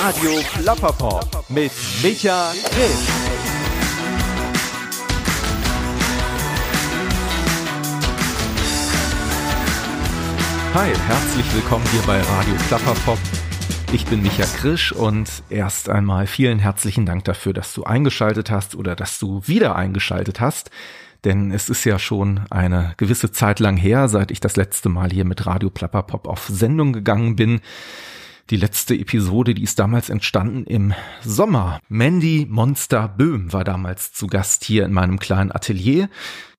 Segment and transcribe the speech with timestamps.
[0.00, 1.72] Radio Plapperpop mit
[2.04, 2.98] Micha Grimm.
[10.72, 13.18] Hi, herzlich willkommen hier bei Radio Plapperpop.
[13.92, 18.76] Ich bin Micha Krisch und erst einmal vielen herzlichen Dank dafür, dass du eingeschaltet hast
[18.76, 20.70] oder dass du wieder eingeschaltet hast.
[21.24, 25.10] Denn es ist ja schon eine gewisse Zeit lang her, seit ich das letzte Mal
[25.10, 27.60] hier mit Radio Plapperpop auf Sendung gegangen bin.
[28.50, 31.80] Die letzte Episode, die ist damals entstanden im Sommer.
[31.90, 36.08] Mandy Monster Böhm war damals zu Gast hier in meinem kleinen Atelier.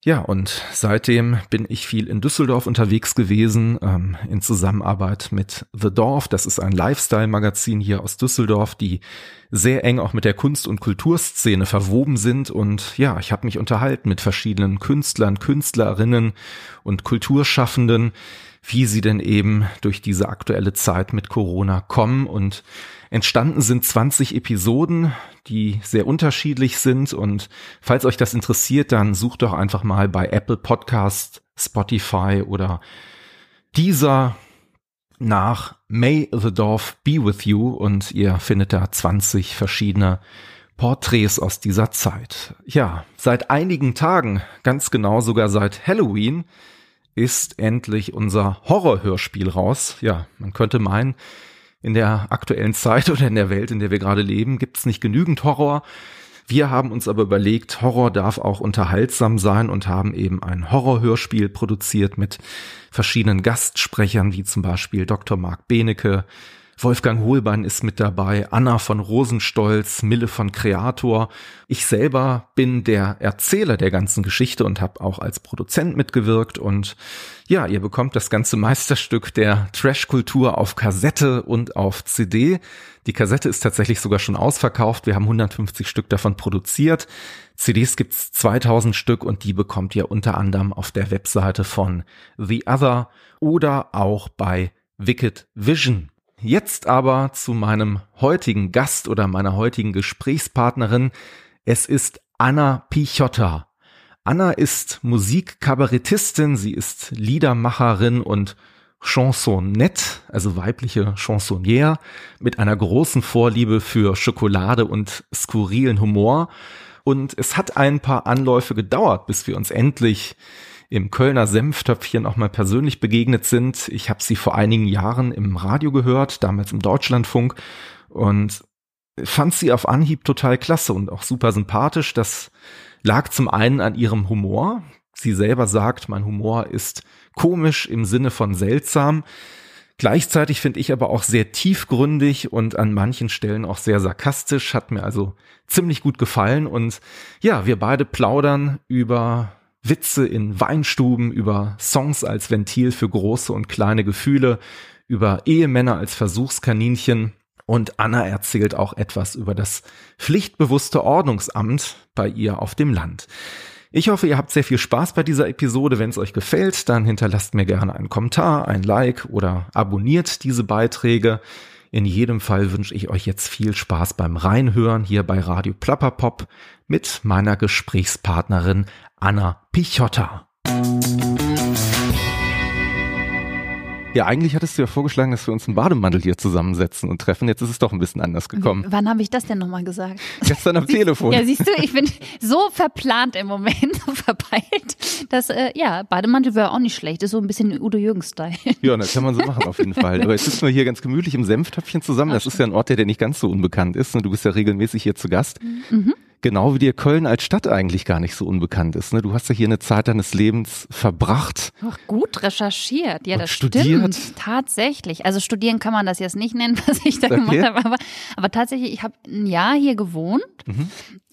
[0.05, 5.90] Ja, und seitdem bin ich viel in Düsseldorf unterwegs gewesen, ähm, in Zusammenarbeit mit The
[5.91, 6.27] Dorf.
[6.27, 8.99] Das ist ein Lifestyle-Magazin hier aus Düsseldorf, die
[9.49, 12.52] sehr eng auch mit der Kunst- und Kulturszene verwoben sind.
[12.52, 16.34] Und ja, ich habe mich unterhalten mit verschiedenen Künstlern, Künstlerinnen
[16.84, 18.12] und Kulturschaffenden,
[18.72, 22.27] wie sie denn eben durch diese aktuelle Zeit mit Corona kommen.
[22.27, 22.64] Und
[23.10, 25.12] entstanden sind 20 Episoden,
[25.48, 27.13] die sehr unterschiedlich sind.
[27.13, 27.49] Und
[27.82, 32.80] falls euch das interessiert, dann sucht doch einfach mal bei Apple Podcast, Spotify oder
[33.76, 34.35] dieser
[35.18, 40.20] nach May the Dorf Be With You und ihr findet da 20 verschiedene
[40.77, 42.55] Porträts aus dieser Zeit.
[42.65, 46.46] Ja, seit einigen Tagen, ganz genau sogar seit Halloween,
[47.20, 49.98] ist endlich unser Horrorhörspiel raus.
[49.99, 51.15] Ja, man könnte meinen,
[51.81, 54.85] in der aktuellen Zeit oder in der Welt, in der wir gerade leben, gibt es
[54.85, 55.84] nicht genügend Horror.
[56.47, 61.49] Wir haben uns aber überlegt, Horror darf auch unterhaltsam sein und haben eben ein Horrorhörspiel
[61.49, 62.40] produziert mit
[62.90, 65.38] verschiedenen Gastsprechern, wie zum Beispiel Dr.
[65.38, 66.25] Marc Benecke,
[66.81, 71.28] Wolfgang Hohlbein ist mit dabei, Anna von Rosenstolz, Mille von Kreator.
[71.68, 76.58] Ich selber bin der Erzähler der ganzen Geschichte und habe auch als Produzent mitgewirkt.
[76.58, 76.96] Und
[77.50, 82.62] ja, ihr bekommt das ganze Meisterstück der Trash-Kultur auf Kassette und auf CD.
[83.08, 85.06] Die Kassette ist tatsächlich sogar schon ausverkauft.
[85.06, 87.08] Wir haben 150 Stück davon produziert.
[87.58, 92.03] CDs gibt's 2000 Stück und die bekommt ihr unter anderem auf der Webseite von
[92.38, 93.09] The Other
[93.42, 96.09] oder auch bei Wicked Vision.
[96.42, 101.12] Jetzt aber zu meinem heutigen Gast oder meiner heutigen Gesprächspartnerin.
[101.66, 103.68] Es ist Anna Pichotta.
[104.24, 108.56] Anna ist Musikkabarettistin, sie ist Liedermacherin und
[109.02, 111.98] Chansonnette, also weibliche Chansonnière,
[112.40, 116.48] mit einer großen Vorliebe für Schokolade und skurrilen Humor.
[117.04, 120.38] Und es hat ein paar Anläufe gedauert, bis wir uns endlich
[120.90, 123.88] im Kölner Senftöpfchen auch mal persönlich begegnet sind.
[123.90, 127.56] Ich habe sie vor einigen Jahren im Radio gehört, damals im Deutschlandfunk
[128.10, 128.64] und
[129.24, 132.14] fand sie auf Anhieb total klasse und auch super sympathisch.
[132.14, 132.52] Das
[133.04, 134.84] lag zum einen an ihrem Humor.
[135.14, 137.04] Sie selber sagt, mein Humor ist
[137.36, 139.24] komisch im Sinne von seltsam.
[139.98, 144.92] Gleichzeitig finde ich aber auch sehr tiefgründig und an manchen Stellen auch sehr sarkastisch, hat
[144.92, 145.36] mir also
[145.68, 146.68] ziemlich gut gefallen.
[146.68, 147.02] Und
[147.42, 153.69] ja, wir beide plaudern über Witze in Weinstuben, über Songs als Ventil für große und
[153.69, 154.59] kleine Gefühle,
[155.07, 157.34] über Ehemänner als Versuchskaninchen
[157.69, 159.84] und Anna erzählt auch etwas über das
[160.17, 163.28] pflichtbewusste Ordnungsamt bei ihr auf dem Land.
[163.91, 166.00] Ich hoffe, ihr habt sehr viel Spaß bei dieser Episode.
[166.00, 170.63] Wenn es euch gefällt, dann hinterlasst mir gerne einen Kommentar, ein Like oder abonniert diese
[170.63, 171.41] Beiträge.
[171.92, 176.48] In jedem Fall wünsche ich euch jetzt viel Spaß beim Reinhören hier bei Radio Plapperpop
[176.88, 178.86] mit meiner Gesprächspartnerin
[179.16, 180.48] Anna Pichotta.
[184.16, 187.47] Ja, eigentlich hattest du ja vorgeschlagen, dass wir uns einen Bademantel hier zusammensetzen und treffen.
[187.47, 188.84] Jetzt ist es doch ein bisschen anders gekommen.
[188.88, 190.20] Wann habe ich das denn nochmal gesagt?
[190.42, 191.31] Gestern am Telefon.
[191.31, 192.09] Ja, siehst du, ich bin
[192.40, 194.97] so verplant im Moment, so verpeilt,
[195.30, 197.22] dass, äh, ja, Bademantel wäre auch nicht schlecht.
[197.22, 198.56] ist so ein bisschen Udo Jürgens-Style.
[198.81, 200.24] Ja, das kann man so machen auf jeden Fall.
[200.24, 202.31] Aber jetzt sitzen wir hier ganz gemütlich im Senftöpfchen zusammen.
[202.31, 204.16] Das ist ja ein Ort, der, der nicht ganz so unbekannt ist.
[204.16, 205.59] Und du bist ja regelmäßig hier zu Gast.
[205.91, 206.16] Mhm.
[206.42, 209.12] Genau wie dir Köln als Stadt eigentlich gar nicht so unbekannt ist.
[209.12, 209.22] Ne?
[209.22, 211.72] Du hast ja hier eine Zeit deines Lebens verbracht.
[211.86, 213.28] Ach, gut recherchiert.
[213.28, 213.86] Ja, das studiert.
[214.16, 214.36] stimmt.
[214.38, 215.26] Tatsächlich.
[215.26, 217.36] Also studieren kann man das jetzt nicht nennen, was ich da okay.
[217.36, 217.86] gemacht habe.
[217.86, 217.96] Aber,
[218.38, 220.44] aber tatsächlich, ich habe ein Jahr hier gewohnt.
[220.66, 220.90] Mhm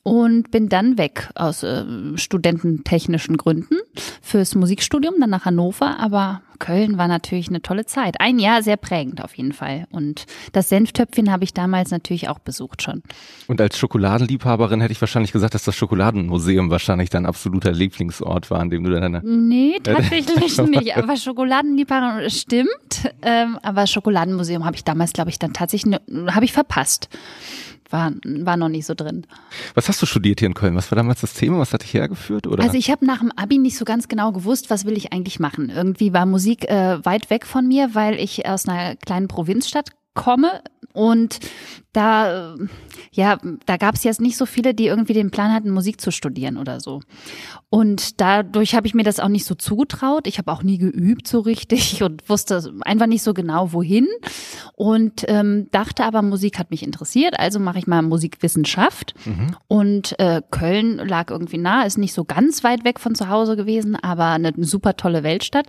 [0.07, 3.75] und bin dann weg aus äh, studententechnischen Gründen
[4.23, 5.99] fürs Musikstudium, dann nach Hannover.
[5.99, 8.21] Aber Köln war natürlich eine tolle Zeit.
[8.21, 9.89] Ein Jahr sehr prägend auf jeden Fall.
[9.91, 13.03] Und das Senftöpfchen habe ich damals natürlich auch besucht schon.
[13.49, 18.61] Und als Schokoladenliebhaberin hätte ich wahrscheinlich gesagt, dass das Schokoladenmuseum wahrscheinlich dein absoluter Lieblingsort war,
[18.61, 19.23] an dem du deine.
[19.25, 20.97] Nee, tatsächlich nicht.
[20.97, 23.11] Aber Schokoladenliebhaberin stimmt.
[23.23, 27.09] Ähm, aber Schokoladenmuseum habe ich damals, glaube ich, dann tatsächlich, ne, habe ich verpasst
[27.91, 29.27] war, war noch nicht so drin.
[29.75, 30.75] Was hast du studiert hier in Köln?
[30.77, 31.59] Was war damals das Thema?
[31.59, 32.47] Was hat dich hergeführt?
[32.47, 32.63] Oder?
[32.63, 35.41] Also ich habe nach dem Abi nicht so ganz genau gewusst, was will ich eigentlich
[35.41, 35.71] machen.
[35.71, 40.63] Irgendwie war Musik äh, weit weg von mir, weil ich aus einer kleinen Provinzstadt komme
[40.97, 41.39] und
[41.93, 42.57] da,
[43.13, 46.11] ja, da gab es jetzt nicht so viele, die irgendwie den Plan hatten, Musik zu
[46.11, 47.03] studieren oder so.
[47.69, 50.27] Und dadurch habe ich mir das auch nicht so zugetraut.
[50.27, 54.07] Ich habe auch nie geübt so richtig und wusste einfach nicht so genau, wohin.
[54.75, 59.15] Und ähm, dachte aber, Musik hat mich interessiert, also mache ich mal Musikwissenschaft.
[59.27, 59.57] Mhm.
[59.69, 63.57] Und äh, Köln lag irgendwie nah, ist nicht so ganz weit weg von zu Hause
[63.57, 65.67] gewesen, aber eine super tolle Weltstadt.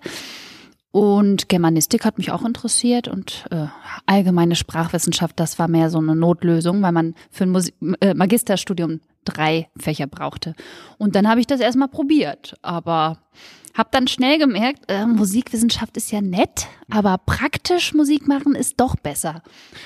[0.92, 3.68] Und Germanistik hat mich auch interessiert und äh,
[4.06, 9.02] allgemeine Sprachwissenschaft, das war mehr so eine Notlösung, weil man für ein Musik äh, Magisterstudium
[9.26, 10.56] drei Fächer brauchte.
[10.98, 13.18] Und dann habe ich das erstmal probiert, aber
[13.78, 18.96] hab dann schnell gemerkt, äh, Musikwissenschaft ist ja nett, aber praktisch Musik machen ist doch
[18.96, 19.44] besser.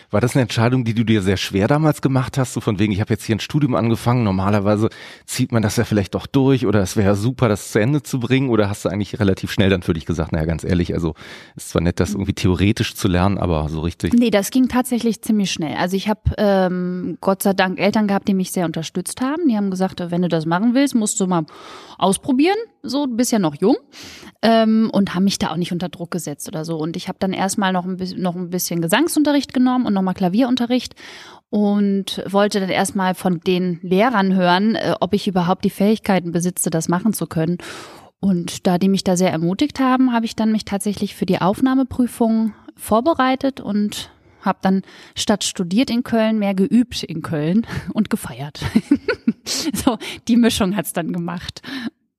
[0.09, 2.93] War das eine Entscheidung, die du dir sehr schwer damals gemacht hast, so von wegen,
[2.93, 4.89] ich habe jetzt hier ein Studium angefangen, normalerweise
[5.25, 8.19] zieht man das ja vielleicht doch durch oder es wäre super, das zu Ende zu
[8.19, 11.13] bringen oder hast du eigentlich relativ schnell dann für dich gesagt, naja, ganz ehrlich, also
[11.57, 14.13] ist zwar nett, das irgendwie theoretisch zu lernen, aber so richtig.
[14.13, 15.75] Nee, das ging tatsächlich ziemlich schnell.
[15.75, 19.49] Also ich habe ähm, Gott sei Dank Eltern gehabt, die mich sehr unterstützt haben.
[19.49, 21.45] Die haben gesagt, wenn du das machen willst, musst du mal
[21.97, 22.57] ausprobieren.
[22.83, 23.77] So, ja noch jung
[24.41, 26.77] ähm, und haben mich da auch nicht unter Druck gesetzt oder so.
[26.77, 30.15] Und ich habe dann erstmal noch ein, bisschen, noch ein bisschen Gesangsunterricht genommen und nochmal
[30.15, 30.95] Klavierunterricht
[31.49, 36.69] und wollte dann erstmal von den Lehrern hören, äh, ob ich überhaupt die Fähigkeiten besitze,
[36.69, 37.57] das machen zu können.
[38.19, 41.41] Und da die mich da sehr ermutigt haben, habe ich dann mich tatsächlich für die
[41.41, 44.11] Aufnahmeprüfung vorbereitet und
[44.41, 44.81] habe dann
[45.15, 48.61] statt studiert in Köln mehr geübt in Köln und gefeiert.
[49.45, 49.97] so,
[50.27, 51.61] die Mischung hat's dann gemacht.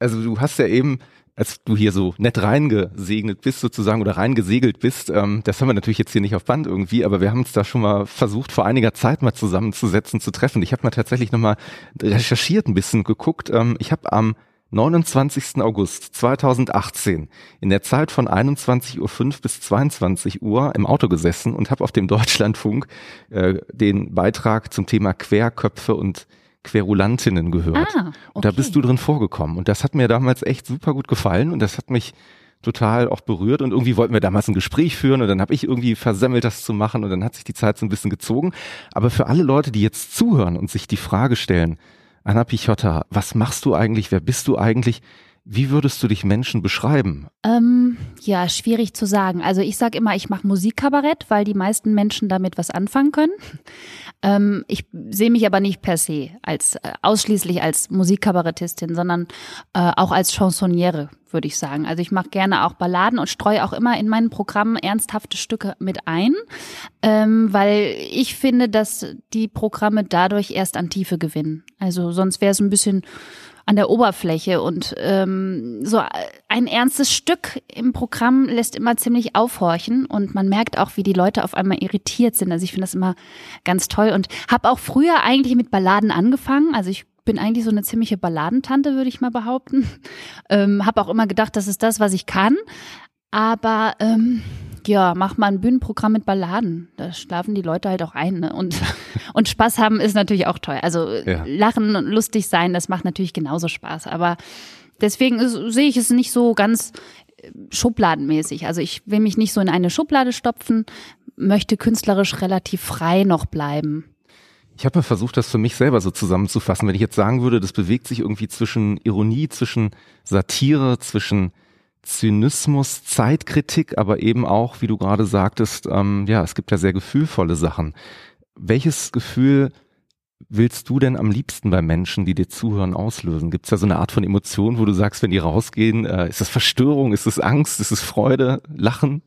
[0.03, 0.99] Also du hast ja eben
[1.35, 5.75] als du hier so nett reingesegnet bist sozusagen oder reingesegelt bist, ähm, das haben wir
[5.75, 8.53] natürlich jetzt hier nicht auf Band irgendwie, aber wir haben uns da schon mal versucht,
[8.53, 10.63] vor einiger Zeit mal zusammenzusetzen, zu treffen.
[10.63, 11.57] Ich habe mal tatsächlich nochmal
[12.01, 13.49] recherchiert, ein bisschen geguckt.
[13.51, 14.35] Ähm, ich habe am
[14.73, 15.61] 29.
[15.63, 17.29] August 2018
[17.61, 21.93] in der Zeit von 21.05 Uhr bis 22 Uhr im Auto gesessen und habe auf
[21.93, 22.87] dem Deutschlandfunk
[23.31, 26.27] äh, den Beitrag zum Thema Querköpfe und
[26.65, 27.89] Querulantinnen gehört.
[27.97, 28.19] Ah, okay.
[28.35, 29.57] Und da bist du drin vorgekommen.
[29.57, 32.15] Und das hat mir damals echt super gut gefallen und das hat mich
[32.63, 35.65] total auch berührt und irgendwie wollten wir damals ein Gespräch führen und dann habe ich
[35.65, 38.53] irgendwie versemmelt, das zu machen und dann hat sich die Zeit so ein bisschen gezogen.
[38.93, 41.77] Aber für alle Leute, die jetzt zuhören und sich die Frage stellen,
[42.25, 45.03] Anna Pichotta, was machst du eigentlich, wer bist du eigentlich?
[45.45, 47.27] Wie würdest du dich Menschen beschreiben?
[47.45, 49.43] Ähm, ja, schwierig zu sagen.
[49.43, 53.33] Also ich sage immer, ich mache Musikkabarett, weil die meisten Menschen damit was anfangen können.
[54.25, 59.27] Ähm, ich sehe mich aber nicht per se als äh, ausschließlich als Musikkabarettistin, sondern
[59.73, 61.87] äh, auch als Chansonniere, würde ich sagen.
[61.87, 65.75] Also ich mache gerne auch Balladen und streue auch immer in meinen Programmen ernsthafte Stücke
[65.81, 66.35] mit ein,
[67.03, 71.65] ähm, weil ich finde, dass die Programme dadurch erst an Tiefe gewinnen.
[71.81, 73.03] Also sonst wäre es ein bisschen
[73.67, 76.03] an der Oberfläche und ähm, so
[76.49, 81.13] ein ernstes Stück im Programm lässt immer ziemlich aufhorchen und man merkt auch, wie die
[81.13, 82.53] Leute auf einmal irritiert sind.
[82.53, 83.15] Also ich finde das immer
[83.65, 86.75] ganz toll und habe auch früher eigentlich mit Balladen angefangen.
[86.75, 89.89] Also ich bin eigentlich so eine ziemliche Balladentante, würde ich mal behaupten.
[90.51, 92.59] Ähm, habe auch immer gedacht, das ist das, was ich kann.
[93.31, 94.43] Aber ähm,
[94.89, 96.89] ja, mach mal ein Bühnenprogramm mit Balladen.
[96.97, 98.41] Da schlafen die Leute halt auch ein.
[98.41, 98.53] Ne?
[98.53, 98.77] Und,
[99.35, 100.79] und Spaß haben ist natürlich auch toll.
[100.83, 101.45] Also ja.
[101.47, 104.07] lachen und lustig sein, das macht natürlich genauso Spaß.
[104.07, 104.37] Aber
[105.01, 106.93] deswegen sehe ich es nicht so ganz
[107.39, 108.67] äh, schubladenmäßig.
[108.67, 110.87] Also ich will mich nicht so in eine Schublade stopfen,
[111.37, 114.05] möchte künstlerisch relativ frei noch bleiben.
[114.79, 116.89] Ich habe mal versucht, das für mich selber so zusammenzufassen.
[116.89, 119.91] Wenn ich jetzt sagen würde, das bewegt sich irgendwie zwischen Ironie, zwischen
[120.25, 121.53] Satire, zwischen
[122.03, 126.93] Zynismus, Zeitkritik, aber eben auch, wie du gerade sagtest, ähm, ja, es gibt ja sehr
[126.93, 127.95] gefühlvolle Sachen.
[128.55, 129.71] Welches Gefühl
[130.49, 133.51] willst du denn am liebsten bei Menschen, die dir zuhören, auslösen?
[133.51, 136.29] Gibt es da so eine Art von Emotion, wo du sagst, wenn die rausgehen, äh,
[136.29, 139.23] ist das Verstörung, ist es Angst, ist es Freude, Lachen?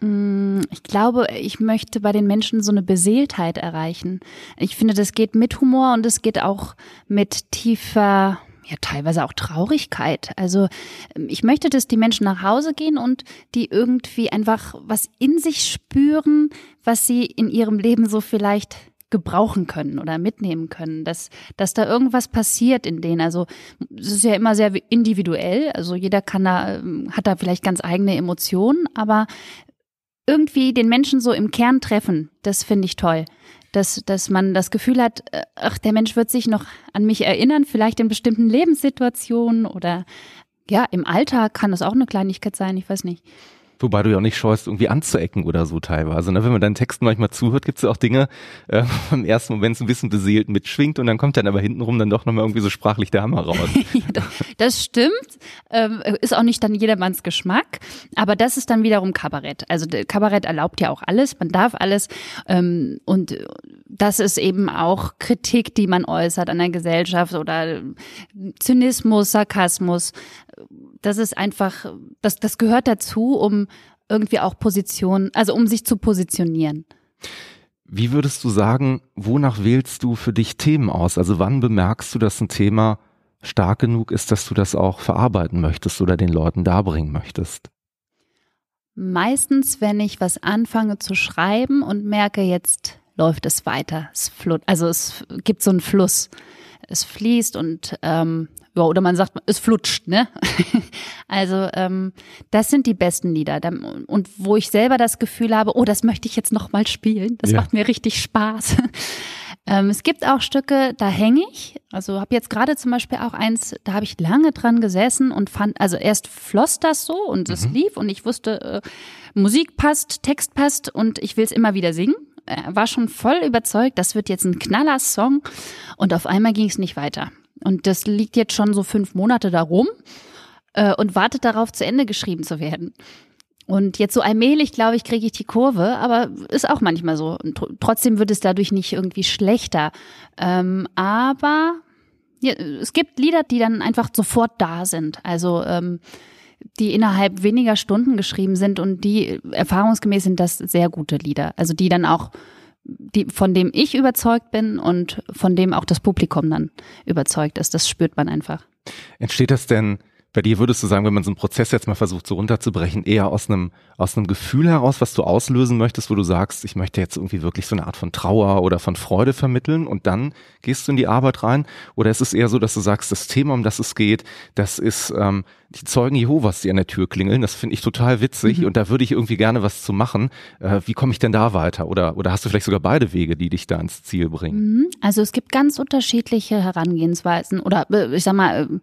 [0.00, 4.20] Mm, ich glaube, ich möchte bei den Menschen so eine Beseeltheit erreichen.
[4.56, 6.74] Ich finde, das geht mit Humor und es geht auch
[7.06, 10.30] mit tiefer ja teilweise auch Traurigkeit.
[10.36, 10.68] Also
[11.14, 15.38] ähm, ich möchte, dass die Menschen nach Hause gehen und die irgendwie einfach was in
[15.38, 16.50] sich spüren,
[16.84, 18.76] was sie in ihrem Leben so vielleicht
[19.10, 23.22] gebrauchen können oder mitnehmen können, dass, dass da irgendwas passiert in denen.
[23.22, 23.46] Also
[23.96, 25.70] es ist ja immer sehr individuell.
[25.70, 29.26] Also jeder kann da, ähm, hat da vielleicht ganz eigene Emotionen, aber
[30.26, 33.24] irgendwie den Menschen so im Kern treffen, das finde ich toll
[33.72, 37.24] dass, dass man das Gefühl hat, äh, ach, der Mensch wird sich noch an mich
[37.24, 40.04] erinnern, vielleicht in bestimmten Lebenssituationen oder
[40.70, 43.24] ja, im Alltag kann das auch eine Kleinigkeit sein, ich weiß nicht.
[43.80, 46.32] Wobei du ja auch nicht scheust, irgendwie anzuecken oder so teilweise.
[46.32, 46.42] Ne?
[46.44, 48.28] Wenn man deinen Texten manchmal zuhört, gibt es ja auch Dinge,
[48.68, 51.98] äh, im ersten Moment so ein bisschen beseelt mitschwingt und dann kommt dann aber hintenrum
[51.98, 53.68] dann doch nochmal irgendwie so sprachlich der Hammer raus.
[54.56, 55.12] das stimmt.
[55.70, 57.80] Ähm, ist auch nicht dann jedermanns Geschmack.
[58.16, 59.64] Aber das ist dann wiederum Kabarett.
[59.68, 62.08] Also Kabarett erlaubt ja auch alles, man darf alles.
[62.46, 63.38] Ähm, und
[63.88, 67.80] das ist eben auch Kritik, die man äußert an der Gesellschaft oder
[68.58, 70.12] Zynismus, Sarkasmus.
[71.02, 73.66] Das ist einfach, das, das gehört dazu, um
[74.08, 76.84] irgendwie auch Position, also um sich zu positionieren.
[77.84, 81.16] Wie würdest du sagen, wonach wählst du für dich Themen aus?
[81.16, 82.98] Also wann bemerkst du, dass ein Thema
[83.42, 87.70] stark genug ist, dass du das auch verarbeiten möchtest oder den Leuten darbringen möchtest?
[88.94, 94.08] Meistens, wenn ich was anfange zu schreiben und merke, jetzt läuft es weiter.
[94.12, 96.30] Es flut, also es gibt so einen Fluss.
[96.88, 100.28] Es fließt und ähm, ja, oder man sagt, es flutscht, ne?
[101.28, 102.12] also ähm,
[102.50, 103.60] das sind die besten Lieder.
[104.06, 107.36] Und wo ich selber das Gefühl habe, oh, das möchte ich jetzt nochmal spielen.
[107.38, 107.60] Das ja.
[107.60, 108.76] macht mir richtig Spaß.
[109.66, 111.80] ähm, es gibt auch Stücke, da hänge ich.
[111.90, 115.50] Also habe jetzt gerade zum Beispiel auch eins, da habe ich lange dran gesessen und
[115.50, 117.74] fand, also erst floss das so und es mhm.
[117.74, 118.80] lief und ich wusste, äh,
[119.34, 122.14] Musik passt, Text passt und ich will es immer wieder singen
[122.68, 125.42] war schon voll überzeugt, das wird jetzt ein Knaller-Song.
[125.96, 127.30] Und auf einmal ging es nicht weiter.
[127.64, 129.88] Und das liegt jetzt schon so fünf Monate darum
[130.74, 132.94] äh, und wartet darauf, zu Ende geschrieben zu werden.
[133.66, 137.36] Und jetzt so allmählich, glaube ich, kriege ich die Kurve, aber ist auch manchmal so.
[137.42, 139.92] Und trotzdem wird es dadurch nicht irgendwie schlechter.
[140.38, 141.74] Ähm, aber
[142.40, 145.18] ja, es gibt Lieder, die dann einfach sofort da sind.
[145.22, 146.00] Also ähm,
[146.78, 151.52] die innerhalb weniger Stunden geschrieben sind und die erfahrungsgemäß sind das sehr gute Lieder.
[151.56, 152.30] Also die dann auch,
[152.84, 156.70] die, von dem ich überzeugt bin und von dem auch das Publikum dann
[157.04, 157.74] überzeugt ist.
[157.74, 158.66] Das spürt man einfach.
[159.18, 159.98] Entsteht das denn
[160.32, 163.04] bei dir würdest du sagen, wenn man so einen Prozess jetzt mal versucht, so runterzubrechen,
[163.04, 166.76] eher aus einem, aus einem Gefühl heraus, was du auslösen möchtest, wo du sagst, ich
[166.76, 170.34] möchte jetzt irgendwie wirklich so eine Art von Trauer oder von Freude vermitteln und dann
[170.60, 171.66] gehst du in die Arbeit rein?
[171.94, 174.22] Oder ist es eher so, dass du sagst, das Thema, um das es geht,
[174.54, 177.40] das ist ähm, die Zeugen Jehovas, die an der Tür klingeln.
[177.40, 178.66] Das finde ich total witzig mhm.
[178.66, 180.28] und da würde ich irgendwie gerne was zu machen.
[180.60, 181.88] Äh, wie komme ich denn da weiter?
[181.88, 184.58] Oder, oder hast du vielleicht sogar beide Wege, die dich da ins Ziel bringen?
[184.58, 184.86] Mhm.
[185.00, 188.78] Also es gibt ganz unterschiedliche Herangehensweisen oder äh, ich sag mal, äh,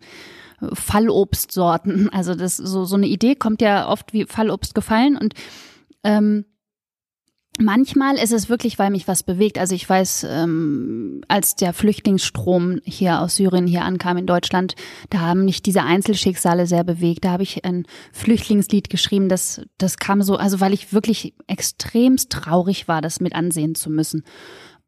[0.73, 2.09] Fallobstsorten.
[2.15, 5.33] Also das so so eine Idee kommt ja oft wie Fallobst gefallen und
[6.03, 6.45] ähm,
[7.57, 9.57] Manchmal ist es wirklich, weil mich was bewegt.
[9.57, 14.75] Also ich weiß, ähm, als der Flüchtlingsstrom hier aus Syrien hier ankam in Deutschland,
[15.09, 17.23] da haben mich diese Einzelschicksale sehr bewegt.
[17.23, 22.29] Da habe ich ein Flüchtlingslied geschrieben, das, das kam so, also weil ich wirklich extremst
[22.29, 24.23] traurig war, das mit ansehen zu müssen.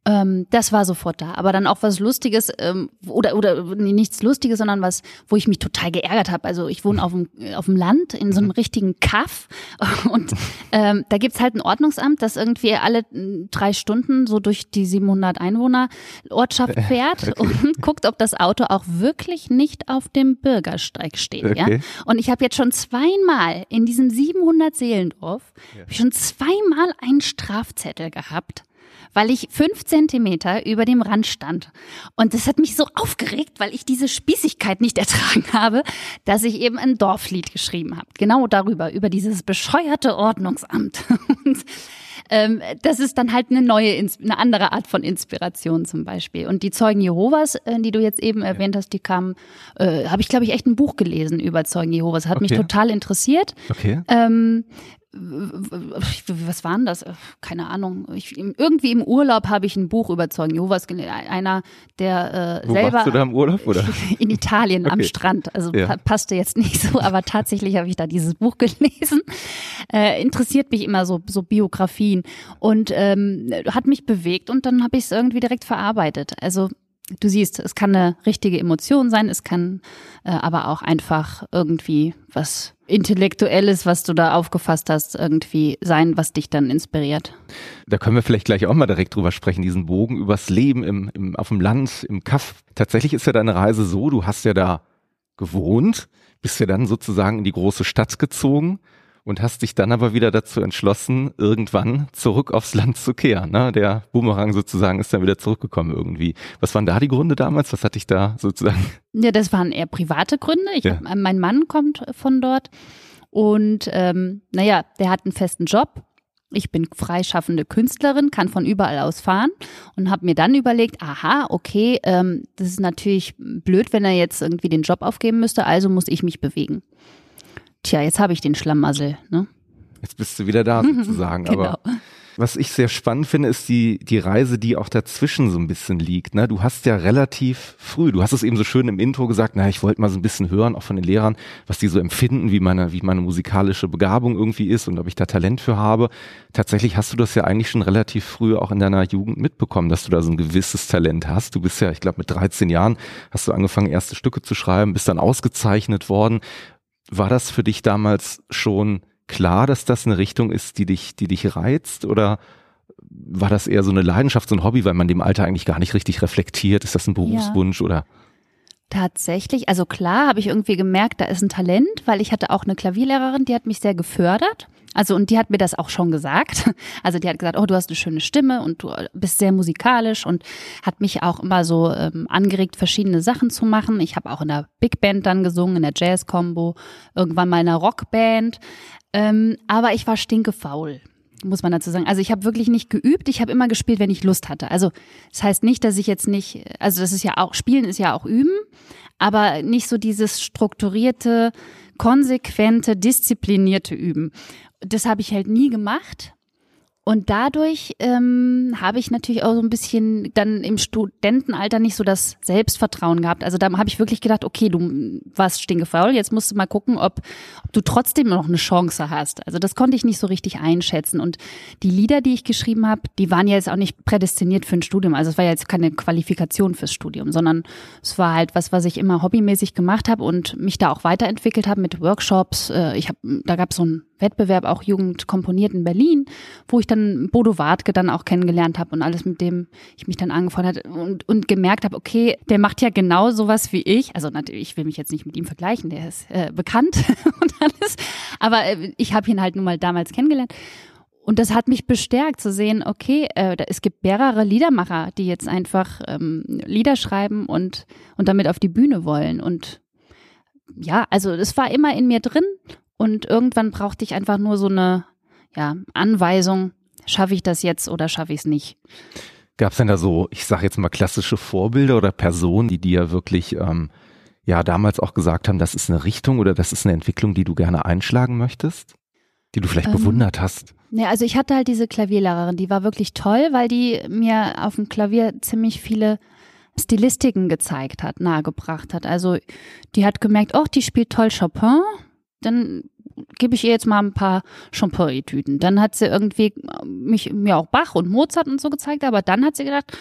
[0.07, 1.33] Ähm, das war sofort da.
[1.35, 5.49] Aber dann auch was Lustiges ähm, oder oder nee, nichts Lustiges, sondern was, wo ich
[5.49, 6.45] mich total geärgert habe.
[6.45, 9.49] Also ich wohne auf dem auf dem Land in so einem richtigen Kaff
[10.11, 10.31] und
[10.71, 14.85] ähm, da gibt's halt ein Ordnungsamt, das irgendwie alle hm, drei Stunden so durch die
[14.85, 15.89] 700 Einwohner
[16.29, 17.53] Ortschaft fährt okay.
[17.65, 21.43] und guckt, ob das Auto auch wirklich nicht auf dem Bürgersteig steht.
[21.43, 21.75] Okay.
[21.75, 21.79] Ja?
[22.05, 25.83] Und ich habe jetzt schon zweimal in diesem 700 Seelendorf ja.
[25.93, 28.63] schon zweimal einen Strafzettel gehabt
[29.17, 31.71] weil ich fünf Zentimeter über dem Rand stand.
[32.15, 35.81] Und das hat mich so aufgeregt, weil ich diese Spießigkeit nicht ertragen habe,
[36.23, 38.05] dass ich eben ein Dorflied geschrieben habe.
[38.19, 41.03] Genau darüber, über dieses bescheuerte Ordnungsamt.
[41.45, 41.65] Und,
[42.29, 46.47] ähm, das ist dann halt eine neue, eine andere Art von Inspiration zum Beispiel.
[46.47, 49.33] Und die Zeugen Jehovas, äh, die du jetzt eben erwähnt hast, die kamen,
[49.77, 52.27] äh, habe ich glaube ich echt ein Buch gelesen über Zeugen Jehovas.
[52.27, 52.43] Hat okay.
[52.43, 53.55] mich total interessiert.
[53.71, 54.01] Okay.
[54.09, 54.65] Ähm,
[55.13, 57.05] was waren das?
[57.39, 58.07] Keine Ahnung.
[58.13, 61.09] Ich, irgendwie im Urlaub habe ich ein Buch über Zeugen Jehovas gelesen.
[61.09, 61.63] Einer,
[61.97, 62.93] der äh, Wo selber.
[62.93, 63.85] Warst du da im Urlaub, oder?
[64.19, 64.93] In Italien okay.
[64.93, 65.55] am Strand.
[65.55, 65.95] Also ja.
[65.97, 69.21] passte jetzt nicht so, aber tatsächlich habe ich da dieses Buch gelesen.
[69.91, 72.23] Äh, interessiert mich immer so, so Biografien
[72.59, 76.33] und ähm, hat mich bewegt und dann habe ich es irgendwie direkt verarbeitet.
[76.41, 76.69] Also
[77.19, 79.81] du siehst, es kann eine richtige Emotion sein, es kann
[80.23, 86.33] äh, aber auch einfach irgendwie was Intellektuelles, was du da aufgefasst hast, irgendwie sein, was
[86.33, 87.33] dich dann inspiriert.
[87.87, 91.11] Da können wir vielleicht gleich auch mal direkt drüber sprechen, diesen Bogen übers Leben im,
[91.13, 92.55] im, auf dem Land, im Kaff.
[92.75, 94.81] Tatsächlich ist ja deine Reise so, du hast ja da
[95.35, 96.07] gewohnt,
[96.41, 98.79] bist ja dann sozusagen in die große Stadt gezogen
[99.27, 103.51] und hast dich dann aber wieder dazu entschlossen, irgendwann zurück aufs Land zu kehren.
[103.51, 103.73] Ne?
[103.73, 106.33] Der Boomerang sozusagen ist dann wieder zurückgekommen irgendwie.
[106.61, 107.73] Was waren da die Gründe damals?
[107.73, 108.83] Was hat dich da sozusagen?
[109.19, 110.69] Ja, das waren eher private Gründe.
[110.75, 110.99] Ich ja.
[111.03, 112.69] hab, mein Mann kommt von dort
[113.31, 116.03] und ähm, naja, der hat einen festen Job.
[116.51, 119.49] Ich bin freischaffende Künstlerin, kann von überall aus fahren
[119.95, 124.39] und habe mir dann überlegt, aha, okay, ähm, das ist natürlich blöd, wenn er jetzt
[124.43, 126.83] irgendwie den Job aufgeben müsste, also muss ich mich bewegen.
[127.83, 129.47] Tja, jetzt habe ich den Schlamassel, ne?
[130.01, 131.45] Jetzt bist du wieder da sozusagen.
[131.45, 131.63] genau.
[131.63, 131.79] Aber
[132.37, 135.97] was ich sehr spannend finde, ist die, die Reise, die auch dazwischen so ein bisschen
[135.97, 136.35] liegt.
[136.35, 136.47] Ne?
[136.47, 139.67] Du hast ja relativ früh, du hast es eben so schön im Intro gesagt, na,
[139.67, 142.51] ich wollte mal so ein bisschen hören, auch von den Lehrern, was die so empfinden,
[142.51, 146.09] wie meine, wie meine musikalische Begabung irgendwie ist und ob ich da Talent für habe.
[146.53, 150.03] Tatsächlich hast du das ja eigentlich schon relativ früh auch in deiner Jugend mitbekommen, dass
[150.03, 151.55] du da so ein gewisses Talent hast.
[151.55, 152.97] Du bist ja, ich glaube, mit 13 Jahren
[153.31, 156.41] hast du angefangen, erste Stücke zu schreiben, bist dann ausgezeichnet worden.
[157.09, 161.27] War das für dich damals schon klar, dass das eine Richtung ist, die dich, die
[161.27, 162.39] dich reizt oder
[163.09, 165.79] war das eher so eine Leidenschaft, so ein Hobby, weil man dem Alter eigentlich gar
[165.79, 166.83] nicht richtig reflektiert?
[166.83, 167.85] Ist das ein Berufswunsch ja.
[167.85, 168.05] oder?
[168.89, 172.63] Tatsächlich, also klar habe ich irgendwie gemerkt, da ist ein Talent, weil ich hatte auch
[172.63, 174.69] eine Klavierlehrerin, die hat mich sehr gefördert.
[174.93, 176.71] Also und die hat mir das auch schon gesagt.
[177.03, 180.25] Also die hat gesagt, oh, du hast eine schöne Stimme und du bist sehr musikalisch
[180.25, 180.43] und
[180.83, 183.99] hat mich auch immer so ähm, angeregt, verschiedene Sachen zu machen.
[183.99, 186.75] Ich habe auch in der Big Band dann gesungen, in der Jazz-Combo,
[187.13, 188.59] irgendwann mal in einer Rockband.
[189.13, 191.01] Ähm, aber ich war stinkefaul
[191.43, 192.07] muss man dazu sagen.
[192.07, 194.71] Also ich habe wirklich nicht geübt, ich habe immer gespielt, wenn ich Lust hatte.
[194.71, 194.91] Also
[195.31, 198.13] das heißt nicht, dass ich jetzt nicht, also das ist ja auch, Spielen ist ja
[198.13, 198.57] auch Üben,
[199.17, 201.51] aber nicht so dieses strukturierte,
[201.97, 204.31] konsequente, disziplinierte Üben.
[204.79, 206.33] Das habe ich halt nie gemacht.
[207.07, 212.03] Und dadurch ähm, habe ich natürlich auch so ein bisschen dann im Studentenalter nicht so
[212.03, 213.45] das Selbstvertrauen gehabt.
[213.45, 216.97] Also da habe ich wirklich gedacht, okay, du warst stinkefaul, jetzt musst du mal gucken,
[216.97, 217.21] ob,
[217.63, 219.47] ob du trotzdem noch eine Chance hast.
[219.47, 221.21] Also das konnte ich nicht so richtig einschätzen.
[221.21, 221.37] Und
[221.81, 224.81] die Lieder, die ich geschrieben habe, die waren ja jetzt auch nicht prädestiniert für ein
[224.81, 225.15] Studium.
[225.15, 227.63] Also es war ja jetzt keine Qualifikation fürs Studium, sondern
[228.03, 231.67] es war halt was, was ich immer hobbymäßig gemacht habe und mich da auch weiterentwickelt
[231.67, 232.69] habe mit Workshops.
[232.69, 236.25] Äh, ich habe, da gab es so ein Wettbewerb auch Jugend komponiert in Berlin,
[236.67, 240.17] wo ich dann Bodo Wartke dann auch kennengelernt habe und alles mit dem ich mich
[240.17, 244.15] dann angefreundet und, und gemerkt habe, okay, der macht ja genau sowas wie ich.
[244.15, 246.97] Also natürlich, ich will mich jetzt nicht mit ihm vergleichen, der ist äh, bekannt
[247.41, 247.95] und alles,
[248.39, 250.53] aber äh, ich habe ihn halt nun mal damals kennengelernt.
[251.27, 255.45] Und das hat mich bestärkt zu sehen, okay, äh, es gibt mehrere Liedermacher, die jetzt
[255.45, 259.41] einfach ähm, Lieder schreiben und, und damit auf die Bühne wollen.
[259.41, 259.81] Und
[260.79, 262.45] ja, also es war immer in mir drin
[262.97, 265.05] und irgendwann brauchte ich einfach nur so eine
[265.55, 266.71] ja, Anweisung,
[267.05, 268.77] schaffe ich das jetzt oder schaffe ich es nicht.
[269.57, 273.09] Gab es denn da so, ich sage jetzt mal klassische Vorbilder oder Personen, die dir
[273.11, 273.89] wirklich ähm,
[274.45, 277.43] ja damals auch gesagt haben, das ist eine Richtung oder das ist eine Entwicklung, die
[277.43, 278.95] du gerne einschlagen möchtest,
[279.55, 280.75] die du vielleicht ähm, bewundert hast?
[280.91, 284.75] Ja, also ich hatte halt diese Klavierlehrerin, die war wirklich toll, weil die mir auf
[284.75, 286.19] dem Klavier ziemlich viele
[286.79, 289.05] Stilistiken gezeigt hat, nahegebracht hat.
[289.05, 289.37] Also
[289.95, 291.81] die hat gemerkt, oh, die spielt toll Chopin,
[292.41, 292.83] dann
[293.39, 295.59] gebe ich ihr jetzt mal ein paar Champagner-Tüten.
[295.59, 296.53] Dann hat sie irgendwie
[296.85, 299.97] mich, mir auch Bach und Mozart und so gezeigt, aber dann hat sie gedacht,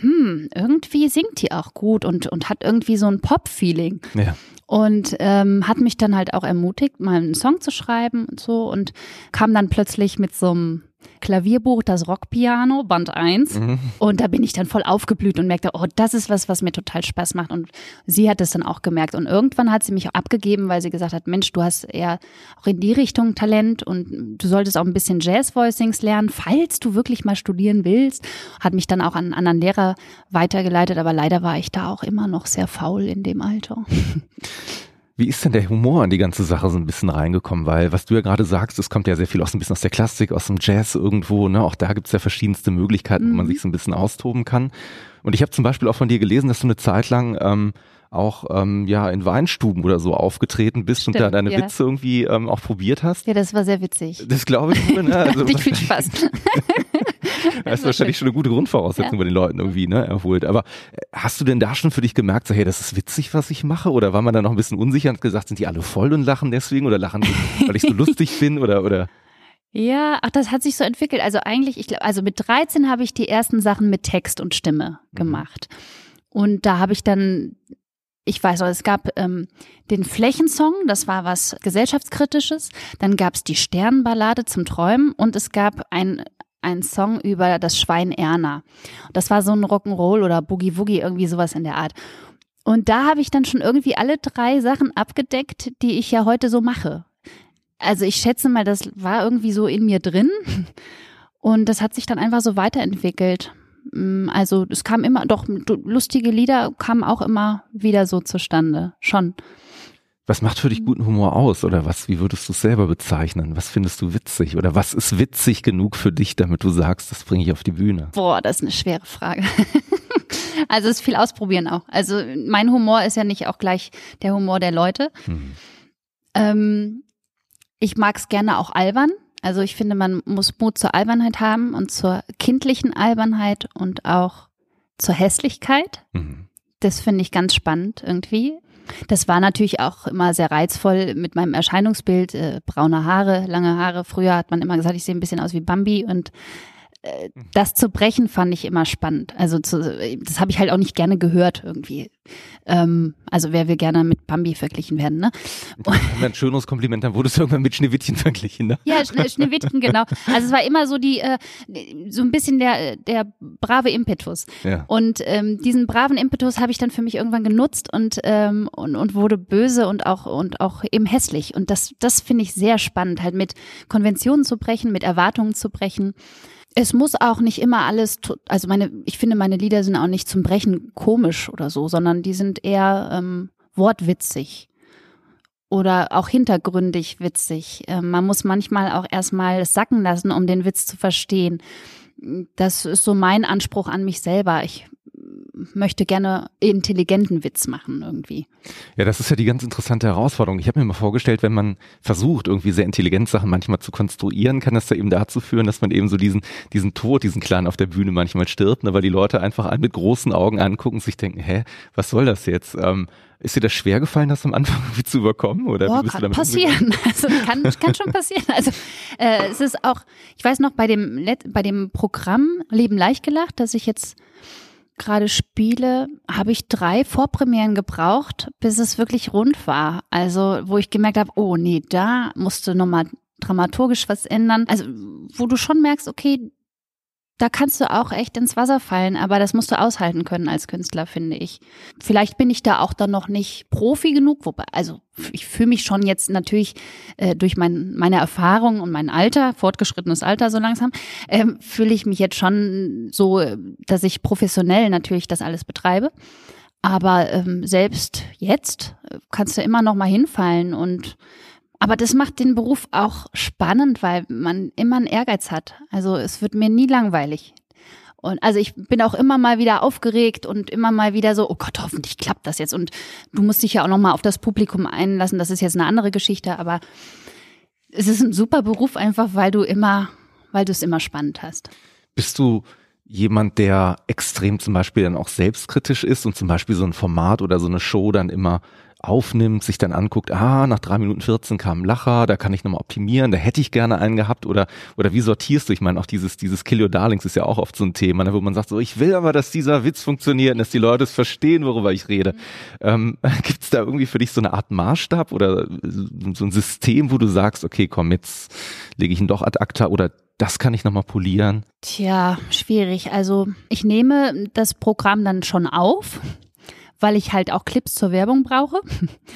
[0.00, 4.00] hm, irgendwie singt die auch gut und, und hat irgendwie so ein Pop-Feeling.
[4.14, 4.36] Ja.
[4.66, 8.70] Und ähm, hat mich dann halt auch ermutigt, mal einen Song zu schreiben und so
[8.70, 8.92] und
[9.32, 10.82] kam dann plötzlich mit so einem
[11.20, 13.54] Klavierbuch, das Rockpiano, Band 1.
[13.54, 13.78] Mhm.
[13.98, 16.72] Und da bin ich dann voll aufgeblüht und merkte, oh, das ist was, was mir
[16.72, 17.50] total Spaß macht.
[17.50, 17.68] Und
[18.06, 19.14] sie hat es dann auch gemerkt.
[19.14, 22.18] Und irgendwann hat sie mich auch abgegeben, weil sie gesagt hat, Mensch, du hast eher
[22.60, 26.94] auch in die Richtung Talent und du solltest auch ein bisschen Jazz-Voicings lernen, falls du
[26.94, 28.26] wirklich mal studieren willst.
[28.60, 29.94] Hat mich dann auch an einen anderen Lehrer
[30.30, 33.84] weitergeleitet, aber leider war ich da auch immer noch sehr faul in dem Alter.
[35.20, 37.66] Wie ist denn der Humor an die ganze Sache so ein bisschen reingekommen?
[37.66, 39.82] Weil, was du ja gerade sagst, es kommt ja sehr viel aus ein bisschen aus
[39.82, 41.62] der Klassik, aus dem Jazz irgendwo, ne?
[41.62, 43.32] Auch da gibt's ja verschiedenste Möglichkeiten, mhm.
[43.32, 43.50] wo man mhm.
[43.50, 44.72] sich so ein bisschen austoben kann.
[45.22, 47.74] Und ich habe zum Beispiel auch von dir gelesen, dass du eine Zeit lang ähm,
[48.10, 51.58] auch ähm, ja in Weinstuben oder so aufgetreten bist Stimmt, und da deine ja.
[51.58, 53.26] Witze irgendwie ähm, auch probiert hast.
[53.26, 54.24] Ja, das war sehr witzig.
[54.26, 54.88] Das glaube ich.
[54.88, 55.14] Ne?
[55.14, 56.08] Also, Hatte ich viel Spaß.
[57.64, 59.18] das ist wahrscheinlich schon eine gute Grundvoraussetzung ja.
[59.18, 60.44] bei den Leuten irgendwie, ne, erholt.
[60.44, 60.60] Aber
[60.92, 63.50] äh, hast du denn da schon für dich gemerkt, so, hey, das ist witzig, was
[63.50, 63.90] ich mache?
[63.90, 66.24] Oder war man da noch ein bisschen unsicher und gesagt, sind die alle voll und
[66.24, 67.22] lachen deswegen oder lachen,
[67.66, 69.08] weil ich so lustig bin oder, oder?
[69.72, 71.22] Ja, ach, das hat sich so entwickelt.
[71.22, 74.54] Also eigentlich, ich glaube, also mit 13 habe ich die ersten Sachen mit Text und
[74.54, 75.16] Stimme mhm.
[75.16, 75.68] gemacht.
[76.28, 77.56] Und da habe ich dann,
[78.24, 79.46] ich weiß auch, es gab ähm,
[79.90, 82.70] den Flächensong, das war was gesellschaftskritisches.
[82.98, 86.24] Dann gab es die Sternballade zum Träumen und es gab ein
[86.62, 88.62] ein Song über das Schwein Erna.
[89.12, 91.92] Das war so ein Rock'n'Roll oder Boogie Woogie, irgendwie sowas in der Art.
[92.64, 96.48] Und da habe ich dann schon irgendwie alle drei Sachen abgedeckt, die ich ja heute
[96.48, 97.04] so mache.
[97.78, 100.30] Also ich schätze mal, das war irgendwie so in mir drin.
[101.40, 103.52] Und das hat sich dann einfach so weiterentwickelt.
[103.92, 108.92] Mm, also es kam immer, doch lustige Lieder kamen auch immer wieder so zustande.
[109.00, 109.34] Schon.
[110.30, 111.64] Was macht für dich guten Humor aus?
[111.64, 113.56] Oder was, wie würdest du es selber bezeichnen?
[113.56, 114.56] Was findest du witzig?
[114.56, 117.72] Oder was ist witzig genug für dich, damit du sagst, das bringe ich auf die
[117.72, 118.10] Bühne?
[118.12, 119.42] Boah, das ist eine schwere Frage.
[120.68, 121.82] also es ist viel ausprobieren auch.
[121.88, 123.90] Also mein Humor ist ja nicht auch gleich
[124.22, 125.10] der Humor der Leute.
[125.24, 125.56] Hm.
[126.34, 127.02] Ähm,
[127.80, 129.10] ich mag es gerne auch albern.
[129.42, 134.46] Also ich finde, man muss Mut zur Albernheit haben und zur kindlichen Albernheit und auch
[134.96, 136.04] zur Hässlichkeit.
[136.12, 136.46] Mhm.
[136.78, 138.60] Das finde ich ganz spannend irgendwie.
[139.08, 142.34] Das war natürlich auch immer sehr reizvoll mit meinem Erscheinungsbild.
[142.34, 144.04] Äh, braune Haare, lange Haare.
[144.04, 146.30] Früher hat man immer gesagt, ich sehe ein bisschen aus wie Bambi und
[147.02, 149.34] äh, das zu brechen fand ich immer spannend.
[149.38, 149.78] Also zu,
[150.22, 152.10] das habe ich halt auch nicht gerne gehört irgendwie.
[152.66, 155.30] Ähm, also wer will gerne mit Bambi verglichen werden, ne?
[156.22, 158.78] ein schönes Kompliment, dann wurdest du irgendwann mit Schneewittchen verglichen, ne?
[158.84, 160.04] Ja, Schneewittchen, genau.
[160.26, 161.38] Also es war immer so die, äh,
[162.10, 164.44] so ein bisschen der, der brave Impetus.
[164.62, 164.84] Ja.
[164.86, 168.94] Und ähm, diesen braven Impetus habe ich dann für mich irgendwann genutzt und, ähm, und,
[168.94, 171.54] und wurde böse und auch, und auch eben hässlich.
[171.54, 173.54] Und das, das finde ich sehr spannend, halt mit
[173.88, 176.12] Konventionen zu brechen, mit Erwartungen zu brechen
[176.74, 180.28] es muss auch nicht immer alles, also meine, ich finde, meine Lieder sind auch nicht
[180.28, 184.68] zum Brechen komisch oder so, sondern die sind eher ähm, wortwitzig
[185.68, 187.84] oder auch hintergründig witzig.
[187.88, 191.62] Ähm, man muss manchmal auch erstmal sacken lassen, um den Witz zu verstehen.
[192.56, 194.62] Das ist so mein Anspruch an mich selber.
[194.62, 194.86] Ich
[195.74, 198.46] möchte gerne intelligenten Witz machen irgendwie.
[198.96, 200.58] Ja, das ist ja die ganz interessante Herausforderung.
[200.58, 204.60] Ich habe mir mal vorgestellt, wenn man versucht, irgendwie sehr intelligent Sachen manchmal zu konstruieren,
[204.60, 206.42] kann das da eben dazu führen, dass man eben so diesen,
[206.72, 209.92] diesen Tod, diesen Kleinen auf der Bühne manchmal stirbt, ne, weil die Leute einfach mit
[209.92, 212.76] großen Augen angucken und sich denken, hä, was soll das jetzt?
[212.76, 213.06] Ähm,
[213.42, 215.66] ist dir das schwer gefallen, das am Anfang zu überkommen?
[215.66, 216.94] Oder Boah, damit passieren.
[217.04, 218.44] Also kann, kann schon passieren.
[218.48, 218.70] Also
[219.18, 220.02] äh, es ist auch,
[220.36, 224.16] ich weiß noch, bei dem, bei dem Programm Leben leicht gelacht, dass ich jetzt
[225.00, 230.04] gerade spiele, habe ich drei Vorpremieren gebraucht, bis es wirklich rund war.
[230.10, 233.06] Also, wo ich gemerkt habe, oh nee, da musste nochmal
[233.40, 234.66] dramaturgisch was ändern.
[234.68, 234.84] Also,
[235.36, 236.52] wo du schon merkst, okay,
[237.40, 240.68] da kannst du auch echt ins Wasser fallen, aber das musst du aushalten können als
[240.68, 241.60] Künstler, finde ich.
[241.98, 245.00] Vielleicht bin ich da auch dann noch nicht Profi genug, wobei, also
[245.32, 246.74] ich fühle mich schon jetzt natürlich
[247.16, 250.92] äh, durch mein, meine Erfahrung und mein Alter, fortgeschrittenes Alter so langsam,
[251.28, 253.42] äh, fühle ich mich jetzt schon so,
[253.86, 256.12] dass ich professionell natürlich das alles betreibe.
[256.82, 261.16] Aber ähm, selbst jetzt äh, kannst du immer noch mal hinfallen und
[261.80, 265.74] aber das macht den Beruf auch spannend, weil man immer einen Ehrgeiz hat.
[265.90, 267.54] Also es wird mir nie langweilig.
[268.16, 271.54] Und also ich bin auch immer mal wieder aufgeregt und immer mal wieder so, oh
[271.54, 272.74] Gott, hoffentlich klappt das jetzt.
[272.74, 272.90] Und
[273.32, 275.38] du musst dich ja auch noch mal auf das Publikum einlassen.
[275.38, 276.80] Das ist jetzt eine andere Geschichte, aber
[277.90, 280.10] es ist ein super Beruf einfach, weil du immer,
[280.52, 281.70] weil du es immer spannend hast.
[282.14, 282.62] Bist du
[283.04, 287.40] jemand, der extrem zum Beispiel dann auch selbstkritisch ist und zum Beispiel so ein Format
[287.40, 288.60] oder so eine Show dann immer
[289.02, 292.64] aufnimmt, sich dann anguckt, ah, nach drei Minuten 14 kam ein Lacher, da kann ich
[292.64, 295.72] nochmal optimieren, da hätte ich gerne einen gehabt oder, oder wie sortierst du?
[295.72, 298.24] Ich meine, auch dieses, dieses Kill Your Darlings ist ja auch oft so ein Thema,
[298.24, 300.78] ne, wo man sagt, so, ich will aber, dass dieser Witz funktioniert und dass die
[300.78, 302.32] Leute es verstehen, worüber ich rede.
[302.32, 302.38] Mhm.
[302.80, 305.66] Ähm, Gibt es da irgendwie für dich so eine Art Maßstab oder
[306.34, 308.54] so ein System, wo du sagst, okay, komm, jetzt
[308.96, 311.64] lege ich ihn doch ad acta oder das kann ich nochmal polieren?
[311.82, 313.12] Tja, schwierig.
[313.12, 316.20] Also ich nehme das Programm dann schon auf
[317.00, 318.80] weil ich halt auch Clips zur Werbung brauche.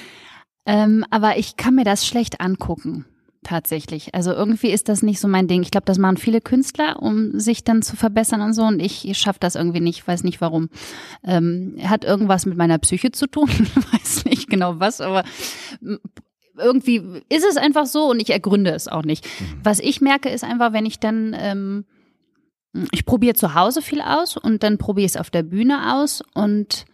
[0.67, 3.07] ähm, aber ich kann mir das schlecht angucken
[3.43, 4.15] tatsächlich.
[4.15, 5.63] Also irgendwie ist das nicht so mein Ding.
[5.63, 8.63] Ich glaube, das machen viele Künstler, um sich dann zu verbessern und so.
[8.63, 10.71] Und ich, ich schaffe das irgendwie nicht, weiß nicht warum.
[11.23, 13.49] Ähm, hat irgendwas mit meiner Psyche zu tun,
[13.93, 15.25] weiß nicht genau was, aber
[16.57, 19.27] irgendwie ist es einfach so und ich ergründe es auch nicht.
[19.27, 19.61] Mhm.
[19.63, 21.85] Was ich merke, ist einfach, wenn ich dann ähm,
[22.91, 26.23] ich probiere zu Hause viel aus und dann probiere ich es auf der Bühne aus
[26.35, 26.87] und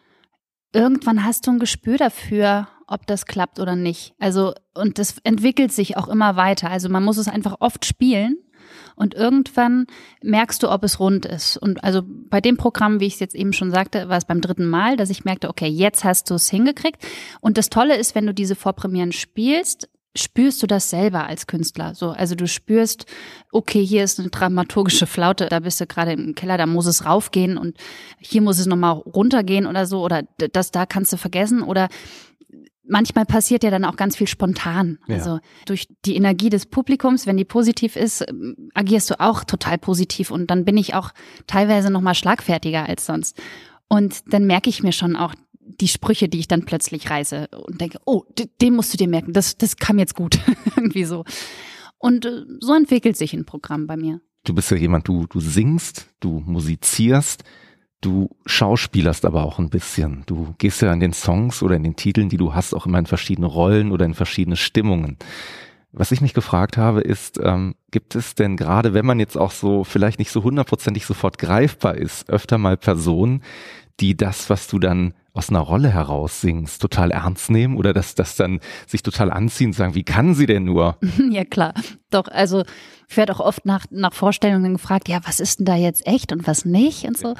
[0.72, 4.14] irgendwann hast du ein Gespür dafür, ob das klappt oder nicht.
[4.18, 6.70] Also, und das entwickelt sich auch immer weiter.
[6.70, 8.36] Also man muss es einfach oft spielen
[8.96, 9.86] und irgendwann
[10.22, 11.56] merkst du, ob es rund ist.
[11.56, 14.40] Und also bei dem Programm, wie ich es jetzt eben schon sagte, war es beim
[14.40, 17.02] dritten Mal, dass ich merkte, okay, jetzt hast du es hingekriegt.
[17.40, 21.94] Und das Tolle ist, wenn du diese Vorpremieren spielst, spürst du das selber als Künstler.
[21.94, 23.06] So, also du spürst,
[23.52, 27.04] okay, hier ist eine dramaturgische Flaute, da bist du gerade im Keller, da muss es
[27.04, 27.76] raufgehen und
[28.18, 31.88] hier muss es nochmal runtergehen oder so, oder das da kannst du vergessen oder
[32.90, 34.98] manchmal passiert ja dann auch ganz viel spontan.
[35.06, 35.16] Ja.
[35.16, 38.24] Also durch die Energie des Publikums, wenn die positiv ist,
[38.74, 41.12] agierst du auch total positiv und dann bin ich auch
[41.46, 43.40] teilweise nochmal schlagfertiger als sonst.
[43.88, 45.34] Und dann merke ich mir schon auch,
[45.78, 48.24] die Sprüche, die ich dann plötzlich reiße und denke, oh,
[48.60, 50.38] den musst du dir merken, das, das kam jetzt gut.
[50.76, 51.24] Irgendwie so.
[51.98, 54.20] Und äh, so entwickelt sich ein Programm bei mir.
[54.44, 57.44] Du bist ja jemand, du, du singst, du musizierst,
[58.00, 60.22] du schauspielerst aber auch ein bisschen.
[60.26, 62.98] Du gehst ja in den Songs oder in den Titeln, die du hast, auch immer
[62.98, 65.18] in verschiedene Rollen oder in verschiedene Stimmungen.
[65.92, 69.50] Was ich mich gefragt habe, ist, ähm, gibt es denn gerade, wenn man jetzt auch
[69.50, 73.42] so vielleicht nicht so hundertprozentig sofort greifbar ist, öfter mal Personen,
[73.98, 78.14] die das, was du dann aus einer Rolle heraus singst, total ernst nehmen oder dass
[78.14, 80.98] das dann sich total anziehen und sagen, wie kann sie denn nur?
[81.30, 81.72] Ja, klar.
[82.10, 82.64] Doch, also
[83.08, 86.30] ich werde auch oft nach, nach Vorstellungen gefragt, ja, was ist denn da jetzt echt
[86.32, 87.34] und was nicht und so.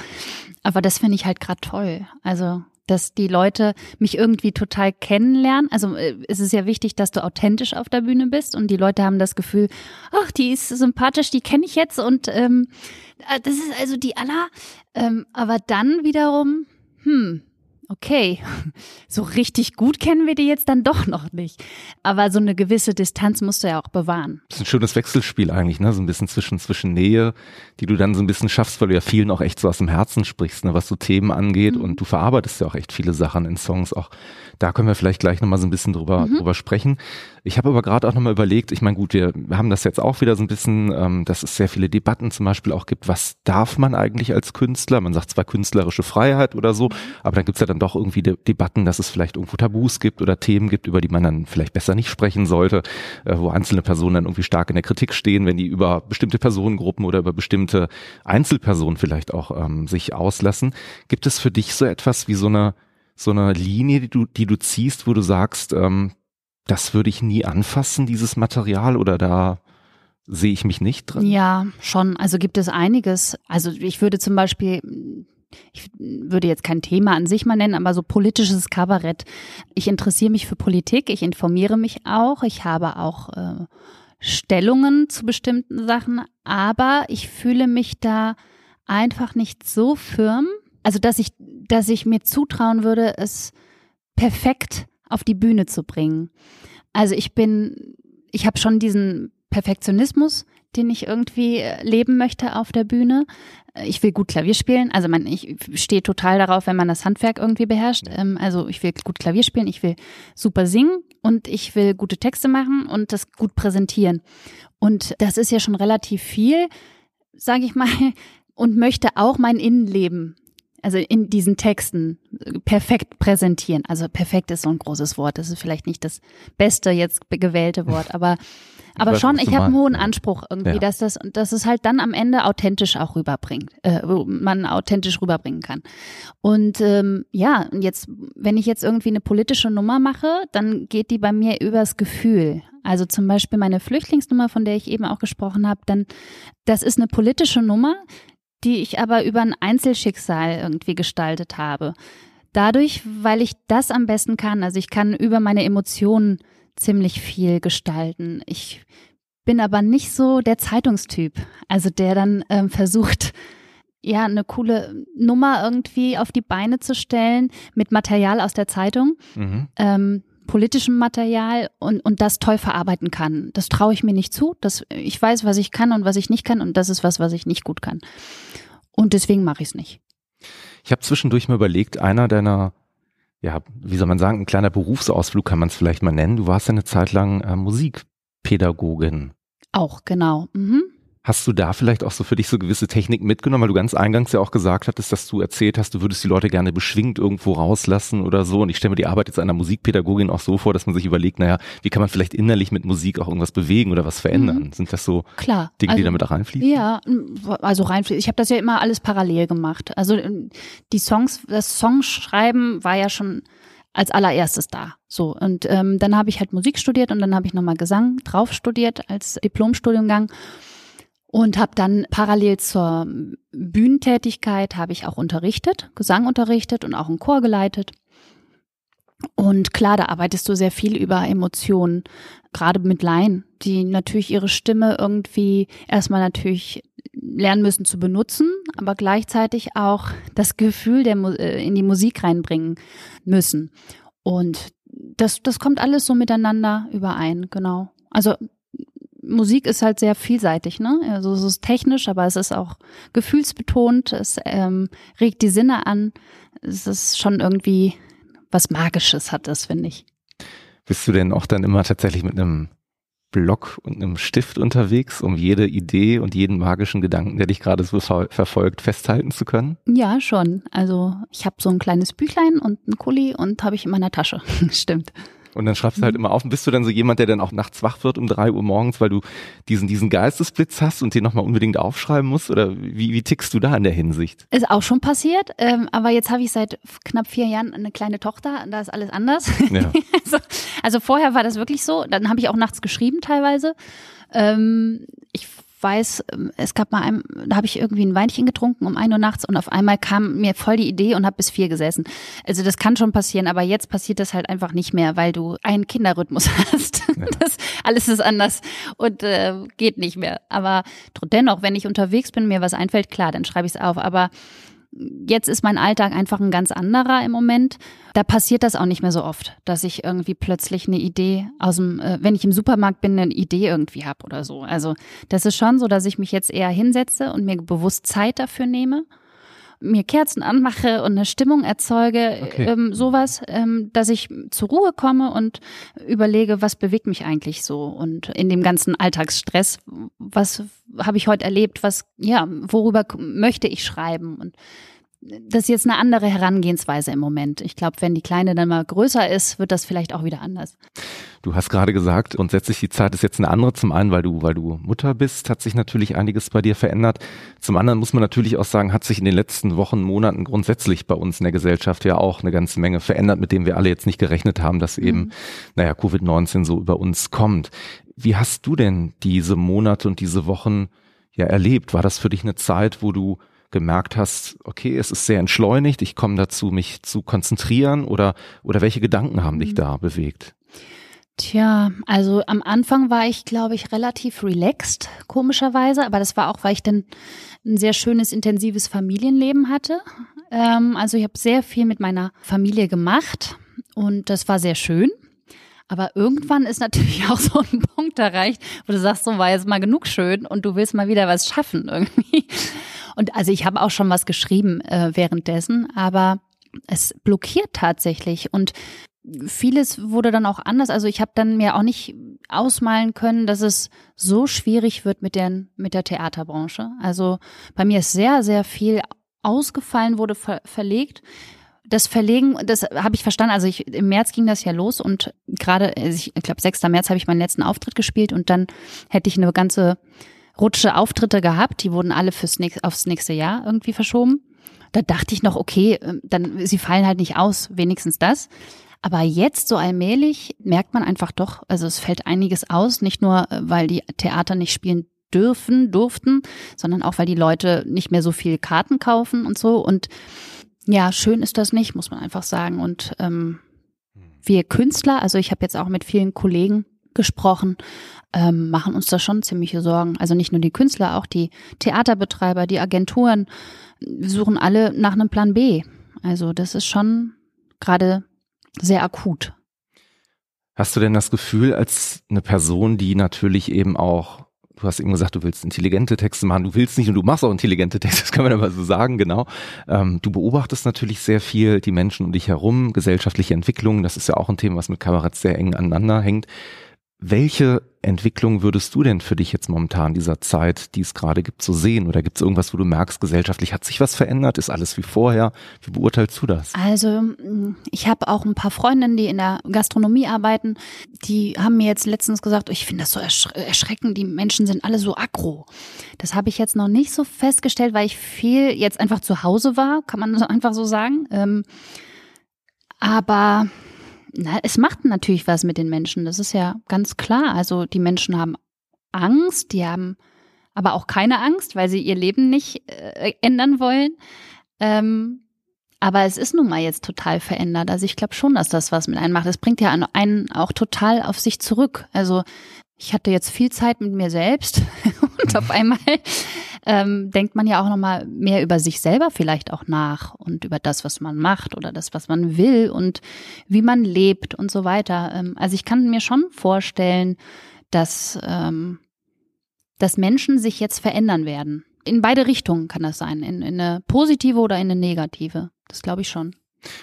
[0.62, 2.06] Aber das finde ich halt gerade toll.
[2.22, 5.70] Also dass die Leute mich irgendwie total kennenlernen.
[5.70, 8.76] Also äh, es ist ja wichtig, dass du authentisch auf der Bühne bist und die
[8.76, 9.68] Leute haben das Gefühl,
[10.10, 12.66] ach, die ist sympathisch, die kenne ich jetzt und ähm,
[13.32, 14.48] äh, das ist also die Anna.
[14.94, 16.66] Ähm, aber dann wiederum,
[17.04, 17.42] hm,
[17.90, 18.38] okay,
[19.08, 21.62] so richtig gut kennen wir die jetzt dann doch noch nicht.
[22.02, 24.40] Aber so eine gewisse Distanz musst du ja auch bewahren.
[24.48, 25.92] Das ist ein schönes Wechselspiel eigentlich, ne?
[25.92, 27.34] So ein bisschen zwischen, zwischen Nähe,
[27.80, 29.78] die du dann so ein bisschen schaffst, weil du ja vielen auch echt so aus
[29.78, 30.72] dem Herzen sprichst, ne?
[30.72, 31.74] was so Themen angeht.
[31.74, 31.82] Mhm.
[31.82, 33.92] Und du verarbeitest ja auch echt viele Sachen in Songs.
[33.92, 34.10] Auch
[34.60, 36.36] da können wir vielleicht gleich nochmal so ein bisschen drüber, mhm.
[36.36, 36.98] drüber sprechen.
[37.42, 40.20] Ich habe aber gerade auch nochmal überlegt, ich meine, gut, wir haben das jetzt auch
[40.20, 43.36] wieder so ein bisschen, ähm, dass es sehr viele Debatten zum Beispiel auch gibt, was
[43.44, 45.00] darf man eigentlich als Künstler?
[45.00, 46.90] Man sagt zwar künstlerische Freiheit oder so,
[47.22, 50.22] aber dann gibt's ja dann doch irgendwie De Debatten, dass es vielleicht irgendwo Tabus gibt
[50.22, 52.82] oder Themen gibt, über die man dann vielleicht besser nicht sprechen sollte,
[53.24, 56.38] äh, wo einzelne Personen dann irgendwie stark in der Kritik stehen, wenn die über bestimmte
[56.38, 57.88] Personengruppen oder über bestimmte
[58.24, 60.74] Einzelpersonen vielleicht auch ähm, sich auslassen.
[61.08, 62.74] Gibt es für dich so etwas wie so eine
[63.16, 66.12] so eine Linie, die du, die du ziehst, wo du sagst, ähm,
[66.66, 69.58] das würde ich nie anfassen, dieses Material, oder da
[70.26, 71.26] sehe ich mich nicht drin?
[71.26, 72.16] Ja, schon.
[72.16, 73.36] Also gibt es einiges.
[73.46, 74.80] Also ich würde zum Beispiel,
[75.72, 79.24] ich würde jetzt kein Thema an sich mal nennen, aber so politisches Kabarett.
[79.74, 83.66] Ich interessiere mich für Politik, ich informiere mich auch, ich habe auch äh,
[84.18, 88.36] Stellungen zu bestimmten Sachen, aber ich fühle mich da
[88.86, 90.46] einfach nicht so firm,
[90.82, 93.52] also dass ich, dass ich mir zutrauen würde, es
[94.16, 96.30] perfekt auf die Bühne zu bringen.
[96.92, 97.94] Also ich bin,
[98.30, 100.44] ich habe schon diesen Perfektionismus,
[100.76, 103.26] den ich irgendwie äh, leben möchte auf der Bühne.
[103.84, 104.90] Ich will gut Klavier spielen.
[104.92, 108.06] Also man, ich stehe total darauf, wenn man das Handwerk irgendwie beherrscht.
[108.08, 109.96] Ähm, also ich will gut Klavier spielen, ich will
[110.34, 114.22] super singen und ich will gute Texte machen und das gut präsentieren.
[114.78, 116.68] Und das ist ja schon relativ viel,
[117.34, 117.88] sage ich mal,
[118.54, 120.36] und möchte auch mein Innenleben
[120.82, 122.18] also in diesen Texten
[122.64, 123.82] perfekt präsentieren.
[123.86, 125.38] Also perfekt ist so ein großes Wort.
[125.38, 126.20] Das ist vielleicht nicht das
[126.58, 128.36] beste jetzt gewählte Wort, aber
[128.96, 130.78] aber schon, ich habe einen hohen Anspruch irgendwie, ja.
[130.78, 135.62] dass das dass es halt dann am Ende authentisch auch rüberbringt, äh, man authentisch rüberbringen
[135.62, 135.82] kann.
[136.40, 141.18] Und ähm, ja, jetzt wenn ich jetzt irgendwie eine politische Nummer mache, dann geht die
[141.18, 142.62] bei mir übers Gefühl.
[142.82, 146.06] Also zum Beispiel meine Flüchtlingsnummer, von der ich eben auch gesprochen habe, dann
[146.64, 147.96] das ist eine politische Nummer,
[148.64, 151.94] die ich aber über ein Einzelschicksal irgendwie gestaltet habe.
[152.52, 154.62] Dadurch, weil ich das am besten kann.
[154.62, 156.38] Also ich kann über meine Emotionen
[156.76, 158.42] ziemlich viel gestalten.
[158.46, 158.82] Ich
[159.44, 161.34] bin aber nicht so der Zeitungstyp,
[161.68, 163.32] also der dann ähm, versucht,
[164.02, 169.16] ja, eine coole Nummer irgendwie auf die Beine zu stellen mit Material aus der Zeitung.
[169.34, 169.68] Mhm.
[169.76, 173.50] Ähm, politischem Material und, und das toll verarbeiten kann.
[173.52, 174.56] Das traue ich mir nicht zu.
[174.60, 177.20] Das, ich weiß, was ich kann und was ich nicht kann und das ist was,
[177.20, 178.00] was ich nicht gut kann.
[178.90, 180.00] Und deswegen mache ich es nicht.
[180.84, 182.72] Ich habe zwischendurch mal überlegt, einer deiner,
[183.40, 186.36] ja, wie soll man sagen, ein kleiner Berufsausflug kann man es vielleicht mal nennen.
[186.36, 189.32] Du warst ja eine Zeit lang äh, Musikpädagogin.
[189.70, 190.48] Auch, genau.
[190.52, 190.82] Mhm.
[191.22, 193.92] Hast du da vielleicht auch so für dich so gewisse Techniken mitgenommen, weil du ganz
[193.92, 197.18] eingangs ja auch gesagt hattest, dass du erzählt hast, du würdest die Leute gerne beschwingt
[197.18, 198.62] irgendwo rauslassen oder so.
[198.62, 201.04] Und ich stelle mir die Arbeit jetzt einer Musikpädagogin auch so vor, dass man sich
[201.04, 204.64] überlegt, naja, wie kann man vielleicht innerlich mit Musik auch irgendwas bewegen oder was verändern?
[204.64, 204.72] Mhm.
[204.72, 205.72] Sind das so Klar.
[205.82, 206.66] Dinge, also, die damit auch reinfließen?
[206.66, 207.02] Ja,
[207.60, 208.18] also reinfließen.
[208.18, 209.96] Ich habe das ja immer alles parallel gemacht.
[209.98, 210.16] Also
[210.90, 213.42] die Songs, das Songschreiben war ja schon
[213.92, 214.94] als allererstes da.
[215.06, 218.18] So und ähm, dann habe ich halt Musik studiert und dann habe ich nochmal Gesang
[218.24, 220.30] drauf studiert als Diplomstudiumgang
[221.32, 223.06] und habe dann parallel zur
[223.52, 227.92] Bühnentätigkeit habe ich auch unterrichtet, Gesang unterrichtet und auch einen Chor geleitet.
[229.36, 232.04] Und klar, da arbeitest du sehr viel über Emotionen,
[232.52, 238.94] gerade mit Laien, die natürlich ihre Stimme irgendwie erstmal natürlich lernen müssen zu benutzen, aber
[238.94, 242.76] gleichzeitig auch das Gefühl der, äh, in die Musik reinbringen
[243.24, 243.70] müssen.
[244.22, 244.70] Und
[245.16, 247.90] das, das kommt alles so miteinander überein, genau.
[248.10, 248.34] Also
[249.30, 251.00] Musik ist halt sehr vielseitig, ne?
[251.10, 252.76] Also es ist technisch, aber es ist auch
[253.12, 254.88] gefühlsbetont, es ähm,
[255.20, 256.12] regt die Sinne an.
[256.62, 257.94] Es ist schon irgendwie
[258.50, 260.04] was Magisches hat das, finde ich.
[260.86, 262.68] Bist du denn auch dann immer tatsächlich mit einem
[263.30, 267.84] Block und einem Stift unterwegs, um jede Idee und jeden magischen Gedanken, der dich gerade
[267.84, 269.76] so verfolgt, festhalten zu können?
[269.86, 270.64] Ja, schon.
[270.72, 274.10] Also ich habe so ein kleines Büchlein und ein Kuli und habe ich in meiner
[274.10, 274.42] Tasche.
[274.70, 275.12] Stimmt.
[275.54, 276.20] Und dann schreibst du halt mhm.
[276.20, 276.44] immer auf.
[276.44, 278.62] Und bist du dann so jemand, der dann auch nachts wach wird um drei Uhr
[278.62, 279.20] morgens, weil du
[279.68, 282.50] diesen, diesen Geistesblitz hast und den nochmal unbedingt aufschreiben musst?
[282.50, 284.46] Oder wie, wie tickst du da in der Hinsicht?
[284.50, 285.50] Ist auch schon passiert.
[285.58, 288.64] Ähm, aber jetzt habe ich seit knapp vier Jahren eine kleine Tochter.
[288.68, 289.50] Da ist alles anders.
[289.70, 289.92] Ja.
[290.24, 290.38] also,
[290.82, 292.04] also vorher war das wirklich so.
[292.08, 293.74] Dann habe ich auch nachts geschrieben teilweise.
[294.32, 295.46] Ähm, ich
[295.82, 299.12] weiß, ähm, es gab mal ein, da habe ich irgendwie ein Weinchen getrunken um ein
[299.12, 302.04] Uhr nachts und auf einmal kam mir voll die Idee und habe bis vier gesessen.
[302.46, 305.56] Also das kann schon passieren, aber jetzt passiert das halt einfach nicht mehr, weil du
[305.62, 307.02] einen Kinderrhythmus hast.
[307.16, 307.26] Ja.
[307.38, 308.60] Das, alles ist anders
[308.96, 310.40] und äh, geht nicht mehr.
[310.48, 310.84] Aber
[311.24, 313.98] dennoch, wenn ich unterwegs bin, mir was einfällt, klar, dann schreibe ich es auf.
[313.98, 314.30] Aber
[314.92, 317.78] Jetzt ist mein Alltag einfach ein ganz anderer im Moment.
[318.12, 321.76] Da passiert das auch nicht mehr so oft, dass ich irgendwie plötzlich eine Idee aus
[321.76, 324.62] dem, äh, wenn ich im Supermarkt bin, eine Idee irgendwie habe oder so.
[324.62, 324.94] Also
[325.28, 328.66] das ist schon so, dass ich mich jetzt eher hinsetze und mir bewusst Zeit dafür
[328.66, 329.04] nehme
[329.80, 332.66] mir Kerzen anmache und eine Stimmung erzeuge, okay.
[332.66, 335.60] ähm, sowas, ähm, dass ich zur Ruhe komme und
[336.06, 337.84] überlege, was bewegt mich eigentlich so?
[337.84, 339.78] Und in dem ganzen Alltagsstress,
[340.18, 340.62] was
[340.98, 344.36] habe ich heute erlebt, was, ja, worüber möchte ich schreiben?
[344.36, 344.54] Und
[345.22, 347.60] das ist jetzt eine andere Herangehensweise im Moment.
[347.60, 350.78] Ich glaube, wenn die Kleine dann mal größer ist, wird das vielleicht auch wieder anders.
[351.42, 353.74] Du hast gerade gesagt, grundsätzlich die Zeit ist jetzt eine andere.
[353.74, 357.18] Zum einen, weil du, weil du Mutter bist, hat sich natürlich einiges bei dir verändert.
[357.60, 361.06] Zum anderen muss man natürlich auch sagen, hat sich in den letzten Wochen, Monaten grundsätzlich
[361.06, 363.90] bei uns in der Gesellschaft ja auch eine ganze Menge verändert, mit dem wir alle
[363.90, 365.32] jetzt nicht gerechnet haben, dass eben, mhm.
[365.76, 367.70] naja, Covid-19 so über uns kommt.
[368.16, 370.88] Wie hast du denn diese Monate und diese Wochen
[371.32, 371.92] ja erlebt?
[371.92, 373.38] War das für dich eine Zeit, wo du
[373.70, 378.80] gemerkt hast, okay, es ist sehr entschleunigt, ich komme dazu, mich zu konzentrieren oder, oder
[378.80, 379.76] welche Gedanken haben dich mhm.
[379.76, 380.54] da bewegt?
[381.36, 386.62] Tja, also am Anfang war ich, glaube ich, relativ relaxed, komischerweise, aber das war auch,
[386.62, 387.04] weil ich dann
[387.64, 390.00] ein sehr schönes, intensives Familienleben hatte.
[390.50, 393.56] Ähm, also ich habe sehr viel mit meiner Familie gemacht
[393.94, 395.10] und das war sehr schön.
[395.88, 399.66] Aber irgendwann ist natürlich auch so ein Punkt erreicht, wo du sagst, so war jetzt
[399.66, 402.46] mal genug schön und du willst mal wieder was schaffen irgendwie.
[403.16, 406.40] Und also ich habe auch schon was geschrieben äh, währenddessen, aber
[406.86, 408.72] es blockiert tatsächlich und
[409.46, 410.90] vieles wurde dann auch anders.
[410.90, 412.14] Also ich habe dann mir auch nicht
[412.48, 416.90] ausmalen können, dass es so schwierig wird mit der, mit der Theaterbranche.
[417.00, 417.38] Also
[417.74, 419.02] bei mir ist sehr, sehr viel
[419.42, 421.22] ausgefallen, wurde ver verlegt.
[421.84, 423.52] Das Verlegen, das habe ich verstanden.
[423.52, 426.82] Also ich, im März ging das ja los und gerade, also ich glaube, 6.
[426.84, 428.68] März habe ich meinen letzten Auftritt gespielt und dann
[429.08, 429.98] hätte ich eine ganze
[430.60, 434.42] Rutsche Auftritte gehabt, die wurden alle fürs nächste, aufs nächste Jahr irgendwie verschoben.
[434.92, 438.48] Da dachte ich noch, okay, ähm, dann sie fallen halt nicht aus, wenigstens das.
[439.02, 443.50] Aber jetzt so allmählich merkt man einfach doch, also es fällt einiges aus, nicht nur
[443.50, 446.42] äh, weil die Theater nicht spielen dürfen, durften,
[446.76, 449.78] sondern auch weil die Leute nicht mehr so viel Karten kaufen und so.
[449.78, 450.08] Und
[450.86, 452.80] ja, schön ist das nicht, muss man einfach sagen.
[452.80, 453.60] Und ähm,
[454.42, 457.76] wir Künstler, also ich habe jetzt auch mit vielen Kollegen gesprochen,
[458.32, 460.16] ähm, machen uns da schon ziemliche Sorgen.
[460.18, 463.46] Also nicht nur die Künstler, auch die Theaterbetreiber, die Agenturen
[464.20, 465.82] suchen alle nach einem Plan B.
[466.22, 467.32] Also das ist schon
[467.80, 468.24] gerade
[468.80, 469.52] sehr akut.
[470.76, 474.46] Hast du denn das Gefühl, als eine Person, die natürlich eben auch,
[474.76, 477.44] du hast eben gesagt, du willst intelligente Texte machen, du willst nicht und du machst
[477.44, 479.46] auch intelligente Texte, das kann man aber so sagen, genau.
[479.88, 484.28] Ähm, du beobachtest natürlich sehr viel die Menschen um dich herum, gesellschaftliche Entwicklungen, das ist
[484.28, 486.46] ja auch ein Thema, was mit Kabarett sehr eng aneinander hängt.
[487.22, 491.60] Welche Entwicklung würdest du denn für dich jetzt momentan dieser Zeit, die es gerade gibt,
[491.60, 492.06] so sehen?
[492.06, 494.56] Oder gibt es irgendwas, wo du merkst, gesellschaftlich hat sich was verändert?
[494.56, 495.52] Ist alles wie vorher?
[495.82, 496.72] Wie beurteilst du das?
[496.74, 497.22] Also
[497.90, 500.76] ich habe auch ein paar Freundinnen, die in der Gastronomie arbeiten.
[501.24, 504.82] Die haben mir jetzt letztens gesagt, ich finde das so ersch erschreckend, die Menschen sind
[504.82, 505.66] alle so aggro.
[506.16, 509.76] Das habe ich jetzt noch nicht so festgestellt, weil ich viel jetzt einfach zu Hause
[509.76, 511.28] war, kann man einfach so sagen.
[511.30, 511.64] Ähm,
[512.98, 513.66] aber
[514.34, 517.54] na, es macht natürlich was mit den Menschen, das ist ja ganz klar.
[517.54, 518.56] Also die Menschen haben
[519.12, 520.16] Angst, die haben
[520.74, 524.16] aber auch keine Angst, weil sie ihr Leben nicht äh, ändern wollen.
[524.78, 525.42] Ähm,
[526.00, 527.90] aber es ist nun mal jetzt total verändert.
[527.90, 529.46] Also ich glaube schon, dass das was mit einem macht.
[529.46, 532.06] Es bringt ja einen auch total auf sich zurück.
[532.12, 532.42] Also
[532.96, 534.82] ich hatte jetzt viel Zeit mit mir selbst
[535.42, 535.98] und auf einmal
[536.86, 540.78] ähm, denkt man ja auch nochmal mehr über sich selber vielleicht auch nach und über
[540.78, 543.20] das, was man macht oder das, was man will und
[543.68, 545.32] wie man lebt und so weiter.
[545.34, 547.36] Ähm, also ich kann mir schon vorstellen,
[547.90, 548.98] dass, ähm,
[549.98, 551.84] dass Menschen sich jetzt verändern werden.
[552.04, 555.70] In beide Richtungen kann das sein, in, in eine positive oder in eine negative.
[555.88, 556.56] Das glaube ich schon.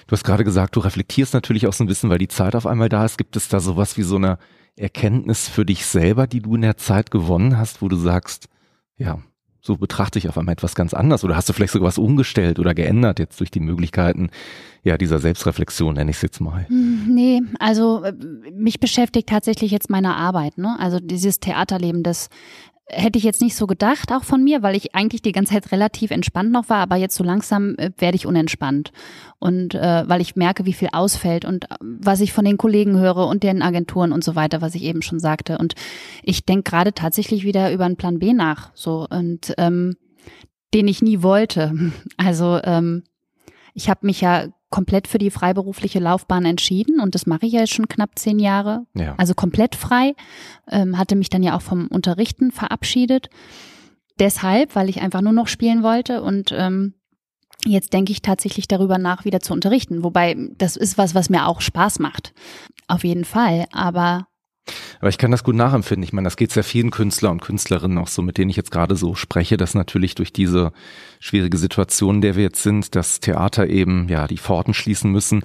[0.08, 2.66] Du hast gerade gesagt, du reflektierst natürlich auch so ein bisschen, weil die Zeit auf
[2.66, 3.18] einmal da ist.
[3.18, 4.40] Gibt es da sowas wie so eine
[4.76, 8.48] Erkenntnis für dich selber, die du in der Zeit gewonnen hast, wo du sagst,
[8.98, 9.19] ja,
[9.68, 12.58] so betrachte ich auf einmal etwas ganz anders oder hast du vielleicht sogar was umgestellt
[12.58, 14.32] oder geändert jetzt durch die Möglichkeiten
[14.84, 16.65] ja dieser Selbstreflexion, nenne ich es jetzt mal?
[16.70, 18.13] Hm, nee, also äh,
[18.52, 20.78] mich beschäftigt tatsächlich jetzt meine Arbeit, ne?
[20.80, 22.30] Also dieses Theaterleben, das
[22.90, 25.71] hätte ich jetzt nicht so gedacht, auch von mir, weil ich eigentlich die ganze Zeit
[25.71, 28.92] relativ entspannt noch war, aber jetzt so langsam äh, werde ich unentspannt.
[29.40, 32.98] Und äh, weil ich merke, wie viel ausfällt und äh, was ich von den Kollegen
[32.98, 35.58] höre und den Agenturen und so weiter, was ich eben schon sagte.
[35.58, 35.75] Und
[36.23, 39.98] ich denke gerade tatsächlich wieder über einen Plan B nach, so und ähm,
[40.73, 41.73] den ich nie wollte.
[42.17, 43.04] Also ähm,
[43.73, 47.62] ich habe mich ja komplett für die freiberufliche Laufbahn entschieden und das mache ich ja
[47.62, 48.86] jetzt schon knapp zehn Jahre.
[48.94, 49.15] Ja.
[49.18, 50.13] Also komplett frei.
[50.70, 53.30] Ähm, hatte mich dann ja auch vom Unterrichten verabschiedet.
[54.20, 56.96] Deshalb, weil ich einfach nur noch spielen wollte und ähm,
[57.65, 60.04] jetzt denke ich tatsächlich darüber nach, wieder zu unterrichten.
[60.04, 62.34] Wobei das ist was, was mir auch Spaß macht.
[62.88, 63.65] Auf jeden Fall.
[63.72, 64.28] Aber
[65.00, 66.04] aber ich kann das gut nachempfinden.
[66.04, 68.72] Ich meine, das geht sehr vielen Künstler und Künstlerinnen auch so, mit denen ich jetzt
[68.72, 70.72] gerade so spreche, dass natürlich durch diese
[71.20, 75.44] schwierige Situation, in der wir jetzt sind, das Theater eben ja die Pforten schließen müssen,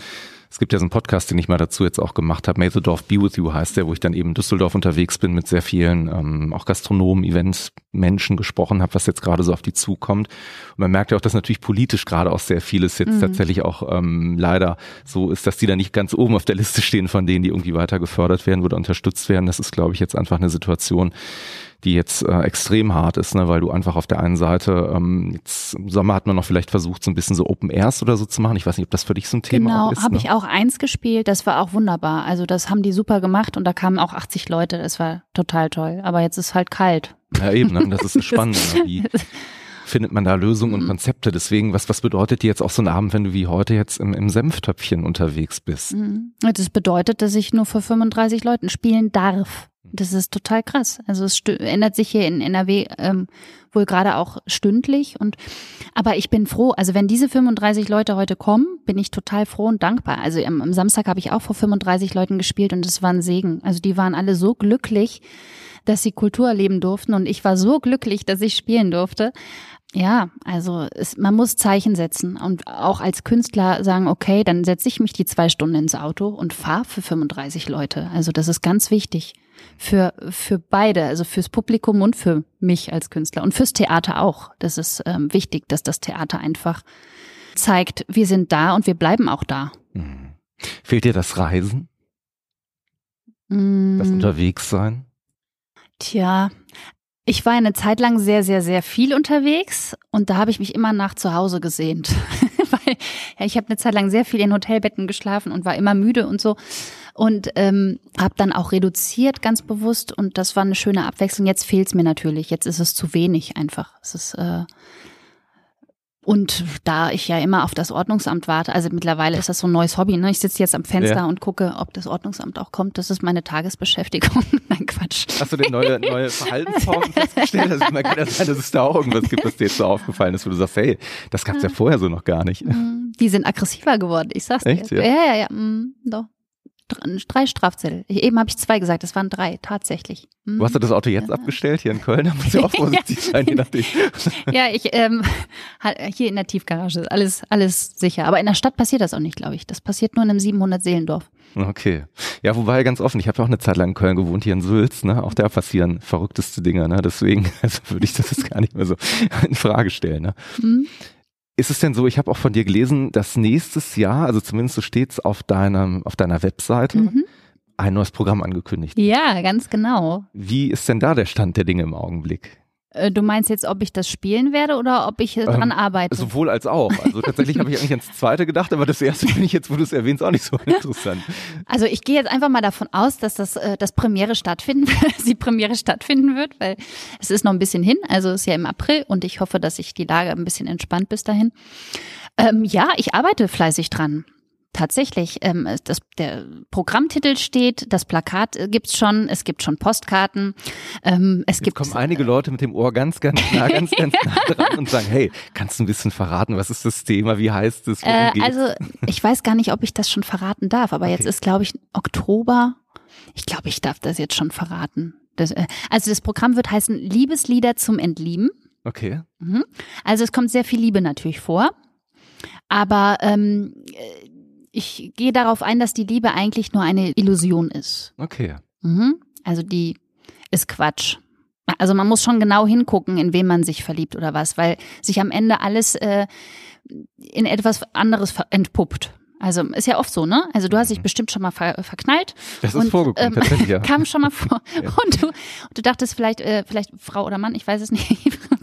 [0.53, 2.69] es gibt ja so einen Podcast, den ich mal dazu jetzt auch gemacht habe, May
[2.69, 5.33] the Dorf Be With You heißt der, wo ich dann eben in Düsseldorf unterwegs bin
[5.33, 9.63] mit sehr vielen ähm, auch Gastronomen, Events, Menschen gesprochen habe, was jetzt gerade so auf
[9.63, 10.29] die zukommt.
[10.73, 13.21] Und man merkt ja auch, dass natürlich politisch gerade auch sehr vieles jetzt mhm.
[13.21, 14.77] tatsächlich auch ähm, leider
[15.07, 17.49] so ist, dass die da nicht ganz oben auf der Liste stehen von denen, die
[17.49, 19.47] irgendwie weiter gefördert werden oder unterstützt werden.
[19.47, 21.15] Das ist, glaube ich, jetzt einfach eine Situation,
[21.85, 25.31] die jetzt äh, extrem hart ist, ne, weil du einfach auf der einen Seite, ähm,
[25.33, 28.17] jetzt im Sommer hat man noch vielleicht versucht, so ein bisschen so Open Airs oder
[28.17, 28.57] so zu machen.
[28.57, 29.97] Ich weiß nicht, ob das für dich so ein Thema genau, ist.
[29.97, 30.21] Genau, habe ne?
[30.21, 32.25] ich auch eins gespielt, das war auch wunderbar.
[32.25, 35.71] Also das haben die super gemacht und da kamen auch 80 Leute, das war total
[35.71, 36.01] toll.
[36.05, 37.17] Aber jetzt ist halt kalt.
[37.39, 37.89] Ja eben, ne?
[37.89, 38.59] das ist das Spannende.
[38.75, 38.83] Ne?
[38.85, 39.05] Wie
[39.85, 40.89] findet man da Lösungen und mhm.
[40.89, 41.33] Konzepte?
[41.33, 43.99] Deswegen, was, was bedeutet dir jetzt auch so ein Abend, wenn du wie heute jetzt
[43.99, 45.95] im, im Senftöpfchen unterwegs bist?
[45.95, 46.33] Mhm.
[46.41, 49.69] Das bedeutet, dass ich nur für 35 Leuten spielen darf.
[49.85, 51.01] Das ist total krass.
[51.07, 53.27] Also es ändert sich hier in NRW ähm,
[53.73, 55.21] wohl gerade auch stündlich.
[55.21, 55.37] Und
[55.95, 56.71] aber ich bin froh.
[56.71, 60.19] Also wenn diese 35 Leute heute kommen, bin ich total froh und dankbar.
[60.19, 63.23] Also am, am Samstag habe ich auch vor 35 Leuten gespielt und es war ein
[63.23, 63.61] Segen.
[63.65, 65.21] Also die waren alle so glücklich,
[65.85, 69.33] dass sie Kultur erleben durften und ich war so glücklich, dass ich spielen durfte.
[69.95, 74.89] Ja, also es, man muss Zeichen setzen und auch als Künstler sagen, okay, dann setze
[74.89, 78.09] ich mich die zwei Stunden ins Auto und fahre für 35 Leute.
[78.15, 79.35] Also das ist ganz wichtig
[79.77, 84.51] für, für beide, also fürs Publikum und für mich als Künstler und fürs Theater auch.
[84.59, 86.83] Das ist ähm, wichtig, dass das Theater einfach
[87.55, 89.73] zeigt, wir sind da und wir bleiben auch da.
[89.93, 90.33] Mhm.
[90.85, 91.89] Fehlt dir das Reisen?
[93.49, 93.99] Mhm.
[93.99, 95.05] Das Unterwegssein?
[95.99, 96.51] Tja,
[97.25, 100.75] ich war eine Zeit lang sehr, sehr, sehr viel unterwegs und da habe ich mich
[100.75, 102.11] immer nach zu Hause gesehnt.
[102.71, 102.97] Weil
[103.39, 106.27] ja, ich habe eine Zeit lang sehr viel in Hotelbetten geschlafen und war immer müde
[106.27, 106.57] und so.
[107.15, 110.17] Und ähm, habe dann auch reduziert, ganz bewusst.
[110.17, 111.47] Und das war eine schöne Abwechslung.
[111.47, 112.49] Jetzt fehlt es mir natürlich.
[112.51, 113.93] Jetzt ist es zu wenig einfach.
[114.01, 114.65] Es ist äh,
[116.25, 119.73] und da ich ja immer auf das Ordnungsamt warte, also mittlerweile ist das so ein
[119.73, 120.31] neues Hobby, ne?
[120.31, 121.25] Ich sitze jetzt am Fenster ja.
[121.27, 122.97] und gucke, ob das Ordnungsamt auch kommt.
[122.97, 124.45] Das ist meine Tagesbeschäftigung.
[124.69, 125.27] Nein, Quatsch.
[125.41, 127.73] Hast du denn neue, neue Verhaltensformen festgestellt?
[127.73, 129.85] Also man kann ja sein, dass es da auch irgendwas gibt, was dir jetzt so
[129.85, 130.97] aufgefallen ist, wo du sagst, hey,
[131.31, 132.65] das gab's ja, ja vorher so noch gar nicht.
[132.65, 133.13] Mhm.
[133.19, 134.93] Die sind aggressiver geworden, ich sag's Echt?
[134.93, 135.05] dir.
[135.05, 135.47] Ja, ja, ja, ja.
[135.51, 136.27] Mhm, doch
[137.29, 138.05] drei Strafzettel.
[138.09, 140.29] Eben habe ich zwei gesagt, es waren drei, tatsächlich.
[140.45, 140.59] Mhm.
[140.59, 141.35] Du hast das Auto jetzt ja.
[141.35, 143.85] abgestellt hier in Köln, da muss ja auch vorsichtig sein, je nachdem.
[144.53, 145.23] ja, ich ähm,
[146.15, 148.27] hier in der Tiefgarage, alles, alles sicher.
[148.27, 149.67] Aber in der Stadt passiert das auch nicht, glaube ich.
[149.67, 151.31] Das passiert nur in einem 700-Seelendorf.
[151.55, 152.05] Okay.
[152.43, 154.55] Ja, wobei ganz offen, ich habe ja auch eine Zeit lang in Köln gewohnt, hier
[154.55, 155.23] in Sülz, ne?
[155.23, 157.01] Auch da passieren verrückteste Dinge, ne?
[157.03, 158.97] Deswegen also würde ich das jetzt gar nicht mehr so
[159.47, 160.23] in Frage stellen.
[160.23, 160.35] Ne?
[160.61, 160.87] Mhm.
[161.57, 164.77] Ist es denn so, ich habe auch von dir gelesen, dass nächstes Jahr, also zumindest
[164.77, 167.25] so steht es auf, deinem, auf deiner Webseite, mhm.
[167.77, 168.99] ein neues Programm angekündigt.
[168.99, 170.25] Ja, ganz genau.
[170.33, 172.62] Wie ist denn da der Stand der Dinge im Augenblick?
[172.95, 176.15] Äh, du meinst jetzt, ob ich das spielen werde oder ob ich dran ähm, arbeite?
[176.15, 176.93] Sowohl als auch.
[177.05, 179.77] Also tatsächlich habe ich eigentlich ans zweite gedacht, aber das erste finde ich jetzt, wo
[179.77, 181.23] du es erwähnst, auch nicht so interessant.
[181.67, 184.91] Also ich gehe jetzt einfach mal davon aus, dass das, äh, das Premiere stattfinden,
[185.27, 186.77] die Premiere stattfinden wird, weil
[187.21, 187.97] es ist noch ein bisschen hin.
[188.09, 190.67] Also es ist ja im April und ich hoffe, dass sich die Lage ein bisschen
[190.67, 191.53] entspannt bis dahin.
[192.37, 194.25] Ähm, ja, ich arbeite fleißig dran.
[194.75, 200.55] Tatsächlich, ähm, das, der Programmtitel steht, das Plakat äh, gibt's schon, es gibt schon Postkarten.
[201.03, 204.15] Ähm, es Jetzt gibt kommen einige Leute mit dem Ohr ganz, ganz nah, ganz, ganz
[204.25, 207.51] nah dran und sagen, hey, kannst du ein bisschen verraten, was ist das Thema, wie
[207.51, 208.03] heißt es?
[208.03, 208.73] Äh, also
[209.07, 211.17] ich weiß gar nicht, ob ich das schon verraten darf, aber okay.
[211.17, 212.77] jetzt ist, glaube ich, Oktober.
[213.35, 215.15] Ich glaube, ich darf das jetzt schon verraten.
[215.37, 218.49] Das, äh, also das Programm wird heißen Liebeslieder zum Entlieben.
[218.85, 219.21] Okay.
[219.39, 219.65] Mhm.
[220.03, 221.71] Also es kommt sehr viel Liebe natürlich vor.
[222.69, 223.75] Aber ähm,
[224.73, 228.15] ich gehe darauf ein, dass die Liebe eigentlich nur eine Illusion ist.
[228.17, 228.57] Okay.
[228.81, 229.21] Mhm.
[229.45, 229.97] Also die
[230.51, 231.19] ist Quatsch.
[231.79, 235.21] Also man muss schon genau hingucken, in wen man sich verliebt oder was, weil sich
[235.21, 236.27] am Ende alles äh,
[237.19, 239.13] in etwas anderes entpuppt.
[239.39, 240.49] Also ist ja oft so, ne?
[240.53, 241.03] Also du hast dich mhm.
[241.03, 242.35] bestimmt schon mal ver verknallt.
[242.63, 243.79] Das ist vorgekommen, ähm, tatsächlich, ja.
[243.81, 244.63] Kam schon mal vor.
[244.75, 244.89] ja.
[245.05, 245.35] und, du, und
[245.75, 248.17] du dachtest vielleicht, äh, vielleicht Frau oder Mann, ich weiß es nicht.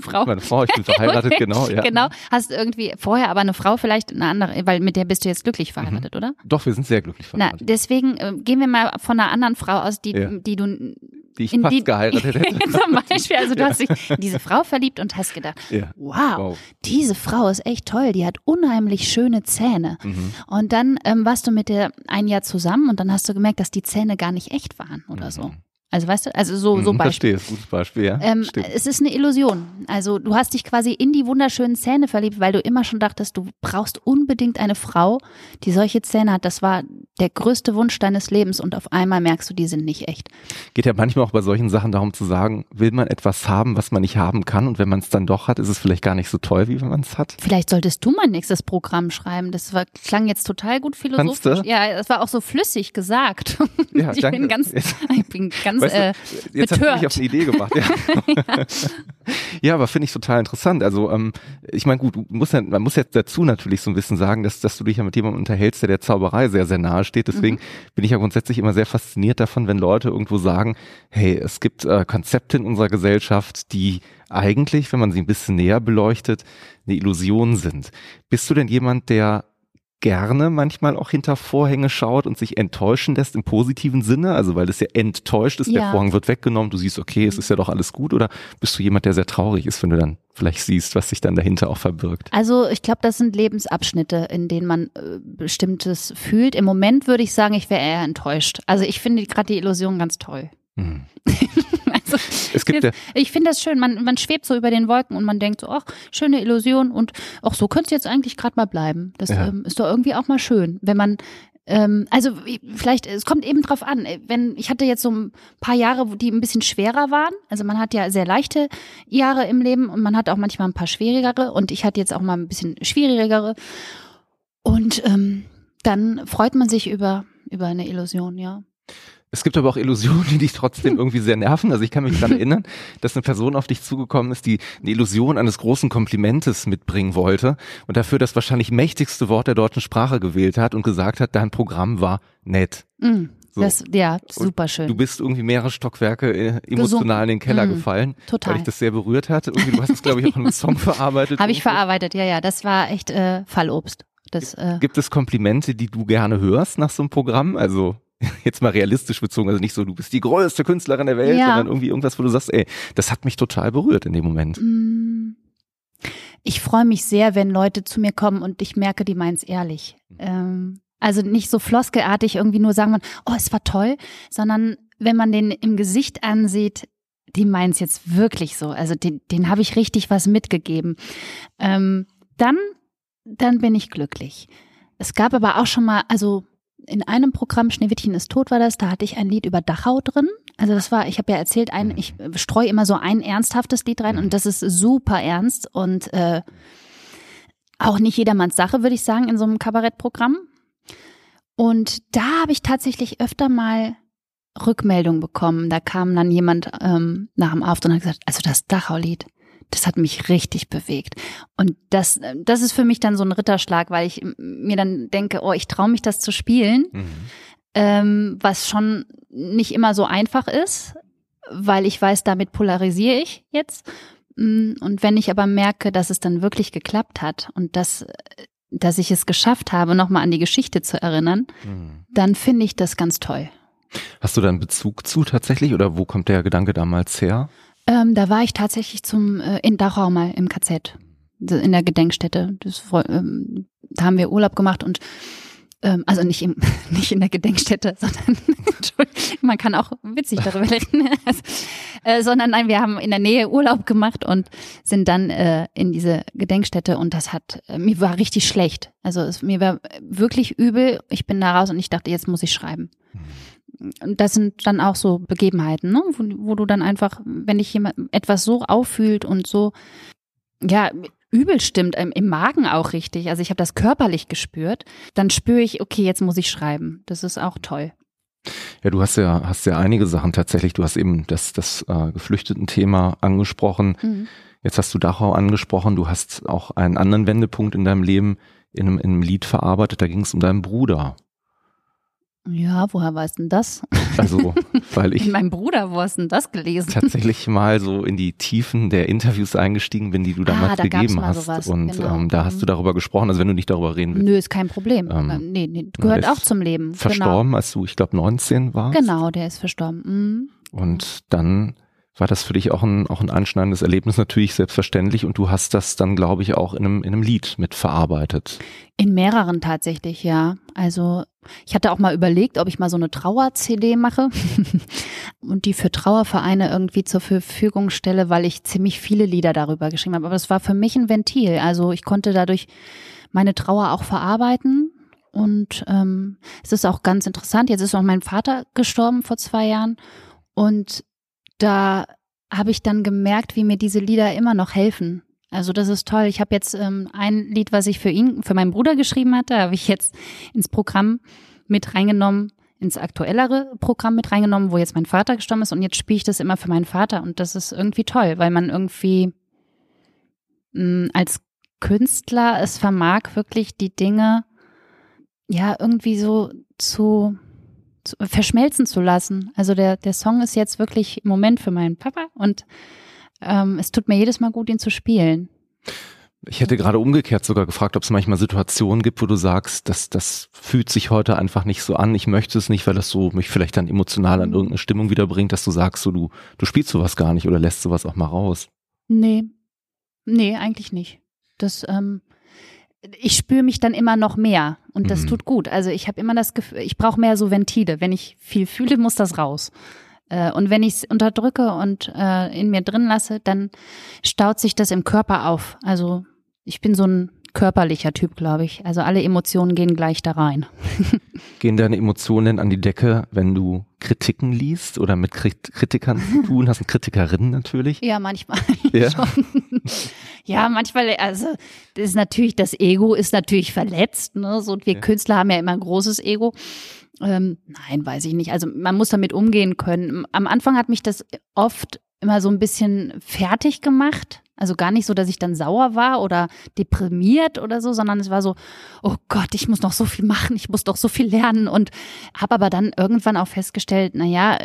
[0.09, 0.25] Frau.
[0.25, 1.81] Meine Frau, ich bin verheiratet, genau, ja.
[1.81, 5.29] Genau, hast irgendwie vorher aber eine Frau vielleicht eine andere, weil mit der bist du
[5.29, 6.17] jetzt glücklich verheiratet, mhm.
[6.17, 6.33] oder?
[6.43, 7.61] Doch, wir sind sehr glücklich verheiratet.
[7.61, 10.29] Na, deswegen äh, gehen wir mal von einer anderen Frau aus, die, ja.
[10.31, 10.95] die du
[11.39, 12.59] die ich fast die, geheiratet hätte.
[12.69, 15.91] Zum Beispiel, also du hast dich in diese Frau verliebt und hast gedacht, ja.
[15.95, 19.97] wow, wow, diese Frau ist echt toll, die hat unheimlich schöne Zähne.
[20.03, 20.33] Mhm.
[20.47, 23.59] Und dann ähm, warst du mit der ein Jahr zusammen und dann hast du gemerkt,
[23.59, 25.31] dass die Zähne gar nicht echt waren oder mhm.
[25.31, 25.51] so.
[25.91, 27.37] Also weißt du, also so, so mhm, Beispiel.
[27.37, 28.19] Verstehe, gutes Beispiel, ja.
[28.21, 29.65] Ähm, es ist eine Illusion.
[29.87, 33.37] Also du hast dich quasi in die wunderschönen Zähne verliebt, weil du immer schon dachtest,
[33.37, 35.17] du brauchst unbedingt eine Frau,
[35.63, 36.45] die solche Zähne hat.
[36.45, 36.83] Das war
[37.19, 40.29] der größte Wunsch deines Lebens und auf einmal merkst du, die sind nicht echt.
[40.75, 43.91] Geht ja manchmal auch bei solchen Sachen darum zu sagen, will man etwas haben, was
[43.91, 46.13] man nicht haben kann und wenn man es dann doch hat, ist es vielleicht gar
[46.13, 47.35] nicht so toll, wie wenn man es hat.
[47.39, 49.51] Vielleicht solltest du mein nächstes Programm schreiben.
[49.51, 51.61] Das war, klang jetzt total gut philosophisch.
[51.65, 53.57] Ja, das war auch so flüssig gesagt.
[53.93, 56.71] Ja, ich bin ganz, ich bin ganz ganz weißt du, äh, jetzt betört.
[56.71, 57.73] hast du mich auf eine Idee gebracht.
[57.75, 57.83] Ja,
[58.27, 58.65] ja.
[59.61, 60.83] ja aber finde ich total interessant.
[60.83, 61.33] Also ähm,
[61.71, 64.43] ich meine, gut, du musst ja, man muss jetzt dazu natürlich so ein bisschen sagen,
[64.43, 67.27] dass, dass du dich ja mit jemandem unterhältst, der der Zauberei sehr, sehr nahe steht.
[67.27, 67.93] Deswegen mhm.
[67.95, 70.75] bin ich ja grundsätzlich immer sehr fasziniert davon, wenn Leute irgendwo sagen,
[71.09, 75.55] hey, es gibt äh, Konzepte in unserer Gesellschaft, die eigentlich, wenn man sie ein bisschen
[75.55, 76.43] näher beleuchtet,
[76.87, 77.91] eine Illusion sind.
[78.29, 79.45] Bist du denn jemand, der
[80.01, 84.69] gerne manchmal auch hinter Vorhänge schaut und sich enttäuschen lässt im positiven Sinne, also weil
[84.69, 85.81] es ja enttäuscht ist, ja.
[85.81, 88.29] der Vorhang wird weggenommen, du siehst, okay, es ist ja doch alles gut, oder
[88.59, 91.35] bist du jemand, der sehr traurig ist, wenn du dann vielleicht siehst, was sich dann
[91.35, 92.29] dahinter auch verbirgt?
[92.31, 96.55] Also ich glaube, das sind Lebensabschnitte, in denen man äh, bestimmtes fühlt.
[96.55, 98.61] Im Moment würde ich sagen, ich wäre eher enttäuscht.
[98.65, 100.49] Also ich finde gerade die Illusion ganz toll.
[100.77, 101.01] Hm.
[102.13, 103.79] also, es gibt ja ich finde das schön.
[103.79, 107.11] Man, man schwebt so über den Wolken und man denkt so, ach, schöne Illusion und
[107.41, 109.13] auch so könnte es jetzt eigentlich gerade mal bleiben.
[109.17, 109.47] Das ja.
[109.47, 111.17] ähm, ist doch irgendwie auch mal schön, wenn man
[111.69, 112.31] ähm, also
[112.75, 115.31] vielleicht, es kommt eben drauf an, wenn, ich hatte jetzt so ein
[115.61, 117.33] paar Jahre, die ein bisschen schwerer waren.
[117.47, 118.69] Also man hat ja sehr leichte
[119.07, 122.13] Jahre im Leben und man hat auch manchmal ein paar schwierigere und ich hatte jetzt
[122.13, 123.53] auch mal ein bisschen schwierigere.
[124.63, 125.45] Und ähm,
[125.83, 128.63] dann freut man sich über, über eine Illusion, ja.
[129.31, 131.71] Es gibt aber auch Illusionen, die dich trotzdem irgendwie sehr nerven.
[131.71, 132.63] Also ich kann mich daran erinnern,
[133.01, 137.55] dass eine Person auf dich zugekommen ist, die eine Illusion eines großen Komplimentes mitbringen wollte
[137.87, 141.51] und dafür das wahrscheinlich mächtigste Wort der deutschen Sprache gewählt hat und gesagt hat, dein
[141.51, 142.85] Programm war nett.
[142.97, 143.25] Mm.
[143.51, 143.61] So.
[143.61, 144.87] Das, ja, super schön.
[144.87, 148.53] Du bist irgendwie mehrere Stockwerke äh, emotional in den Keller mm, gefallen, total.
[148.53, 149.51] weil ich das sehr berührt hatte.
[149.51, 151.39] Irgendwie, du hast es, glaube ich, auch in einem Song verarbeitet.
[151.39, 152.41] Habe ich verarbeitet, ja, ja.
[152.41, 154.05] Das war echt äh, Fallobst.
[154.29, 157.57] Das, äh, Gibt es Komplimente, die du gerne hörst nach so einem Programm?
[157.57, 157.95] Also
[158.43, 161.47] jetzt mal realistisch bezogen, also nicht so, du bist die größte Künstlerin der Welt, ja.
[161.47, 162.65] sondern irgendwie irgendwas, wo du sagst, ey,
[162.95, 164.59] das hat mich total berührt in dem Moment.
[164.61, 165.35] Mm.
[166.43, 169.43] Ich freue mich sehr, wenn Leute zu mir kommen und ich merke, die meinen es
[169.43, 169.97] ehrlich.
[170.09, 170.17] Mhm.
[170.19, 173.97] Ähm, also nicht so floskelartig irgendwie nur sagen, oh, es war toll,
[174.29, 176.87] sondern wenn man den im Gesicht ansieht,
[177.35, 178.69] die meinen es jetzt wirklich so.
[178.69, 180.95] Also den, den habe ich richtig was mitgegeben.
[181.57, 182.07] Ähm,
[182.37, 182.57] dann,
[183.23, 184.47] dann bin ich glücklich.
[184.97, 186.43] Es gab aber auch schon mal, also
[186.89, 189.99] in einem Programm, Schneewittchen ist tot war das, da hatte ich ein Lied über Dachau
[190.03, 190.27] drin.
[190.57, 194.01] Also das war, ich habe ja erzählt, ein, ich streue immer so ein ernsthaftes Lied
[194.01, 196.41] rein und das ist super ernst und äh,
[197.77, 200.37] auch nicht jedermanns Sache, würde ich sagen, in so einem Kabarettprogramm.
[201.55, 203.95] Und da habe ich tatsächlich öfter mal
[204.65, 205.69] Rückmeldung bekommen.
[205.69, 209.25] Da kam dann jemand ähm, nach dem Auftritt und hat gesagt, also das Dachau-Lied,
[209.71, 211.15] das hat mich richtig bewegt.
[211.57, 215.41] Und das, das ist für mich dann so ein Ritterschlag, weil ich mir dann denke,
[215.41, 217.05] oh, ich traue mich das zu spielen, mhm.
[217.75, 220.95] ähm, was schon nicht immer so einfach ist,
[221.51, 223.89] weil ich weiß, damit polarisiere ich jetzt.
[224.35, 228.05] Mm, und wenn ich aber merke, dass es dann wirklich geklappt hat und dass,
[228.71, 232.05] dass ich es geschafft habe, nochmal an die Geschichte zu erinnern, mhm.
[232.11, 233.49] dann finde ich das ganz toll.
[234.21, 237.49] Hast du da einen Bezug zu tatsächlich oder wo kommt der Gedanke damals her?
[237.89, 240.95] Ähm, da war ich tatsächlich zum äh, in Dachau mal im KZ,
[241.39, 242.55] in der Gedenkstätte.
[242.59, 244.99] Das, ähm, da haben wir Urlaub gemacht und
[245.81, 246.55] ähm, also nicht im,
[246.91, 248.37] nicht in der Gedenkstätte, sondern
[249.41, 251.41] man kann auch witzig darüber reden, also,
[252.03, 254.49] äh, sondern nein, wir haben in der Nähe Urlaub gemacht und
[254.83, 258.91] sind dann äh, in diese Gedenkstätte und das hat äh, mir war richtig schlecht.
[259.01, 260.99] Also es, mir war wirklich übel.
[261.09, 262.91] Ich bin da raus und ich dachte, jetzt muss ich schreiben.
[264.01, 266.01] Das sind dann auch so Begebenheiten, ne?
[266.11, 269.71] wo, wo du dann einfach, wenn dich jemand etwas so auffühlt und so,
[270.61, 270.91] ja,
[271.31, 275.61] übel stimmt, im, im Magen auch richtig, also ich habe das körperlich gespürt, dann spüre
[275.61, 277.03] ich, okay, jetzt muss ich schreiben.
[277.05, 277.93] Das ist auch toll.
[278.83, 280.73] Ja, du hast ja, hast ja einige Sachen tatsächlich.
[280.73, 283.97] Du hast eben das, das äh, Geflüchteten-Thema angesprochen.
[284.01, 284.27] Mhm.
[284.63, 285.95] Jetzt hast du Dachau angesprochen.
[285.95, 288.37] Du hast auch einen anderen Wendepunkt in deinem Leben
[288.73, 290.01] in einem, in einem Lied verarbeitet.
[290.01, 291.15] Da ging es um deinen Bruder.
[292.47, 293.81] Ja, woher weißt denn das?
[294.17, 294.55] Also,
[294.93, 295.27] weil ich.
[295.27, 296.89] mein Bruder, wo hast denn das gelesen?
[296.91, 300.83] Tatsächlich mal so in die Tiefen der Interviews eingestiegen bin, die du damals ah, da
[300.83, 301.45] gegeben hast.
[301.45, 301.67] Sowas.
[301.67, 302.15] Und genau.
[302.15, 302.67] ähm, da hast du mhm.
[302.67, 304.27] darüber gesprochen, also wenn du nicht darüber reden willst.
[304.27, 305.09] Nö, ist kein Problem.
[305.11, 306.85] Ähm, ähm nee, nee, gehört auch zum Leben.
[306.85, 306.97] Genau.
[306.97, 307.57] Verstorben, genau.
[307.57, 308.97] als du, ich glaube, 19 warst.
[308.97, 310.01] Genau, der ist verstorben.
[310.05, 310.49] Mhm.
[310.71, 311.75] Und dann
[312.19, 315.25] war das für dich auch ein, auch ein anschneidendes Erlebnis, natürlich selbstverständlich.
[315.25, 318.59] Und du hast das dann, glaube ich, auch in einem, in einem Lied mitverarbeitet.
[318.97, 320.55] In mehreren tatsächlich, ja.
[320.73, 321.23] Also
[321.65, 324.29] ich hatte auch mal überlegt, ob ich mal so eine Trauer-CD mache
[325.39, 330.15] und die für Trauervereine irgendwie zur Verfügung stelle, weil ich ziemlich viele Lieder darüber geschrieben
[330.15, 330.27] habe.
[330.27, 331.59] Aber es war für mich ein Ventil.
[331.59, 332.67] Also ich konnte dadurch
[333.31, 334.91] meine Trauer auch verarbeiten.
[335.31, 337.69] Und ähm, es ist auch ganz interessant.
[337.69, 339.97] Jetzt ist auch mein Vater gestorben vor zwei Jahren.
[340.55, 341.03] Und
[341.59, 342.05] da
[342.51, 345.21] habe ich dann gemerkt, wie mir diese Lieder immer noch helfen.
[345.51, 346.23] Also das ist toll.
[346.23, 349.57] Ich habe jetzt ähm, ein Lied, was ich für ihn, für meinen Bruder geschrieben hatte,
[349.57, 350.15] habe ich jetzt
[350.53, 351.19] ins Programm
[351.67, 355.97] mit reingenommen, ins aktuellere Programm mit reingenommen, wo jetzt mein Vater gestorben ist und jetzt
[355.97, 359.33] spiele ich das immer für meinen Vater und das ist irgendwie toll, weil man irgendwie
[360.73, 361.41] mh, mm, als
[361.79, 364.43] Künstler es vermag, wirklich die Dinge
[365.47, 367.37] ja irgendwie so zu
[368.21, 369.51] verschmelzen zu lassen.
[369.55, 372.65] Also der, der Song ist jetzt wirklich im Moment für meinen Papa und
[373.41, 375.49] ähm, es tut mir jedes Mal gut, ihn zu spielen.
[376.47, 380.09] Ich hätte gerade umgekehrt sogar gefragt, ob es manchmal Situationen gibt, wo du sagst, dass
[380.09, 382.15] das fühlt sich heute einfach nicht so an.
[382.15, 385.51] Ich möchte es nicht, weil das so mich vielleicht dann emotional an irgendeine Stimmung wiederbringt,
[385.51, 388.25] dass du sagst, so du du spielst sowas gar nicht oder lässt sowas auch mal
[388.25, 388.69] raus.
[389.09, 389.43] Nee,
[390.25, 391.19] nee, eigentlich nicht.
[391.57, 392.21] Das ähm,
[393.17, 395.27] ich spüre mich dann immer noch mehr und das mhm.
[395.27, 395.67] tut gut.
[395.67, 398.01] Also ich habe immer das Gefühl, ich brauche mehr so Ventile.
[398.01, 399.71] Wenn ich viel fühle, muss das raus.
[400.29, 403.69] Äh, und wenn ich es unterdrücke und äh, in mir drin lasse, dann
[404.23, 405.77] staut sich das im Körper auf.
[405.83, 406.25] Also
[406.65, 408.85] ich bin so ein körperlicher Typ, glaube ich.
[408.85, 410.65] Also alle Emotionen gehen gleich da rein.
[411.59, 416.69] Gehen deine Emotionen an die Decke, wenn du Kritiken liest oder mit Kritikern zu tun
[416.69, 416.85] hast?
[416.87, 418.01] Kritikerinnen natürlich?
[418.01, 418.59] Ja, manchmal.
[418.91, 419.11] Ja.
[419.11, 419.27] Schon.
[420.45, 421.47] Ja, manchmal, also
[421.93, 424.35] das ist natürlich, das Ego ist natürlich verletzt.
[424.35, 424.61] Ne?
[424.61, 424.99] So, wir ja.
[424.99, 426.53] Künstler haben ja immer ein großes Ego.
[427.21, 428.51] Ähm, nein, weiß ich nicht.
[428.51, 430.25] Also man muss damit umgehen können.
[430.31, 434.41] Am Anfang hat mich das oft immer so ein bisschen fertig gemacht.
[434.59, 436.47] Also gar nicht so, dass ich dann sauer war oder
[436.77, 438.55] deprimiert oder so, sondern es war so,
[439.01, 441.91] oh Gott, ich muss noch so viel machen, ich muss doch so viel lernen und
[442.35, 444.57] habe aber dann irgendwann auch festgestellt, na ja,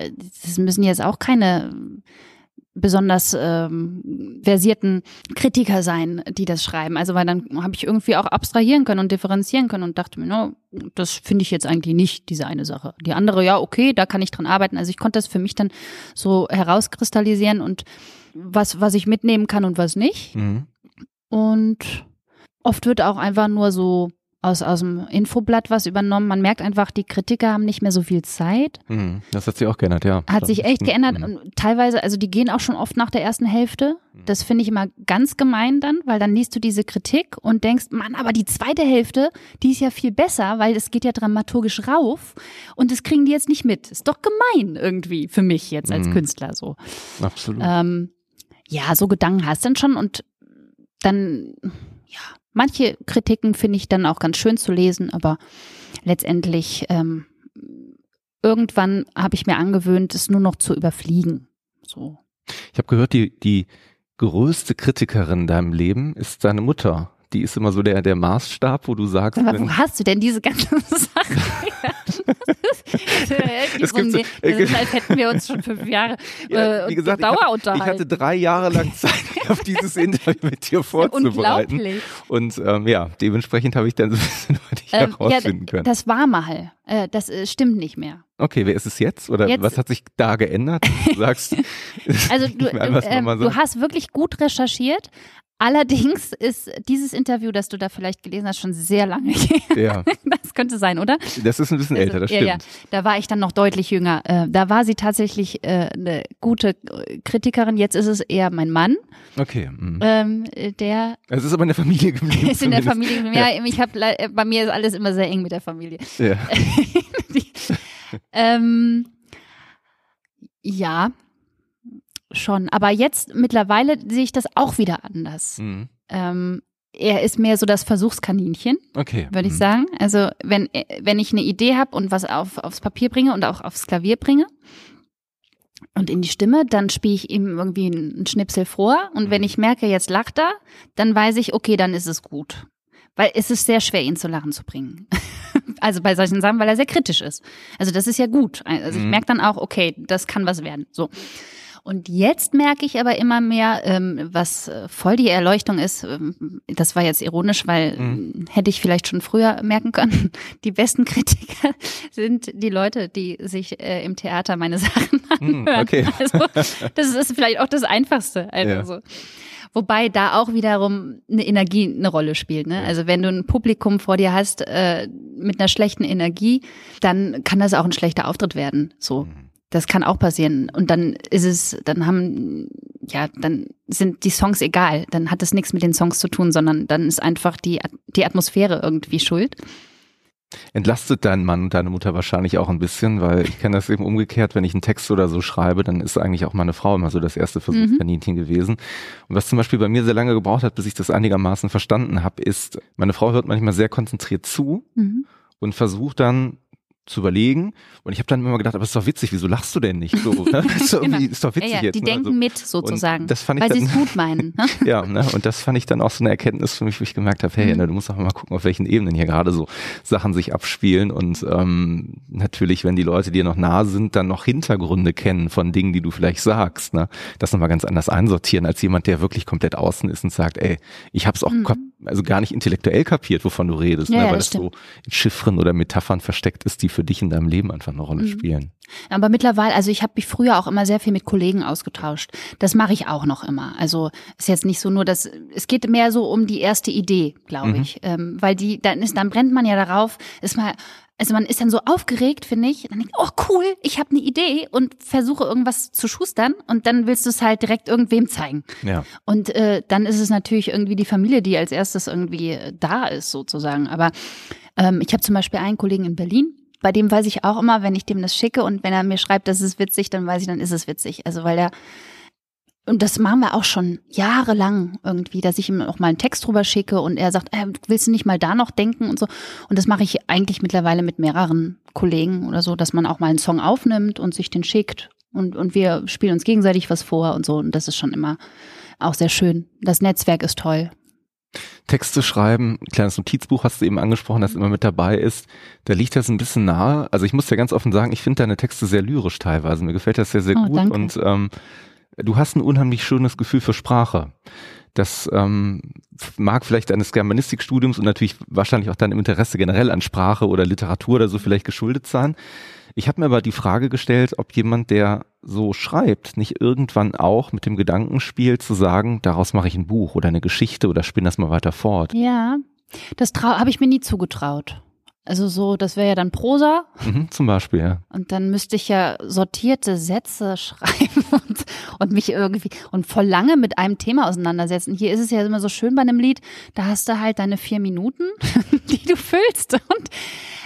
[0.43, 1.71] das müssen jetzt auch keine
[2.75, 5.03] besonders ähm, versierten
[5.37, 6.97] Kritiker sein, die das schreiben.
[6.97, 10.27] Also weil dann habe ich irgendwie auch abstrahieren können und differenzieren können und dachte mir,
[10.27, 10.55] no,
[10.95, 12.95] das finde ich jetzt eigentlich nicht, diese eine Sache.
[13.01, 14.77] Die andere, ja, okay, da kann ich dran arbeiten.
[14.77, 15.71] Also ich konnte das für mich dann
[16.15, 17.85] so herauskristallisieren und
[18.35, 20.35] was, was ich mitnehmen kann und was nicht.
[20.35, 20.67] Mhm.
[21.29, 22.05] Und
[22.63, 24.11] oft wird auch einfach nur so
[24.45, 26.29] aus, aus dem Infoblatt was übernommen.
[26.29, 28.79] Man merkt einfach, die Kritiker haben nicht mehr so viel Zeit.
[28.89, 30.23] Mhm, das hat sich auch geändert, ja.
[30.29, 31.19] Hat sich echt geändert.
[31.19, 31.25] Mhm.
[31.25, 33.97] Und teilweise, also die gehen auch schon oft nach der ersten Hälfte.
[34.13, 34.25] Mhm.
[34.27, 37.87] Das finde ich immer ganz gemein dann, weil dann liest du diese Kritik und denkst,
[37.91, 39.31] Mann, aber die zweite Hälfte,
[39.63, 42.35] die ist ja viel besser, weil es geht ja dramaturgisch rauf
[42.77, 43.91] und das kriegen die jetzt nicht mit.
[43.91, 46.13] Ist doch gemein irgendwie für mich jetzt als mhm.
[46.13, 46.77] Künstler so.
[47.23, 47.63] Absolut.
[47.65, 48.11] Ähm,
[48.69, 50.25] ja, so Gedanken hast du dann schon und
[51.01, 51.55] dann,
[52.07, 52.21] ja,
[52.55, 55.39] Manche Kritiken finde ich dann auch ganz schön zu lesen, aber
[56.05, 57.27] letztendlich ähm,
[58.43, 61.49] irgendwann habe ich mir angewöhnt, es nur noch zu überfliegen.
[61.85, 62.17] So.
[62.73, 63.67] Ich habe gehört, die, die
[64.19, 67.11] größte Kritikerin in deinem Leben ist deine Mutter.
[67.35, 69.41] Die ist immer so der, der Maßstab, wo du sagst.
[69.41, 71.43] Aber wo hast du denn diese ganzen Sachen?
[73.81, 76.17] es gibt so, das ist, als hätten wir uns schon fünf Jahre
[76.49, 77.83] ja, wie gesagt, Dauer unterhalten.
[77.83, 79.13] Ich hatte drei Jahre lang Zeit,
[79.49, 81.73] auf dieses Interview mit dir vorzubereiten.
[81.73, 82.03] Unglaublich.
[82.29, 85.85] Und ähm, ja, dementsprechend habe ich dann so ein bisschen dich ähm, herausfinden ja, können.
[85.85, 86.73] Das war mal.
[86.87, 88.23] Äh, das äh, stimmt nicht mehr.
[88.39, 89.29] Okay, wer ist es jetzt?
[89.29, 90.87] Oder jetzt, was hat sich da geändert?
[91.09, 91.57] Du sagst,
[92.31, 95.11] also du, äh, du hast wirklich gut recherchiert,
[95.65, 99.77] Allerdings ist dieses Interview, das du da vielleicht gelesen hast, schon sehr lange her.
[99.77, 100.05] Ja.
[100.45, 101.17] Das könnte sein, oder?
[101.43, 102.43] Das ist ein bisschen älter, das stimmt.
[102.43, 102.59] Ja, ja.
[102.91, 104.21] Da war ich dann noch deutlich jünger.
[104.25, 106.77] Äh, da war sie tatsächlich äh, eine gute
[107.25, 107.77] Kritikerin.
[107.79, 108.97] Jetzt ist es eher mein Mann.
[109.39, 109.71] Okay.
[109.71, 110.01] Mhm.
[110.03, 110.45] Ähm,
[110.79, 111.17] der.
[111.29, 112.51] Es ist aber in der Familie geblieben.
[112.51, 113.37] Ist in der Familie geblieben.
[113.37, 113.99] Ja, ich habe
[114.33, 115.99] bei mir ist alles immer sehr eng mit der Familie.
[116.19, 116.37] Ja.
[118.33, 119.07] ähm,
[120.63, 121.11] ja,
[122.35, 122.69] schon.
[122.69, 125.59] Aber jetzt mittlerweile sehe ich das auch wieder anders.
[125.59, 125.89] Mhm.
[126.09, 126.63] Ähm,
[126.97, 129.29] er ist mehr so das Versuchskaninchen, okay.
[129.33, 129.59] würde ich mhm.
[129.59, 129.87] sagen.
[129.99, 130.69] Also wenn,
[131.01, 134.17] wenn ich eine Idee habe und was auf, aufs Papier bringe und auch aufs Klavier
[134.17, 134.47] bringe
[135.95, 139.47] und in die Stimme, dann spiele ich ihm irgendwie einen Schnipsel vor und wenn mhm.
[139.47, 140.53] ich merke, jetzt lacht er,
[140.95, 142.67] dann weiß ich, okay, dann ist es gut.
[143.17, 145.07] Weil es ist sehr schwer, ihn zu lachen zu bringen.
[145.81, 147.43] also bei solchen Sachen, weil er sehr kritisch ist.
[147.79, 148.63] Also das ist ja gut.
[148.65, 149.11] Also ich mhm.
[149.11, 150.87] merke dann auch, okay, das kann was werden.
[150.91, 151.11] So.
[151.87, 156.03] Und jetzt merke ich aber immer mehr, ähm, was äh, voll die Erleuchtung ist.
[156.03, 158.47] Ähm, das war jetzt ironisch, weil mhm.
[158.51, 160.33] hätte ich vielleicht schon früher merken können.
[160.65, 161.75] Die besten Kritiker
[162.11, 165.83] sind die Leute, die sich äh, im Theater meine Sachen mhm, anhören.
[165.83, 166.07] Okay.
[166.19, 166.39] Also
[166.95, 168.51] das ist vielleicht auch das Einfachste.
[168.51, 169.01] Also ja.
[169.75, 172.69] Wobei da auch wiederum eine Energie eine Rolle spielt.
[172.69, 172.83] Ne?
[172.85, 176.63] Also wenn du ein Publikum vor dir hast äh, mit einer schlechten Energie,
[177.01, 178.95] dann kann das auch ein schlechter Auftritt werden.
[178.99, 179.25] So.
[179.25, 179.51] Mhm.
[179.75, 180.71] Das kann auch passieren.
[180.73, 182.69] Und dann ist es, dann haben,
[183.09, 185.05] ja, dann sind die Songs egal.
[185.11, 188.25] Dann hat es nichts mit den Songs zu tun, sondern dann ist einfach die, die
[188.25, 189.57] Atmosphäre irgendwie schuld.
[190.75, 194.07] Entlastet dein Mann und deine Mutter wahrscheinlich auch ein bisschen, weil ich kenne das eben
[194.07, 197.11] umgekehrt, wenn ich einen Text oder so schreibe, dann ist eigentlich auch meine Frau immer
[197.11, 198.39] so das erste Versuchskaninchen mhm.
[198.39, 198.77] gewesen.
[199.29, 202.23] Und was zum Beispiel bei mir sehr lange gebraucht hat, bis ich das einigermaßen verstanden
[202.23, 205.27] habe, ist, meine Frau hört manchmal sehr konzentriert zu mhm.
[205.59, 206.59] und versucht dann
[207.07, 207.75] zu überlegen.
[208.03, 210.17] Und ich habe dann immer gedacht, aber ist doch witzig, wieso lachst du denn nicht
[210.19, 210.33] so?
[210.45, 210.65] Ne?
[210.77, 211.19] ist, doch genau.
[211.19, 211.95] ist doch witzig ja, ja, jetzt.
[211.95, 212.07] Die ne?
[212.07, 214.55] denken also, mit sozusagen, das fand ich weil sie es gut meinen.
[214.57, 214.67] Ne?
[214.87, 215.25] ja, ne?
[215.33, 217.53] und das fand ich dann auch so eine Erkenntnis für mich, wo ich gemerkt habe,
[217.57, 217.79] hey, mhm.
[217.79, 219.67] ne, du musst auch mal gucken, auf welchen Ebenen hier gerade so
[220.03, 221.11] Sachen sich abspielen.
[221.11, 225.73] Und ähm, natürlich, wenn die Leute dir noch nah sind, dann noch Hintergründe kennen von
[225.73, 227.09] Dingen, die du vielleicht sagst, ne?
[227.39, 230.79] das nochmal ganz anders einsortieren, als jemand, der wirklich komplett außen ist und sagt, ey,
[231.13, 231.67] ich habe es auch mhm.
[232.07, 234.25] also gar nicht intellektuell kapiert, wovon du redest, ja, ne?
[234.27, 234.71] weil das, das so
[235.05, 238.23] in Chiffren oder Metaphern versteckt ist, die für dich in deinem Leben einfach eine Rolle
[238.23, 238.29] mhm.
[238.29, 238.73] spielen.
[239.11, 242.31] Aber mittlerweile, also ich habe mich früher auch immer sehr viel mit Kollegen ausgetauscht.
[242.59, 243.75] Das mache ich auch noch immer.
[243.79, 247.35] Also ist jetzt nicht so nur das, es geht mehr so um die erste Idee,
[247.47, 247.83] glaube mhm.
[247.83, 248.01] ich.
[248.03, 250.73] Ähm, weil die, dann ist, dann brennt man ja darauf, ist mal,
[251.19, 252.83] also man ist dann so aufgeregt, finde ich.
[252.89, 257.07] Dann denkt, oh cool, ich habe eine Idee und versuche irgendwas zu schustern und dann
[257.07, 258.65] willst du es halt direkt irgendwem zeigen.
[258.83, 259.05] Ja.
[259.25, 263.31] Und äh, dann ist es natürlich irgendwie die Familie, die als erstes irgendwie da ist,
[263.31, 263.87] sozusagen.
[263.87, 264.11] Aber
[264.77, 267.83] ähm, ich habe zum Beispiel einen Kollegen in Berlin, bei dem weiß ich auch immer,
[267.83, 270.43] wenn ich dem das schicke und wenn er mir schreibt, das ist witzig, dann weiß
[270.43, 271.27] ich, dann ist es witzig.
[271.27, 271.71] Also weil er
[272.87, 276.47] und das machen wir auch schon jahrelang irgendwie, dass ich ihm auch mal einen Text
[276.47, 279.27] drüber schicke und er sagt, äh, willst du nicht mal da noch denken und so.
[279.71, 283.29] Und das mache ich eigentlich mittlerweile mit mehreren Kollegen oder so, dass man auch mal
[283.29, 287.35] einen Song aufnimmt und sich den schickt und, und wir spielen uns gegenseitig was vor
[287.35, 287.57] und so.
[287.57, 288.37] Und das ist schon immer
[288.99, 289.71] auch sehr schön.
[289.81, 290.91] Das Netzwerk ist toll.
[291.87, 295.47] Texte schreiben, kleines Notizbuch hast du eben angesprochen, das immer mit dabei ist.
[295.85, 297.13] Da liegt das ein bisschen nahe.
[297.13, 299.85] Also ich muss dir ganz offen sagen, ich finde deine Texte sehr lyrisch teilweise.
[299.85, 300.77] Mir gefällt das sehr, sehr oh, gut.
[300.77, 300.95] Danke.
[300.95, 301.51] Und ähm,
[302.17, 304.33] du hast ein unheimlich schönes Gefühl für Sprache.
[304.95, 305.83] Das ähm,
[306.37, 311.17] mag vielleicht deines Germanistikstudiums und natürlich wahrscheinlich auch deinem Interesse generell an Sprache oder Literatur
[311.17, 312.37] oder so vielleicht geschuldet sein.
[312.97, 317.53] Ich habe mir aber die Frage gestellt, ob jemand, der so schreibt, nicht irgendwann auch
[317.53, 321.03] mit dem Gedanken spielt, zu sagen, daraus mache ich ein Buch oder eine Geschichte oder
[321.03, 322.15] spinne das mal weiter fort.
[322.15, 322.59] Ja,
[323.17, 324.81] das habe ich mir nie zugetraut.
[325.27, 326.85] Also so, das wäre ja dann Prosa.
[327.05, 328.03] Mhm, zum Beispiel, ja.
[328.11, 331.65] Und dann müsste ich ja sortierte Sätze schreiben und,
[331.99, 334.95] und mich irgendwie und voll lange mit einem Thema auseinandersetzen.
[334.95, 336.43] Hier ist es ja immer so schön bei einem Lied,
[336.75, 338.25] da hast du halt deine vier Minuten,
[338.91, 339.73] die du füllst.
[339.73, 340.11] Und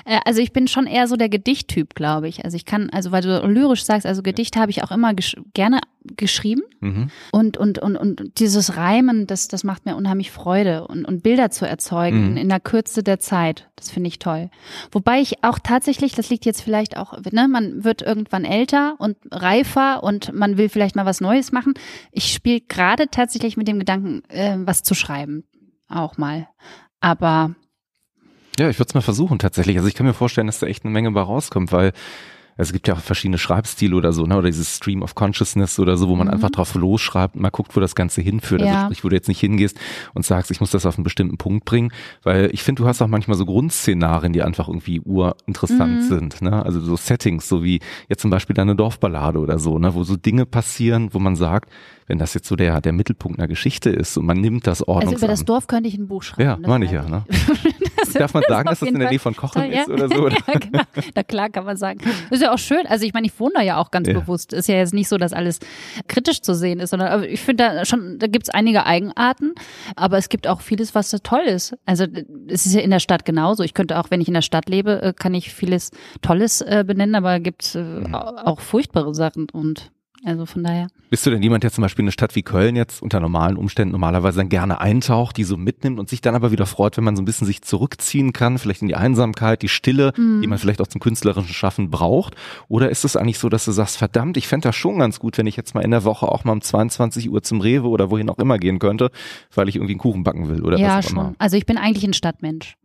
[0.04, 2.44] äh, also ich bin schon eher so der Gedichttyp, glaube ich.
[2.44, 5.36] Also ich kann, also weil du lyrisch sagst, also Gedichte habe ich auch immer gesch
[5.54, 5.80] gerne
[6.16, 6.62] geschrieben.
[6.80, 7.10] Mhm.
[7.32, 11.50] Und, und, und, und dieses Reimen, das, das macht mir unheimlich Freude und, und Bilder
[11.50, 12.36] zu erzeugen mhm.
[12.36, 13.68] in der Kürze der Zeit.
[13.76, 14.50] Das finde ich toll.
[14.90, 19.16] Wobei ich auch tatsächlich, das liegt jetzt vielleicht auch, ne, man wird irgendwann älter und
[19.30, 21.74] reifer und man will vielleicht mal was Neues machen.
[22.10, 25.44] Ich spiele gerade tatsächlich mit dem Gedanken, äh, was zu schreiben.
[25.88, 26.48] Auch mal.
[27.00, 27.54] Aber
[28.58, 29.76] ja, ich würde es mal versuchen tatsächlich.
[29.76, 31.92] Also ich kann mir vorstellen, dass da echt eine Menge bei rauskommt, weil
[32.58, 34.36] es gibt ja auch verschiedene Schreibstile oder so, ne?
[34.36, 36.34] oder dieses Stream of Consciousness oder so, wo man mhm.
[36.34, 38.62] einfach drauf losschreibt und mal guckt, wo das Ganze hinführt.
[38.62, 38.78] Also ja.
[38.78, 39.78] Also sprich, wo du jetzt nicht hingehst
[40.12, 41.92] und sagst, ich muss das auf einen bestimmten Punkt bringen,
[42.24, 46.08] weil ich finde, du hast auch manchmal so Grundszenarien, die einfach irgendwie urinteressant mhm.
[46.08, 46.42] sind.
[46.42, 46.64] Ne?
[46.64, 49.94] Also so Settings, so wie jetzt zum Beispiel deine Dorfballade oder so, ne?
[49.94, 51.70] wo so Dinge passieren, wo man sagt,
[52.08, 55.14] wenn das jetzt so der, der Mittelpunkt einer Geschichte ist und man nimmt das Ordnungsamt.
[55.14, 56.62] Also über das Dorf könnte ich ein Buch schreiben.
[56.62, 57.06] Ja, meine ich ja.
[57.08, 57.24] Ne?
[58.14, 59.82] Darf man sagen, dass das in der Nähe von Kochen ja.
[59.82, 60.24] ist oder so?
[60.24, 60.36] Oder?
[60.48, 60.82] Ja, genau.
[61.14, 62.00] Na klar kann man sagen.
[62.30, 62.86] Das ist ja auch schön.
[62.86, 64.14] Also ich meine, ich wohne da ja auch ganz ja.
[64.14, 64.52] bewusst.
[64.52, 65.60] Ist ja jetzt nicht so, dass alles
[66.06, 69.54] kritisch zu sehen ist, sondern ich finde da schon, da gibt es einige Eigenarten,
[69.96, 71.76] aber es gibt auch vieles, was da toll ist.
[71.86, 72.06] Also
[72.48, 73.62] es ist ja in der Stadt genauso.
[73.62, 75.90] Ich könnte auch, wenn ich in der Stadt lebe, äh, kann ich vieles
[76.22, 78.14] Tolles äh, benennen, aber gibt es äh, mhm.
[78.14, 79.90] auch furchtbare Sachen und
[80.24, 80.88] Also von daher.
[81.10, 83.92] Bist du denn jemand, der zum Beispiel eine Stadt wie Köln jetzt unter normalen Umständen
[83.92, 87.16] normalerweise dann gerne eintaucht, die so mitnimmt und sich dann aber wieder freut, wenn man
[87.16, 90.40] so ein bisschen sich zurückziehen kann, vielleicht in die Einsamkeit, die Stille, mhm.
[90.42, 92.34] die man vielleicht auch zum künstlerischen Schaffen braucht?
[92.68, 95.38] Oder ist es eigentlich so, dass du sagst, verdammt, ich fände das schon ganz gut,
[95.38, 98.10] wenn ich jetzt mal in der Woche auch mal um 22 Uhr zum Rewe oder
[98.10, 99.10] wohin auch immer gehen könnte,
[99.54, 101.22] weil ich irgendwie einen Kuchen backen will oder ja, was auch immer?
[101.22, 101.36] Ja, schon.
[101.38, 102.76] Also ich bin eigentlich ein Stadtmensch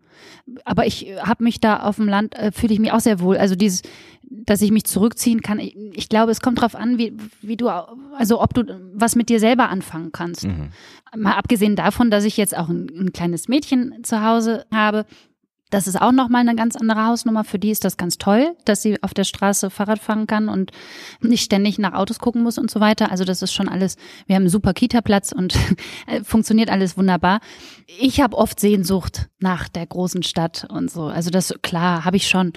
[0.65, 3.37] aber ich habe mich da auf dem Land, äh, fühle ich mich auch sehr wohl.
[3.37, 3.81] Also dieses,
[4.29, 5.59] dass ich mich zurückziehen kann.
[5.59, 8.63] Ich, ich glaube, es kommt darauf an, wie, wie du, also ob du
[8.93, 10.45] was mit dir selber anfangen kannst.
[10.45, 10.69] Mhm.
[11.15, 15.05] Mal abgesehen davon, dass ich jetzt auch ein, ein kleines Mädchen zu Hause habe,
[15.73, 17.43] das ist auch nochmal eine ganz andere Hausnummer.
[17.43, 20.71] Für die ist das ganz toll, dass sie auf der Straße Fahrrad fahren kann und
[21.19, 23.09] nicht ständig nach Autos gucken muss und so weiter.
[23.09, 23.97] Also das ist schon alles,
[24.27, 25.57] wir haben einen super Kita-Platz und
[26.23, 27.39] funktioniert alles wunderbar.
[27.99, 31.05] Ich habe oft Sehnsucht nach der großen Stadt und so.
[31.05, 32.53] Also das, klar, habe ich schon.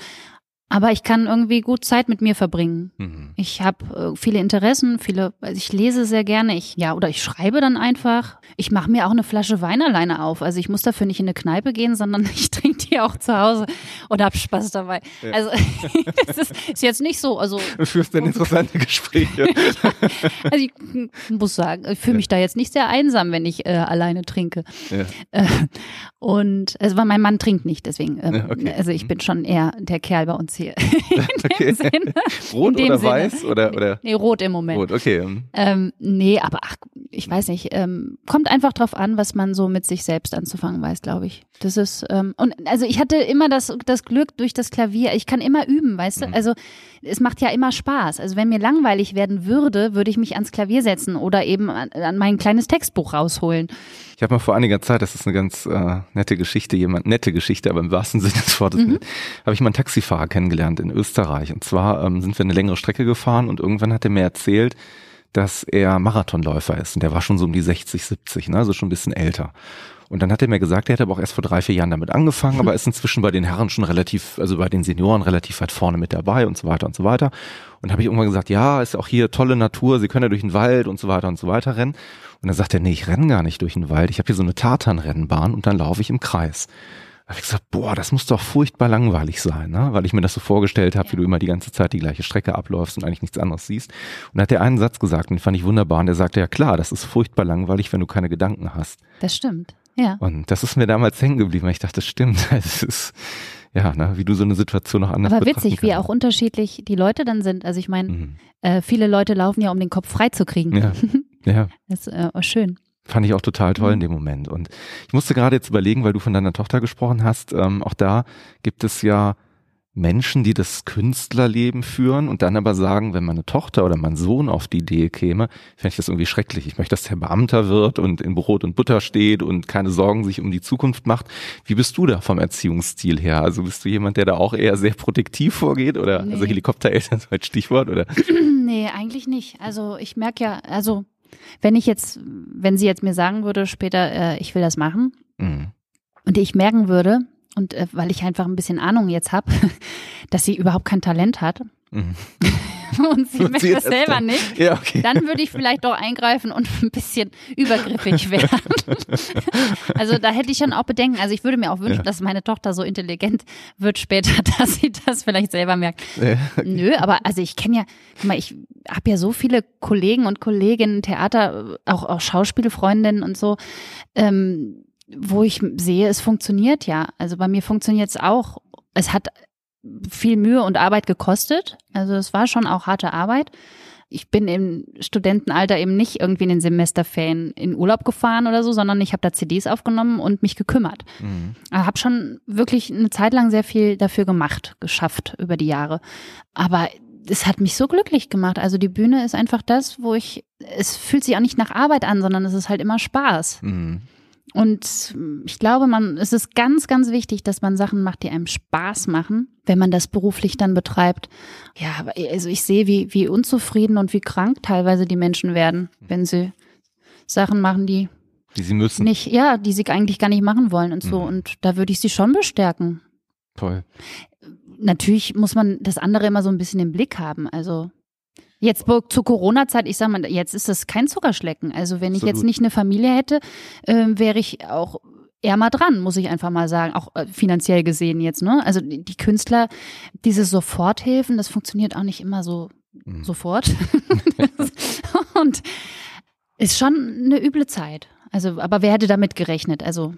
[0.68, 2.90] Aber ich kann irgendwie gut Zeit mit mir verbringen.
[2.98, 3.30] Mhm.
[3.36, 7.22] Ich habe äh, viele Interessen, viele, also ich lese sehr gerne, ich ja oder ich
[7.22, 8.38] schreibe dann einfach.
[8.56, 10.42] Ich mache mir auch eine Flasche Wein alleine auf.
[10.42, 13.38] Also ich muss dafür nicht in eine Kneipe gehen, sondern ich trinke die auch zu
[13.38, 13.66] Hause
[14.08, 15.02] und hab Spaß dabei.
[15.22, 15.30] Ja.
[15.34, 15.50] Also
[16.26, 17.38] das ist, ist, jetzt nicht so.
[17.38, 19.46] Also du führst dann interessante Gespräche.
[20.50, 20.72] also ich
[21.30, 24.64] muss sagen, ich fühle mich da jetzt nicht sehr einsam, wenn ich äh, alleine trinke.
[24.90, 25.06] Ja.
[25.30, 25.46] Äh,
[26.18, 28.18] und also weil mein Mann trinkt nicht, deswegen.
[28.20, 28.74] Ähm, okay.
[28.76, 29.08] Also ich mhm.
[29.08, 30.74] bin schon eher der Kerl bei uns hier.
[31.44, 31.74] okay.
[32.52, 33.10] Rot oder Sinne.
[33.10, 34.00] weiß oder oder?
[34.02, 34.78] Nee, rot im Moment.
[34.78, 35.42] Rot, okay.
[35.52, 36.76] Ähm, nee, aber ach,
[37.10, 37.68] ich weiß nicht.
[37.72, 41.42] Ähm, kommt einfach drauf an, was man so mit sich selbst anzufangen weiß, glaube ich.
[41.60, 45.14] Das ist ähm, und also ich hatte immer das das Glück durch das Klavier.
[45.14, 46.32] Ich kann immer üben, weißt mhm.
[46.32, 46.36] du.
[46.36, 46.52] Also
[47.02, 48.20] es macht ja immer Spaß.
[48.20, 51.90] Also wenn mir langweilig werden würde, würde ich mich ans Klavier setzen oder eben an,
[51.92, 53.68] an mein kleines Textbuch rausholen.
[54.16, 57.34] Ich habe mal vor einiger Zeit, das ist eine ganz äh, nette Geschichte, jemand nette
[57.34, 58.98] Geschichte, aber im wahrsten Sinne des Wortes, mhm.
[59.44, 61.52] habe ich mal einen Taxifahrer kennengelernt in Österreich.
[61.52, 64.76] Und zwar ähm, sind wir eine längere Strecke gefahren und irgendwann hat er mir erzählt,
[65.32, 68.58] dass er Marathonläufer ist und der war schon so um die 60, 70, ne?
[68.58, 69.52] also schon ein bisschen älter.
[70.08, 71.90] Und dann hat er mir gesagt, er hätte aber auch erst vor drei, vier Jahren
[71.90, 75.60] damit angefangen, aber ist inzwischen bei den Herren schon relativ, also bei den Senioren relativ
[75.60, 77.30] weit vorne mit dabei und so weiter und so weiter.
[77.82, 80.42] Und habe ich irgendwann gesagt, ja, ist auch hier tolle Natur, Sie können ja durch
[80.42, 81.92] den Wald und so weiter und so weiter rennen.
[82.40, 84.36] Und dann sagt er, nee, ich renne gar nicht durch den Wald, ich habe hier
[84.36, 86.68] so eine Tatanrennbahn und dann laufe ich im Kreis.
[87.26, 89.88] Da habe ich gesagt, boah, das muss doch furchtbar langweilig sein, ne?
[89.90, 92.22] weil ich mir das so vorgestellt habe, wie du immer die ganze Zeit die gleiche
[92.22, 93.92] Strecke abläufst und eigentlich nichts anderes siehst.
[94.32, 96.38] Und da hat er einen Satz gesagt, und den fand ich wunderbar, und der sagte,
[96.38, 99.00] ja klar, das ist furchtbar langweilig, wenn du keine Gedanken hast.
[99.18, 99.74] Das stimmt.
[99.96, 100.16] Ja.
[100.20, 102.38] Und das ist mir damals hängen geblieben, weil ich dachte, das stimmt.
[102.52, 103.12] Es ist,
[103.74, 106.94] ja, ne, wie du so eine Situation noch anders Aber witzig, wie auch unterschiedlich die
[106.94, 107.64] Leute dann sind.
[107.64, 108.36] Also ich meine, mhm.
[108.60, 110.76] äh, viele Leute laufen ja, um den Kopf frei zu kriegen.
[110.76, 110.92] Ja.
[111.44, 111.68] ja.
[111.88, 112.78] das ist äh, schön.
[113.06, 114.02] Fand ich auch total toll in mhm.
[114.02, 114.48] dem Moment.
[114.48, 114.68] Und
[115.06, 118.24] ich musste gerade jetzt überlegen, weil du von deiner Tochter gesprochen hast, ähm, auch da
[118.62, 119.36] gibt es ja
[119.96, 124.50] Menschen, die das Künstlerleben führen und dann aber sagen, wenn meine Tochter oder mein Sohn
[124.50, 126.66] auf die Idee käme, fände ich das irgendwie schrecklich.
[126.66, 130.22] Ich möchte, dass der Beamter wird und in Brot und Butter steht und keine Sorgen
[130.24, 131.26] sich um die Zukunft macht.
[131.64, 133.40] Wie bist du da vom Erziehungsstil her?
[133.40, 136.34] Also bist du jemand, der da auch eher sehr protektiv vorgeht oder nee.
[136.34, 138.06] also Helikoptereltern so als Stichwort oder?
[138.66, 139.60] Nee, eigentlich nicht.
[139.60, 141.04] Also ich merke ja, also
[141.60, 145.12] wenn ich jetzt, wenn sie jetzt mir sagen würde später, äh, ich will das machen
[145.38, 145.68] mhm.
[146.24, 147.20] und ich merken würde,
[147.56, 149.50] und äh, weil ich einfach ein bisschen Ahnung jetzt habe,
[150.30, 151.62] dass sie überhaupt kein Talent hat.
[151.90, 152.14] Mhm.
[153.10, 155.02] und sie merkt das selber nicht, ja, okay.
[155.02, 158.60] dann würde ich vielleicht doch eingreifen und ein bisschen übergriffig werden.
[159.94, 161.18] also da hätte ich schon auch Bedenken.
[161.20, 162.02] Also ich würde mir auch wünschen, ja.
[162.02, 163.44] dass meine Tochter so intelligent
[163.78, 166.02] wird später, dass sie das vielleicht selber merkt.
[166.16, 166.68] Ja, okay.
[166.68, 167.84] Nö, aber also ich kenne ja,
[168.16, 168.54] guck mal, ich
[168.88, 173.56] habe ja so viele Kollegen und Kolleginnen, Theater, auch, auch Schauspielfreundinnen und so.
[174.14, 177.08] Ähm, wo ich sehe, es funktioniert ja.
[177.18, 178.58] Also bei mir funktioniert es auch.
[178.94, 179.28] Es hat
[180.10, 181.76] viel Mühe und Arbeit gekostet.
[181.92, 183.50] Also es war schon auch harte Arbeit.
[184.08, 188.70] Ich bin im Studentenalter eben nicht irgendwie in den Semesterferien in Urlaub gefahren oder so,
[188.72, 191.04] sondern ich habe da CDs aufgenommen und mich gekümmert.
[191.18, 191.56] Mhm.
[191.72, 196.00] Habe schon wirklich eine Zeit lang sehr viel dafür gemacht, geschafft über die Jahre.
[196.54, 196.88] Aber
[197.28, 198.60] es hat mich so glücklich gemacht.
[198.60, 200.44] Also die Bühne ist einfach das, wo ich,
[200.76, 203.62] es fühlt sich auch nicht nach Arbeit an, sondern es ist halt immer Spaß.
[203.62, 204.02] Mhm.
[204.56, 208.46] Und ich glaube, man, es ist ganz, ganz wichtig, dass man Sachen macht, die einem
[208.46, 211.28] Spaß machen, wenn man das beruflich dann betreibt.
[211.76, 216.24] Ja, also ich sehe, wie, wie unzufrieden und wie krank teilweise die Menschen werden, wenn
[216.24, 216.54] sie
[217.26, 218.08] Sachen machen, die,
[218.56, 219.04] die sie müssen.
[219.04, 221.20] Nicht, ja, die sie eigentlich gar nicht machen wollen und so.
[221.20, 221.26] Mhm.
[221.26, 223.02] Und da würde ich sie schon bestärken.
[223.56, 223.84] Toll.
[224.78, 227.46] Natürlich muss man das andere immer so ein bisschen im Blick haben.
[227.46, 227.90] Also
[228.58, 231.72] Jetzt zur Corona-Zeit, ich sag mal, jetzt ist das kein Zuckerschlecken.
[231.72, 232.36] Also wenn ich Absolut.
[232.36, 233.40] jetzt nicht eine Familie hätte,
[233.82, 234.96] äh, wäre ich auch
[235.42, 238.42] eher mal dran, muss ich einfach mal sagen, auch äh, finanziell gesehen jetzt.
[238.42, 238.64] Ne?
[238.64, 239.68] Also die, die Künstler,
[240.24, 242.70] diese Soforthilfen, das funktioniert auch nicht immer so
[243.04, 243.24] mhm.
[243.24, 243.70] sofort.
[245.40, 245.62] und
[246.58, 248.08] ist schon eine üble Zeit.
[248.32, 249.82] Also, aber wer hätte damit gerechnet?
[249.82, 250.14] Also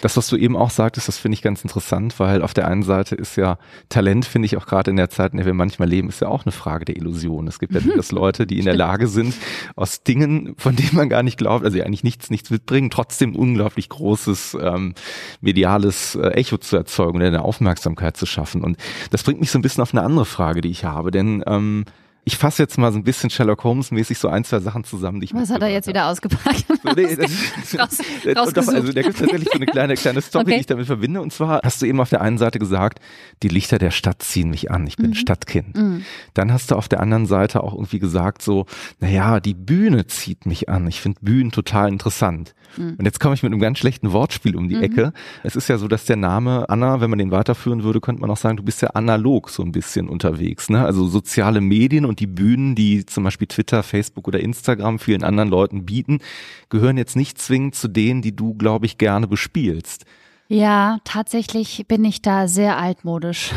[0.00, 2.82] das, was du eben auch sagtest, das finde ich ganz interessant, weil auf der einen
[2.82, 3.58] Seite ist ja
[3.88, 6.28] Talent, finde ich auch gerade in der Zeit, in der wir manchmal leben, ist ja
[6.28, 7.46] auch eine Frage der Illusion.
[7.48, 9.34] Es gibt ja durchaus Leute, die in der Lage sind,
[9.76, 13.36] aus Dingen, von denen man gar nicht glaubt, also die eigentlich nichts, nichts mitbringen, trotzdem
[13.36, 14.94] unglaublich großes ähm,
[15.40, 18.62] mediales äh, Echo zu erzeugen oder eine Aufmerksamkeit zu schaffen.
[18.62, 18.76] Und
[19.10, 21.84] das bringt mich so ein bisschen auf eine andere Frage, die ich habe, denn ähm,
[22.28, 25.20] ich fasse jetzt mal so ein bisschen Sherlock Holmes mäßig so ein, zwei Sachen zusammen,
[25.20, 26.66] die ich Was hat er jetzt wieder ausgepackt?
[26.68, 27.98] So, nee, das,
[28.36, 30.54] Raus, doch, also da gibt es tatsächlich so eine kleine, kleine Story, okay.
[30.56, 31.22] die ich damit verbinde.
[31.22, 33.00] Und zwar hast du eben auf der einen Seite gesagt,
[33.42, 34.86] die Lichter der Stadt ziehen mich an.
[34.86, 35.14] Ich bin mhm.
[35.14, 35.74] Stadtkind.
[35.74, 36.04] Mhm.
[36.34, 38.66] Dann hast du auf der anderen Seite auch irgendwie gesagt so,
[39.00, 40.86] naja, die Bühne zieht mich an.
[40.86, 42.54] Ich finde Bühnen total interessant.
[42.76, 42.96] Mhm.
[42.98, 44.82] Und jetzt komme ich mit einem ganz schlechten Wortspiel um die mhm.
[44.82, 45.12] Ecke.
[45.44, 48.30] Es ist ja so, dass der Name Anna, wenn man den weiterführen würde, könnte man
[48.30, 50.68] auch sagen, du bist ja analog so ein bisschen unterwegs.
[50.68, 50.84] Ne?
[50.84, 55.48] Also soziale Medien und die Bühnen, die zum Beispiel Twitter, Facebook oder Instagram vielen anderen
[55.48, 56.20] Leuten bieten,
[56.68, 60.04] gehören jetzt nicht zwingend zu denen, die du, glaube ich, gerne bespielst.
[60.50, 63.50] Ja, tatsächlich bin ich da sehr altmodisch.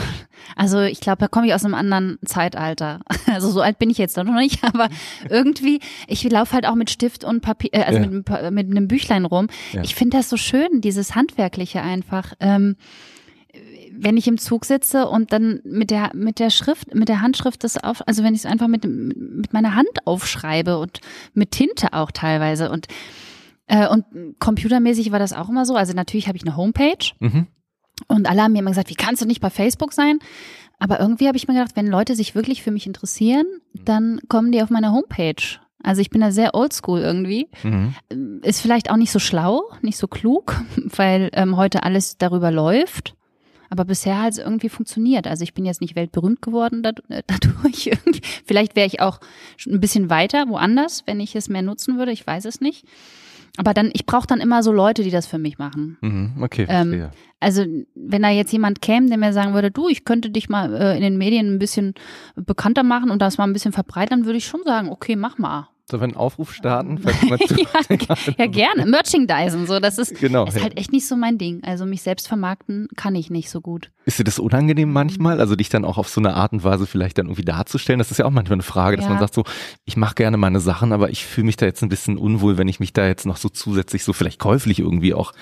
[0.57, 2.99] Also ich glaube, da komme ich aus einem anderen Zeitalter.
[3.28, 4.89] Also so alt bin ich jetzt noch nicht, aber
[5.30, 8.07] irgendwie, ich laufe halt auch mit Stift und Papier, äh, also ja.
[8.07, 9.47] mit, mit einem Büchlein rum.
[9.72, 9.84] Ja.
[9.84, 12.34] Ich finde das so schön, dieses Handwerkliche einfach.
[12.41, 12.76] Ähm,
[13.93, 17.63] wenn ich im Zug sitze und dann mit der mit der Schrift, mit der Handschrift
[17.63, 20.99] das auf, also wenn ich es einfach mit mit meiner Hand aufschreibe und
[21.33, 22.87] mit Tinte auch teilweise und
[23.67, 24.05] äh, und
[24.39, 25.75] computermäßig war das auch immer so.
[25.75, 27.47] Also natürlich habe ich eine Homepage mhm.
[28.07, 30.19] und alle haben mir immer gesagt, wie kannst du nicht bei Facebook sein?
[30.79, 34.51] Aber irgendwie habe ich mir gedacht, wenn Leute sich wirklich für mich interessieren, dann kommen
[34.51, 35.59] die auf meine Homepage.
[35.83, 37.49] Also ich bin da sehr oldschool irgendwie.
[37.63, 38.41] Mhm.
[38.41, 43.15] Ist vielleicht auch nicht so schlau, nicht so klug, weil ähm, heute alles darüber läuft.
[43.72, 45.28] Aber bisher hat es irgendwie funktioniert.
[45.28, 47.89] Also ich bin jetzt nicht weltberühmt geworden äh, dadurch.
[48.45, 49.22] Vielleicht wäre ich auch
[49.65, 52.11] ein bisschen weiter woanders, wenn ich es mehr nutzen würde.
[52.11, 52.86] Ich weiß es nicht.
[53.57, 55.97] Aber dann, ich brauche dann immer so Leute, die das für mich machen.
[56.01, 57.03] Mhm, okay, ähm, verstehe.
[57.05, 57.09] Ähm,
[57.39, 57.65] also
[57.95, 60.95] wenn da jetzt jemand käme, der mir sagen würde, du, ich könnte dich mal äh,
[60.95, 61.93] in den Medien ein bisschen
[62.36, 65.69] bekannter machen und das mal ein bisschen verbreitern, würde ich schon sagen, okay, mach mal.
[65.91, 67.01] Sollen wir einen Aufruf starten?
[67.29, 68.85] ja, ja, gerne.
[68.85, 71.61] Merchandisen, so, das ist, genau, ist halt echt nicht so mein Ding.
[71.65, 73.91] Also mich selbst vermarkten kann ich nicht so gut.
[74.05, 75.41] Ist dir das unangenehm manchmal?
[75.41, 77.99] Also dich dann auch auf so eine Art und Weise vielleicht dann irgendwie darzustellen?
[77.99, 79.11] Das ist ja auch manchmal eine Frage, dass ja.
[79.11, 79.43] man sagt so,
[79.83, 82.69] ich mache gerne meine Sachen, aber ich fühle mich da jetzt ein bisschen unwohl, wenn
[82.69, 85.33] ich mich da jetzt noch so zusätzlich so vielleicht käuflich irgendwie auch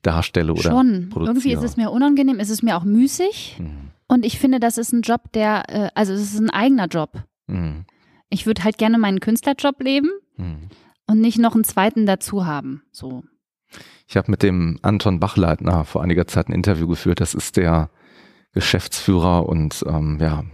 [0.00, 1.10] darstelle oder Schon.
[1.14, 3.56] Irgendwie ist es mir unangenehm, ist es mir auch müßig.
[3.58, 3.90] Mhm.
[4.06, 7.10] Und ich finde, das ist ein Job, der, äh, also es ist ein eigener Job.
[7.46, 7.84] Mhm.
[8.30, 10.68] Ich würde halt gerne meinen Künstlerjob leben hm.
[11.06, 12.82] und nicht noch einen zweiten dazu haben.
[12.90, 13.24] So.
[14.06, 17.20] Ich habe mit dem Anton Bachleitner vor einiger Zeit ein Interview geführt.
[17.20, 17.90] Das ist der
[18.52, 20.44] Geschäftsführer und ähm, ja,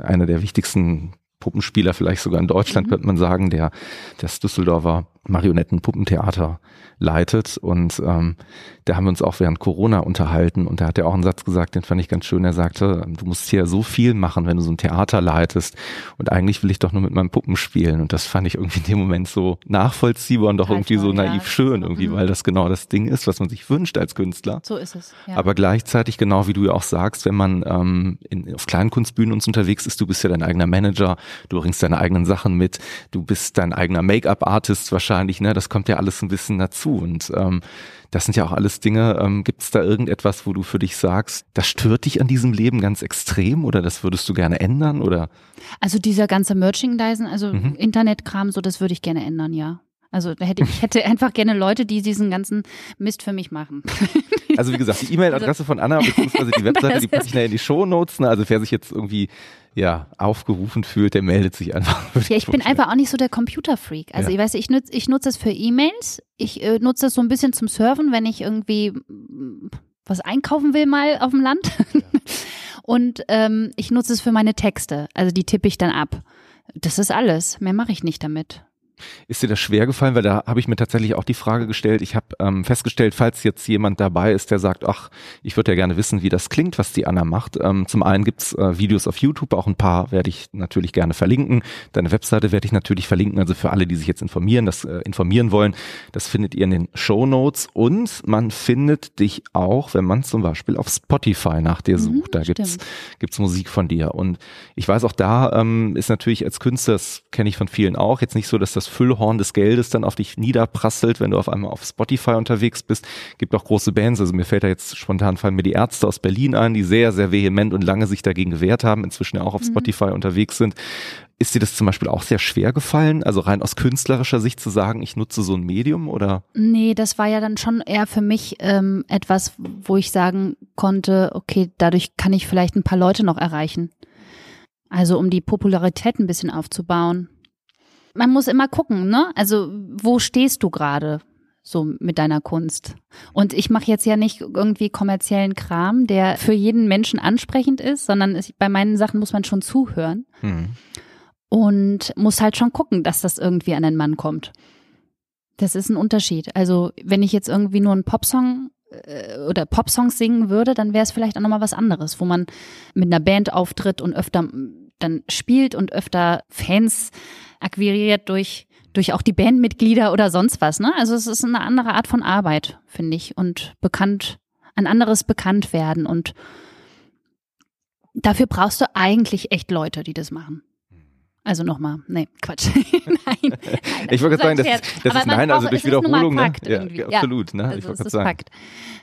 [0.00, 2.90] einer der wichtigsten Puppenspieler, vielleicht sogar in Deutschland, mhm.
[2.90, 3.70] könnte man sagen, der
[4.18, 6.60] das Düsseldorfer Marionettenpuppentheater
[6.98, 7.58] leitet.
[7.58, 8.36] Und ähm,
[8.84, 11.44] da haben wir uns auch während Corona unterhalten und da hat er auch einen Satz
[11.44, 12.44] gesagt, den fand ich ganz schön.
[12.44, 15.76] Er sagte, du musst hier so viel machen, wenn du so ein Theater leitest.
[16.18, 18.00] Und eigentlich will ich doch nur mit meinem Puppen spielen.
[18.00, 21.12] Und das fand ich irgendwie in dem Moment so nachvollziehbar und doch Total irgendwie so
[21.12, 21.48] naiv ja.
[21.48, 22.14] schön, irgendwie, mhm.
[22.14, 24.60] weil das genau das Ding ist, was man sich wünscht als Künstler.
[24.64, 25.14] So ist es.
[25.26, 25.36] Ja.
[25.36, 29.46] Aber gleichzeitig, genau wie du ja auch sagst, wenn man ähm, in, auf Kleinkunstbühnen uns
[29.46, 31.16] unterwegs ist, du bist ja dein eigener Manager,
[31.48, 32.78] du bringst deine eigenen Sachen mit,
[33.10, 35.54] du bist dein eigener Make-up-Artist wahrscheinlich, ne?
[35.54, 36.96] Das kommt ja alles ein bisschen dazu.
[36.96, 37.60] Und ähm,
[38.10, 39.18] das sind ja auch alles Dinge.
[39.20, 42.52] Ähm, Gibt es da irgendetwas, wo du für dich sagst, das stört dich an diesem
[42.52, 45.00] Leben ganz extrem oder das würdest du gerne ändern?
[45.00, 45.28] Oder?
[45.80, 47.74] Also dieser ganze Merchandising, also mhm.
[47.76, 49.80] Internetkram, so das würde ich gerne ändern, ja.
[50.12, 52.62] Also da hätte ich hätte einfach gerne Leute, die diesen ganzen
[52.98, 53.82] Mist für mich machen.
[54.58, 57.58] Also wie gesagt, die E-Mail-Adresse von Anna beziehungsweise die Webseite, die packe ich in die
[57.58, 58.20] Shownotes.
[58.20, 58.28] Ne?
[58.28, 59.30] Also wer sich jetzt irgendwie
[59.74, 62.02] ja aufgerufen fühlt, der meldet sich einfach.
[62.28, 64.14] Ja, ich bin einfach auch nicht so der Computerfreak.
[64.14, 64.34] Also ja.
[64.34, 66.22] ich weiß, ich nutze ich nutze das für E-Mails.
[66.36, 69.70] Ich äh, nutze das so ein bisschen zum Surfen, wenn ich irgendwie mm,
[70.04, 71.72] was einkaufen will mal auf dem Land.
[71.94, 72.00] Ja.
[72.82, 75.08] Und ähm, ich nutze es für meine Texte.
[75.14, 76.22] Also die tippe ich dann ab.
[76.74, 77.58] Das ist alles.
[77.60, 78.64] Mehr mache ich nicht damit.
[79.28, 80.14] Ist dir das schwer gefallen?
[80.14, 82.02] Weil da habe ich mir tatsächlich auch die Frage gestellt.
[82.02, 85.10] Ich habe ähm, festgestellt, falls jetzt jemand dabei ist, der sagt, ach,
[85.42, 87.58] ich würde ja gerne wissen, wie das klingt, was die Anna macht.
[87.60, 91.14] Ähm, zum einen gibt's äh, Videos auf YouTube, auch ein paar werde ich natürlich gerne
[91.14, 91.62] verlinken.
[91.92, 93.38] Deine Webseite werde ich natürlich verlinken.
[93.38, 95.74] Also für alle, die sich jetzt informieren, das äh, informieren wollen,
[96.12, 97.68] das findet ihr in den Show Notes.
[97.72, 102.34] Und man findet dich auch, wenn man zum Beispiel auf Spotify nach dir mhm, sucht.
[102.34, 102.78] Mhm, da gibt's
[103.18, 104.14] gibt's Musik von dir.
[104.14, 104.38] Und
[104.74, 108.20] ich weiß auch da ähm, ist natürlich als Künstler, das kenne ich von vielen auch,
[108.20, 111.48] jetzt nicht so, dass das Füllhorn des Geldes dann auf dich niederprasselt, wenn du auf
[111.48, 113.06] einmal auf Spotify unterwegs bist.
[113.38, 116.18] Gibt auch große Bands, also mir fällt da jetzt spontan fallen mir die Ärzte aus
[116.18, 119.54] Berlin ein, die sehr, sehr vehement und lange sich dagegen gewehrt haben, inzwischen ja auch
[119.54, 119.66] auf mhm.
[119.66, 120.74] Spotify unterwegs sind.
[121.38, 124.70] Ist dir das zum Beispiel auch sehr schwer gefallen, also rein aus künstlerischer Sicht zu
[124.70, 126.44] sagen, ich nutze so ein Medium oder?
[126.54, 131.32] Nee, das war ja dann schon eher für mich ähm, etwas, wo ich sagen konnte,
[131.34, 133.90] okay, dadurch kann ich vielleicht ein paar Leute noch erreichen.
[134.88, 137.28] Also um die Popularität ein bisschen aufzubauen.
[138.14, 139.30] Man muss immer gucken, ne?
[139.34, 141.20] Also wo stehst du gerade?
[141.64, 142.96] so mit deiner Kunst.
[143.32, 148.04] Und ich mache jetzt ja nicht irgendwie kommerziellen Kram, der für jeden Menschen ansprechend ist,
[148.04, 150.26] sondern es, bei meinen Sachen muss man schon zuhören.
[150.40, 150.70] Mhm
[151.52, 154.52] und muss halt schon gucken, dass das irgendwie an den Mann kommt.
[155.58, 156.56] Das ist ein Unterschied.
[156.56, 161.02] Also wenn ich jetzt irgendwie nur einen Popsong äh, oder Popsongs singen würde, dann wäre
[161.02, 162.46] es vielleicht auch nochmal was anderes, wo man
[162.94, 164.48] mit einer Band auftritt und öfter
[164.98, 167.10] dann spielt und öfter Fans
[167.62, 170.78] akquiriert durch durch auch die Bandmitglieder oder sonst was.
[170.78, 170.92] Ne?
[170.96, 174.38] Also es ist eine andere Art von Arbeit, finde ich, und bekannt,
[174.74, 176.34] ein anderes Bekanntwerden und
[178.14, 180.62] dafür brauchst du eigentlich echt Leute, die das machen.
[181.44, 182.68] Also nochmal, nee, Quatsch.
[183.06, 183.58] nein, nein.
[184.10, 186.52] Ich wollte gerade sagen, das, das ist nein, also durch Wiederholung, ne?
[186.64, 187.64] Ja, ja, absolut, ne?
[187.64, 188.28] Also ich wollte sagen.
[188.28, 188.50] Fakt.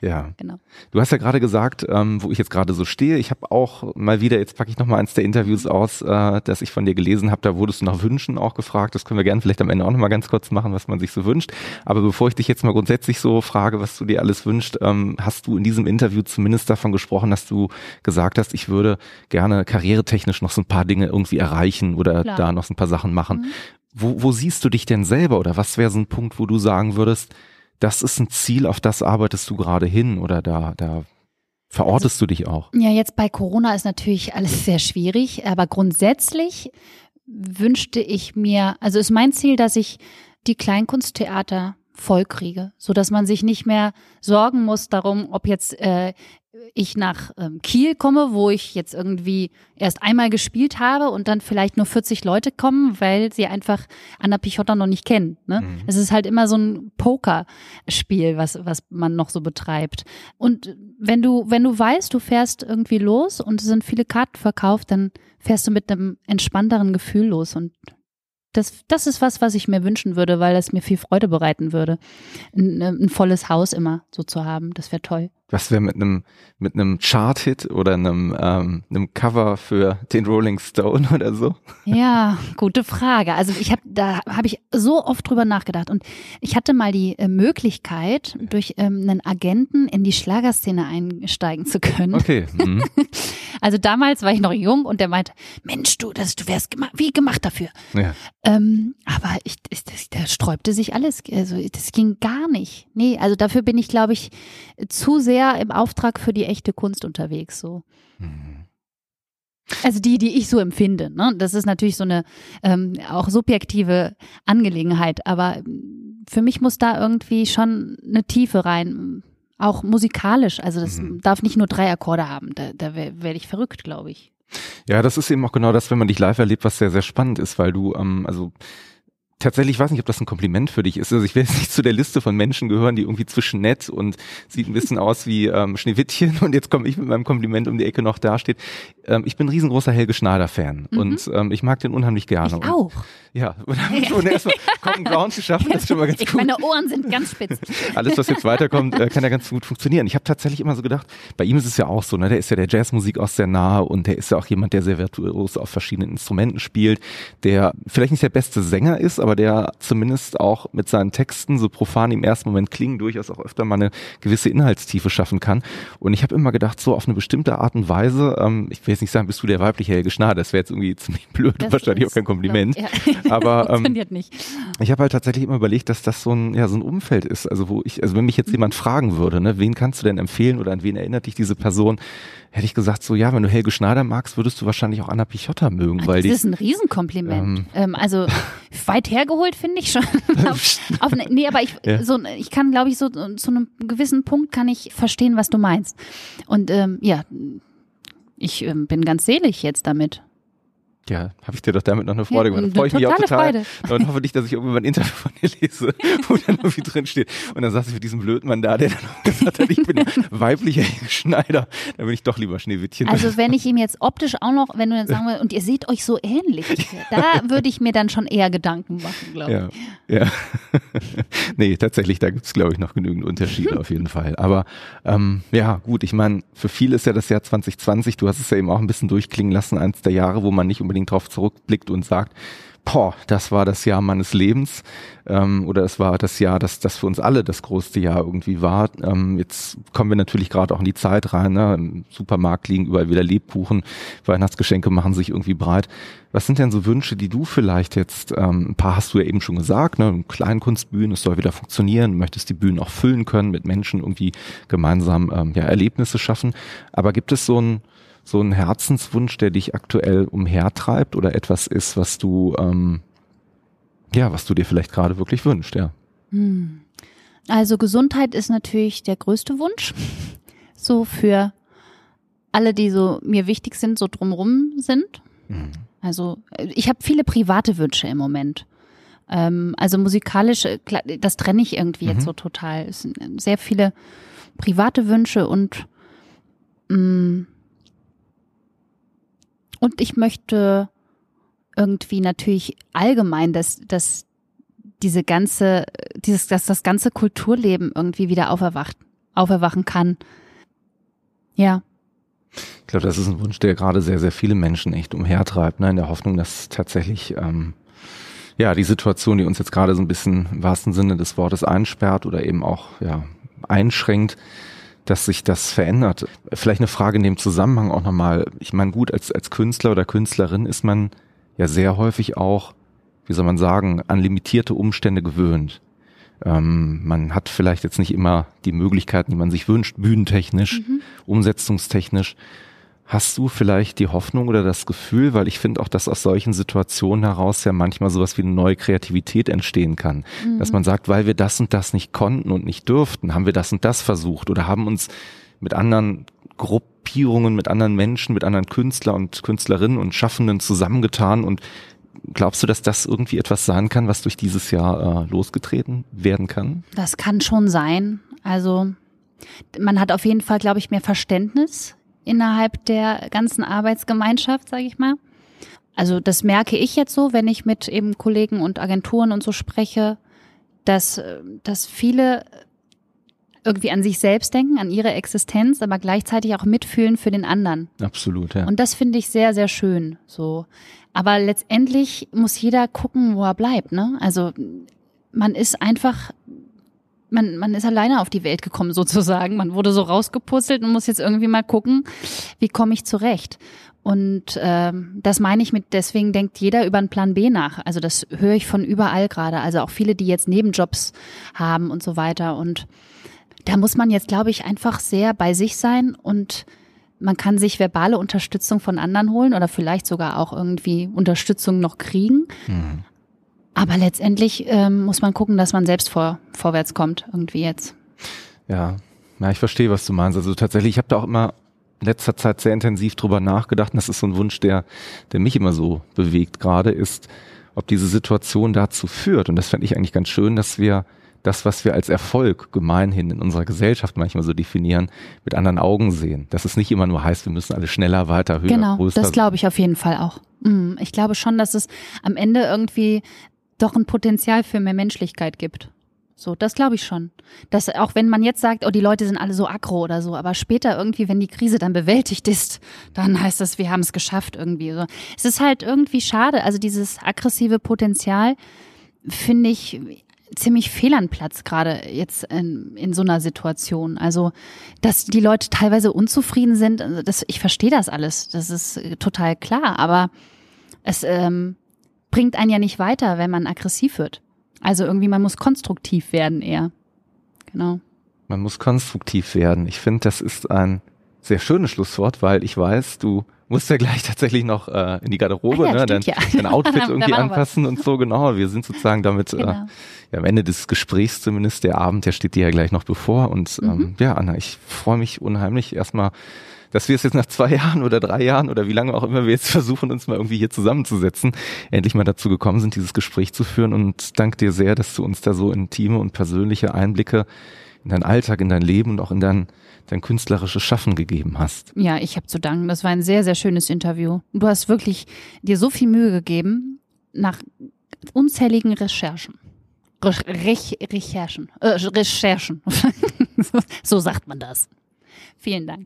[0.01, 0.29] Ja.
[0.37, 0.59] Genau.
[0.91, 3.95] Du hast ja gerade gesagt, ähm, wo ich jetzt gerade so stehe, ich habe auch
[3.95, 6.95] mal wieder, jetzt packe ich nochmal eins der Interviews aus, äh, das ich von dir
[6.95, 8.95] gelesen habe, da wurdest du nach Wünschen auch gefragt.
[8.95, 11.11] Das können wir gerne vielleicht am Ende auch nochmal ganz kurz machen, was man sich
[11.11, 11.51] so wünscht.
[11.83, 15.17] Aber bevor ich dich jetzt mal grundsätzlich so frage, was du dir alles wünschst, ähm,
[15.19, 17.67] hast du in diesem Interview zumindest davon gesprochen, dass du
[18.03, 22.47] gesagt hast, ich würde gerne karrieretechnisch noch so ein paar Dinge irgendwie erreichen oder Klar.
[22.47, 23.39] da noch so ein paar Sachen machen.
[23.39, 23.45] Mhm.
[23.93, 26.59] Wo, wo siehst du dich denn selber oder was wäre so ein Punkt, wo du
[26.59, 27.33] sagen würdest,
[27.79, 31.05] das ist ein Ziel, auf das arbeitest du gerade hin oder da, da
[31.69, 32.71] verortest also, du dich auch?
[32.73, 36.71] Ja, jetzt bei Corona ist natürlich alles sehr schwierig, aber grundsätzlich
[37.25, 39.97] wünschte ich mir, also ist mein Ziel, dass ich
[40.47, 45.79] die Kleinkunsttheater voll kriege, so dass man sich nicht mehr sorgen muss darum, ob jetzt
[45.79, 46.13] äh,
[46.73, 51.41] ich nach ähm, Kiel komme, wo ich jetzt irgendwie erst einmal gespielt habe und dann
[51.41, 53.85] vielleicht nur 40 Leute kommen, weil sie einfach
[54.17, 55.37] Anna Pichotta noch nicht kennen.
[55.45, 55.61] Ne?
[55.61, 55.81] Mhm.
[55.85, 60.05] Es ist halt immer so ein Pokerspiel, was, was man noch so betreibt.
[60.37, 64.37] Und wenn du, wenn du weißt, du fährst irgendwie los und es sind viele Karten
[64.37, 67.73] verkauft, dann fährst du mit einem entspannteren Gefühl los und
[68.53, 71.71] das, das ist was, was ich mir wünschen würde, weil es mir viel Freude bereiten
[71.71, 71.99] würde,
[72.55, 74.73] ein, ein volles Haus immer so zu haben.
[74.73, 75.29] Das wäre toll.
[75.49, 76.23] Was wäre mit einem
[76.59, 81.55] mit einem Chart-Hit oder einem ähm, einem Cover für den Rolling Stone oder so?
[81.85, 83.33] Ja, gute Frage.
[83.33, 86.03] Also ich habe da habe ich so oft drüber nachgedacht und
[86.41, 91.79] ich hatte mal die äh, Möglichkeit durch ähm, einen Agenten in die Schlagerszene einsteigen zu
[91.79, 92.15] können.
[92.15, 92.45] Okay.
[92.59, 92.83] Mhm.
[93.61, 95.31] also damals war ich noch jung und der meinte,
[95.63, 97.69] Mensch, du, das du wärst gema wie gemacht dafür.
[97.93, 98.13] Ja.
[98.49, 101.21] Ähm, aber ich, ich das, da sträubte sich alles.
[101.31, 102.87] Also das ging gar nicht.
[102.95, 104.31] Nee, also dafür bin ich, glaube ich,
[104.87, 107.83] zu sehr im Auftrag für die echte Kunst unterwegs, so.
[108.17, 108.65] Mhm.
[109.83, 111.11] Also die, die ich so empfinde.
[111.11, 111.33] Ne?
[111.37, 112.23] Das ist natürlich so eine
[112.63, 114.15] ähm, auch subjektive
[114.47, 119.21] Angelegenheit, aber ähm, für mich muss da irgendwie schon eine Tiefe rein,
[119.59, 120.59] auch musikalisch.
[120.59, 121.21] Also das mhm.
[121.21, 122.49] darf nicht nur drei Akkorde haben.
[122.55, 124.31] Da, da werde ich verrückt, glaube ich.
[124.87, 127.01] Ja, das ist eben auch genau das, wenn man dich live erlebt, was sehr, sehr
[127.01, 128.51] spannend ist, weil du, ähm, also
[129.39, 131.13] tatsächlich, ich weiß nicht, ob das ein Kompliment für dich ist.
[131.13, 133.89] Also ich will jetzt nicht zu der Liste von Menschen gehören, die irgendwie zwischen nett
[133.89, 134.17] und
[134.47, 137.77] sieht ein bisschen aus wie ähm, Schneewittchen und jetzt komme ich mit meinem Kompliment um
[137.77, 138.57] die Ecke noch dasteht.
[139.05, 140.97] Ähm, ich bin ein riesengroßer Helge Schneider-Fan mhm.
[140.97, 142.59] und ähm, ich mag den unheimlich gerne.
[142.61, 142.91] Ich auch.
[143.33, 146.35] ja, und haben schon erstmal Cotton Ground geschafft, das ist schon mal ganz ich, gut.
[146.35, 147.59] Meine Ohren sind ganz spitz.
[147.95, 150.05] Alles, was jetzt weiterkommt, äh, kann ja ganz gut funktionieren.
[150.05, 152.37] Ich habe tatsächlich immer so gedacht, bei ihm ist es ja auch so, ne, der
[152.37, 154.97] ist ja der Jazzmusik auch sehr nahe und der ist ja auch jemand, der sehr
[154.97, 156.99] virtuos auf verschiedenen Instrumenten spielt,
[157.43, 161.69] der vielleicht nicht der beste Sänger ist, aber der zumindest auch mit seinen Texten, so
[161.69, 165.63] profan im ersten Moment klingen, durchaus auch öfter mal eine gewisse Inhaltstiefe schaffen kann.
[165.99, 168.93] Und ich habe immer gedacht, so auf eine bestimmte Art und Weise, ähm, ich will
[168.93, 171.55] jetzt nicht sagen, bist du der weibliche Helge Schnarr, das wäre jetzt irgendwie ziemlich blöd,
[171.57, 172.77] das wahrscheinlich auch kein Kompliment.
[172.77, 172.87] Ja.
[173.29, 174.33] Aber ähm, nicht.
[174.79, 177.47] ich habe halt tatsächlich immer überlegt, dass das so ein, ja, so ein Umfeld ist,
[177.47, 178.55] also wo ich, also wenn mich jetzt mhm.
[178.55, 181.55] jemand fragen würde, ne, wen kannst du denn empfehlen oder an wen erinnert dich diese
[181.55, 181.99] Person,
[182.51, 185.25] hätte ich gesagt, so ja, wenn du Helge Schneider magst, würdest du wahrscheinlich auch Anna
[185.25, 186.05] Pichotta mögen.
[186.07, 187.59] Weil das die, ist ein Riesenkompliment.
[187.59, 188.25] Ähm, ähm, also
[188.85, 190.03] weit hergeholt finde ich schon.
[190.49, 192.03] auf, auf, ne, nee, aber ich, ja.
[192.03, 195.57] so, ich kann, glaube ich, so zu einem gewissen Punkt kann ich verstehen, was du
[195.57, 195.95] meinst.
[196.47, 197.23] Und ähm, ja,
[198.37, 200.23] ich ähm, bin ganz selig jetzt damit.
[201.09, 202.67] Ja, habe ich dir doch damit noch eine Freude gemacht.
[202.71, 203.63] Da freue ich mich auch total.
[203.63, 203.93] Freude.
[203.93, 205.87] Und hoffe nicht, dass ich irgendwann ein Interview von dir lese,
[206.27, 207.29] wo dann irgendwie drin steht.
[207.55, 210.05] Und dann saß ich mit diesem blöden Mann da, der dann gesagt hat, ich bin
[210.29, 211.67] weiblicher Schneider.
[211.97, 213.09] Da bin ich doch lieber Schneewittchen.
[213.09, 215.61] Also wenn ich ihm jetzt optisch auch noch, wenn du dann sagen würdest, und ihr
[215.61, 216.65] seht euch so ähnlich,
[217.09, 219.71] da würde ich mir dann schon eher Gedanken machen, glaube
[220.07, 220.15] ich.
[220.15, 220.31] Ja, ja.
[221.57, 224.35] nee, tatsächlich, da gibt es, glaube ich, noch genügend Unterschiede auf jeden Fall.
[224.35, 224.65] Aber
[225.05, 228.49] ähm, ja, gut, ich meine, für viele ist ja das Jahr 2020, du hast es
[228.49, 231.11] ja eben auch ein bisschen durchklingen lassen, eins der Jahre, wo man nicht unbedingt unbedingt
[231.11, 232.33] drauf zurückblickt und sagt,
[232.85, 234.83] boah, das war das Jahr meines Lebens
[235.27, 238.61] ähm, oder es war das Jahr, das, das für uns alle das größte Jahr irgendwie
[238.61, 238.89] war.
[239.03, 241.53] Ähm, jetzt kommen wir natürlich gerade auch in die Zeit rein.
[241.53, 241.75] Ne?
[241.75, 243.83] Im Supermarkt liegen überall wieder Lebkuchen,
[244.25, 245.87] Weihnachtsgeschenke machen sich irgendwie breit.
[246.31, 249.25] Was sind denn so Wünsche, die du vielleicht jetzt, ähm, ein paar hast du ja
[249.25, 250.23] eben schon gesagt, ne?
[250.27, 254.31] Kleinkunstbühnen, es soll wieder funktionieren, du möchtest die Bühnen auch füllen können, mit Menschen irgendwie
[254.67, 256.53] gemeinsam ähm, ja, Erlebnisse schaffen.
[256.91, 257.81] Aber gibt es so ein
[258.29, 263.01] so ein Herzenswunsch, der dich aktuell umhertreibt oder etwas ist, was du, ähm,
[264.13, 265.91] ja, was du dir vielleicht gerade wirklich wünschst, ja?
[266.31, 266.81] Hm.
[267.47, 269.93] Also Gesundheit ist natürlich der größte Wunsch.
[270.75, 271.51] So für
[272.51, 275.21] alle, die so mir wichtig sind, so drumrum sind.
[275.47, 275.71] Mhm.
[276.01, 278.65] Also ich habe viele private Wünsche im Moment.
[279.29, 280.79] Ähm, also musikalisch, äh,
[281.19, 282.11] das trenne ich irgendwie mhm.
[282.11, 282.85] jetzt so total.
[282.87, 283.93] Es sind sehr viele
[284.57, 285.87] private Wünsche und
[286.89, 287.47] mh, mm,
[289.79, 290.89] und ich möchte
[291.75, 294.25] irgendwie natürlich allgemein, dass, dass
[295.01, 295.85] diese ganze,
[296.15, 298.97] dieses, dass das ganze Kulturleben irgendwie wieder auferwacht,
[299.33, 300.17] auferwachen kann.
[301.55, 301.83] Ja.
[302.51, 305.91] Ich glaube, das ist ein Wunsch, der gerade sehr, sehr viele Menschen echt umhertreibt, ne,
[305.91, 307.73] in der Hoffnung, dass tatsächlich ähm,
[308.57, 311.63] ja die Situation, die uns jetzt gerade so ein bisschen im wahrsten Sinne des Wortes
[311.63, 313.23] einsperrt oder eben auch ja
[313.67, 314.37] einschränkt,
[315.09, 316.27] dass sich das verändert.
[316.53, 318.45] Vielleicht eine Frage in dem Zusammenhang auch nochmal.
[318.59, 321.09] Ich meine, gut, als, als Künstler oder Künstlerin ist man
[321.57, 322.73] ja sehr häufig auch,
[323.25, 325.81] wie soll man sagen, an limitierte Umstände gewöhnt.
[326.45, 331.01] Ähm, man hat vielleicht jetzt nicht immer die Möglichkeiten, die man sich wünscht, bühnentechnisch, mhm.
[331.25, 332.35] umsetzungstechnisch.
[333.09, 336.53] Hast du vielleicht die Hoffnung oder das Gefühl, weil ich finde auch, dass aus solchen
[336.53, 340.59] Situationen heraus ja manchmal sowas wie eine neue Kreativität entstehen kann, mhm.
[340.59, 343.53] dass man sagt, weil wir das und das nicht konnten und nicht dürften, haben wir
[343.53, 345.07] das und das versucht oder haben uns
[345.59, 346.27] mit anderen
[346.57, 351.61] Gruppierungen, mit anderen Menschen, mit anderen Künstler und Künstlerinnen und Schaffenden zusammengetan und
[352.35, 356.45] glaubst du, dass das irgendwie etwas sein kann, was durch dieses Jahr äh, losgetreten werden
[356.45, 356.83] kann?
[356.93, 358.19] Das kann schon sein.
[358.43, 358.93] Also
[359.79, 361.95] man hat auf jeden Fall, glaube ich, mehr Verständnis
[362.29, 365.15] innerhalb der ganzen Arbeitsgemeinschaft, sage ich mal.
[365.95, 369.51] Also das merke ich jetzt so, wenn ich mit eben Kollegen und Agenturen und so
[369.51, 370.17] spreche,
[370.85, 371.21] dass,
[371.63, 372.45] dass viele
[373.65, 377.89] irgendwie an sich selbst denken, an ihre Existenz, aber gleichzeitig auch mitfühlen für den anderen.
[378.01, 378.65] Absolut, ja.
[378.65, 380.17] Und das finde ich sehr, sehr schön.
[380.25, 380.65] So.
[381.11, 384.17] Aber letztendlich muss jeder gucken, wo er bleibt, ne?
[384.21, 384.53] Also
[385.31, 386.31] man ist einfach
[387.29, 389.55] man, man ist alleine auf die Welt gekommen sozusagen.
[389.55, 392.03] Man wurde so rausgepuzzelt und muss jetzt irgendwie mal gucken,
[392.59, 393.59] wie komme ich zurecht.
[394.01, 397.85] Und ähm, das meine ich mit, deswegen denkt jeder über einen Plan B nach.
[397.85, 399.59] Also das höre ich von überall gerade.
[399.59, 401.13] Also auch viele, die jetzt Nebenjobs
[401.53, 402.57] haben und so weiter.
[402.57, 402.87] Und
[403.65, 406.65] da muss man jetzt, glaube ich, einfach sehr bei sich sein und
[407.19, 411.97] man kann sich verbale Unterstützung von anderen holen oder vielleicht sogar auch irgendwie Unterstützung noch
[411.97, 412.47] kriegen.
[412.67, 413.03] Mhm.
[413.73, 417.95] Aber letztendlich ähm, muss man gucken, dass man selbst vor, vorwärts kommt, irgendwie jetzt.
[418.67, 418.97] Ja,
[419.39, 420.37] ja, ich verstehe, was du meinst.
[420.37, 421.53] Also tatsächlich, ich habe da auch immer
[422.01, 423.93] in letzter Zeit sehr intensiv drüber nachgedacht.
[423.93, 424.85] Und das ist so ein Wunsch, der,
[425.31, 427.27] der mich immer so bewegt gerade, ist,
[427.75, 429.49] ob diese Situation dazu führt.
[429.49, 431.05] Und das fände ich eigentlich ganz schön, dass wir
[431.43, 435.09] das, was wir als Erfolg gemeinhin in unserer Gesellschaft manchmal so definieren,
[435.45, 436.47] mit anderen Augen sehen.
[436.49, 439.15] Dass es nicht immer nur heißt, wir müssen alle schneller, weiter, höher, genau, größer.
[439.15, 440.39] Genau, das glaube ich auf jeden Fall auch.
[440.61, 441.87] Mm, ich glaube schon, dass es
[442.23, 443.23] am Ende irgendwie
[443.81, 445.89] doch ein Potenzial für mehr Menschlichkeit gibt.
[446.35, 447.31] So, das glaube ich schon.
[447.69, 450.35] Dass auch wenn man jetzt sagt, oh, die Leute sind alle so aggro oder so,
[450.35, 452.79] aber später irgendwie, wenn die Krise dann bewältigt ist,
[453.13, 454.93] dann heißt das, wir haben es geschafft irgendwie.
[454.93, 455.05] So.
[455.37, 456.63] Es ist halt irgendwie schade.
[456.63, 458.55] Also dieses aggressive Potenzial
[459.27, 459.99] finde ich
[460.55, 464.17] ziemlich fehl an Platz, gerade jetzt in, in so einer Situation.
[464.17, 464.51] Also,
[465.01, 468.47] dass die Leute teilweise unzufrieden sind, das, ich verstehe das alles.
[468.47, 470.31] Das ist total klar, aber
[471.03, 471.75] es, ähm,
[472.31, 474.41] bringt einen ja nicht weiter, wenn man aggressiv wird.
[474.81, 476.91] Also irgendwie, man muss konstruktiv werden eher.
[477.71, 477.99] Genau.
[478.47, 479.87] Man muss konstruktiv werden.
[479.87, 481.01] Ich finde, das ist ein
[481.41, 485.37] sehr schönes Schlusswort, weil ich weiß, du musst ja gleich tatsächlich noch äh, in die
[485.37, 485.99] Garderobe, Ah ja, ne?
[486.03, 486.57] stimmt, dein, ja.
[486.61, 487.39] dein Outfit irgendwie was.
[487.39, 488.55] anpassen und so, genau.
[488.55, 489.69] Wir sind sozusagen damit Genau.
[489.71, 489.75] äh,
[490.31, 493.51] ja, am Ende des Gesprächs zumindest, der Abend, der steht dir ja gleich noch bevor.
[493.51, 493.89] Und Mhm.
[493.89, 496.31] ähm, ja, Anna, ich freue mich unheimlich erstmal,
[496.91, 499.45] dass wir es jetzt nach zwei Jahren oder drei Jahren oder wie lange auch immer
[499.45, 501.53] wir jetzt versuchen, uns mal irgendwie hier zusammenzusetzen,
[501.91, 503.93] endlich mal dazu gekommen sind, dieses Gespräch zu führen.
[503.93, 507.45] Und danke dir sehr, dass du uns da so intime und persönliche Einblicke
[508.03, 509.67] in deinen Alltag, in dein Leben und auch in dein,
[510.07, 511.91] dein künstlerisches Schaffen gegeben hast.
[511.95, 512.87] Ja, ich habe zu danken.
[512.87, 514.39] Das war ein sehr, sehr schönes Interview.
[514.53, 515.27] Du hast wirklich
[515.61, 516.99] dir so viel Mühe gegeben
[517.33, 517.59] nach
[518.33, 519.55] unzähligen Recherchen.
[520.23, 521.71] Re Rech Recherchen.
[521.79, 522.81] Äh, Recherchen.
[524.03, 524.89] so sagt man das.
[525.57, 526.05] Vielen Dank.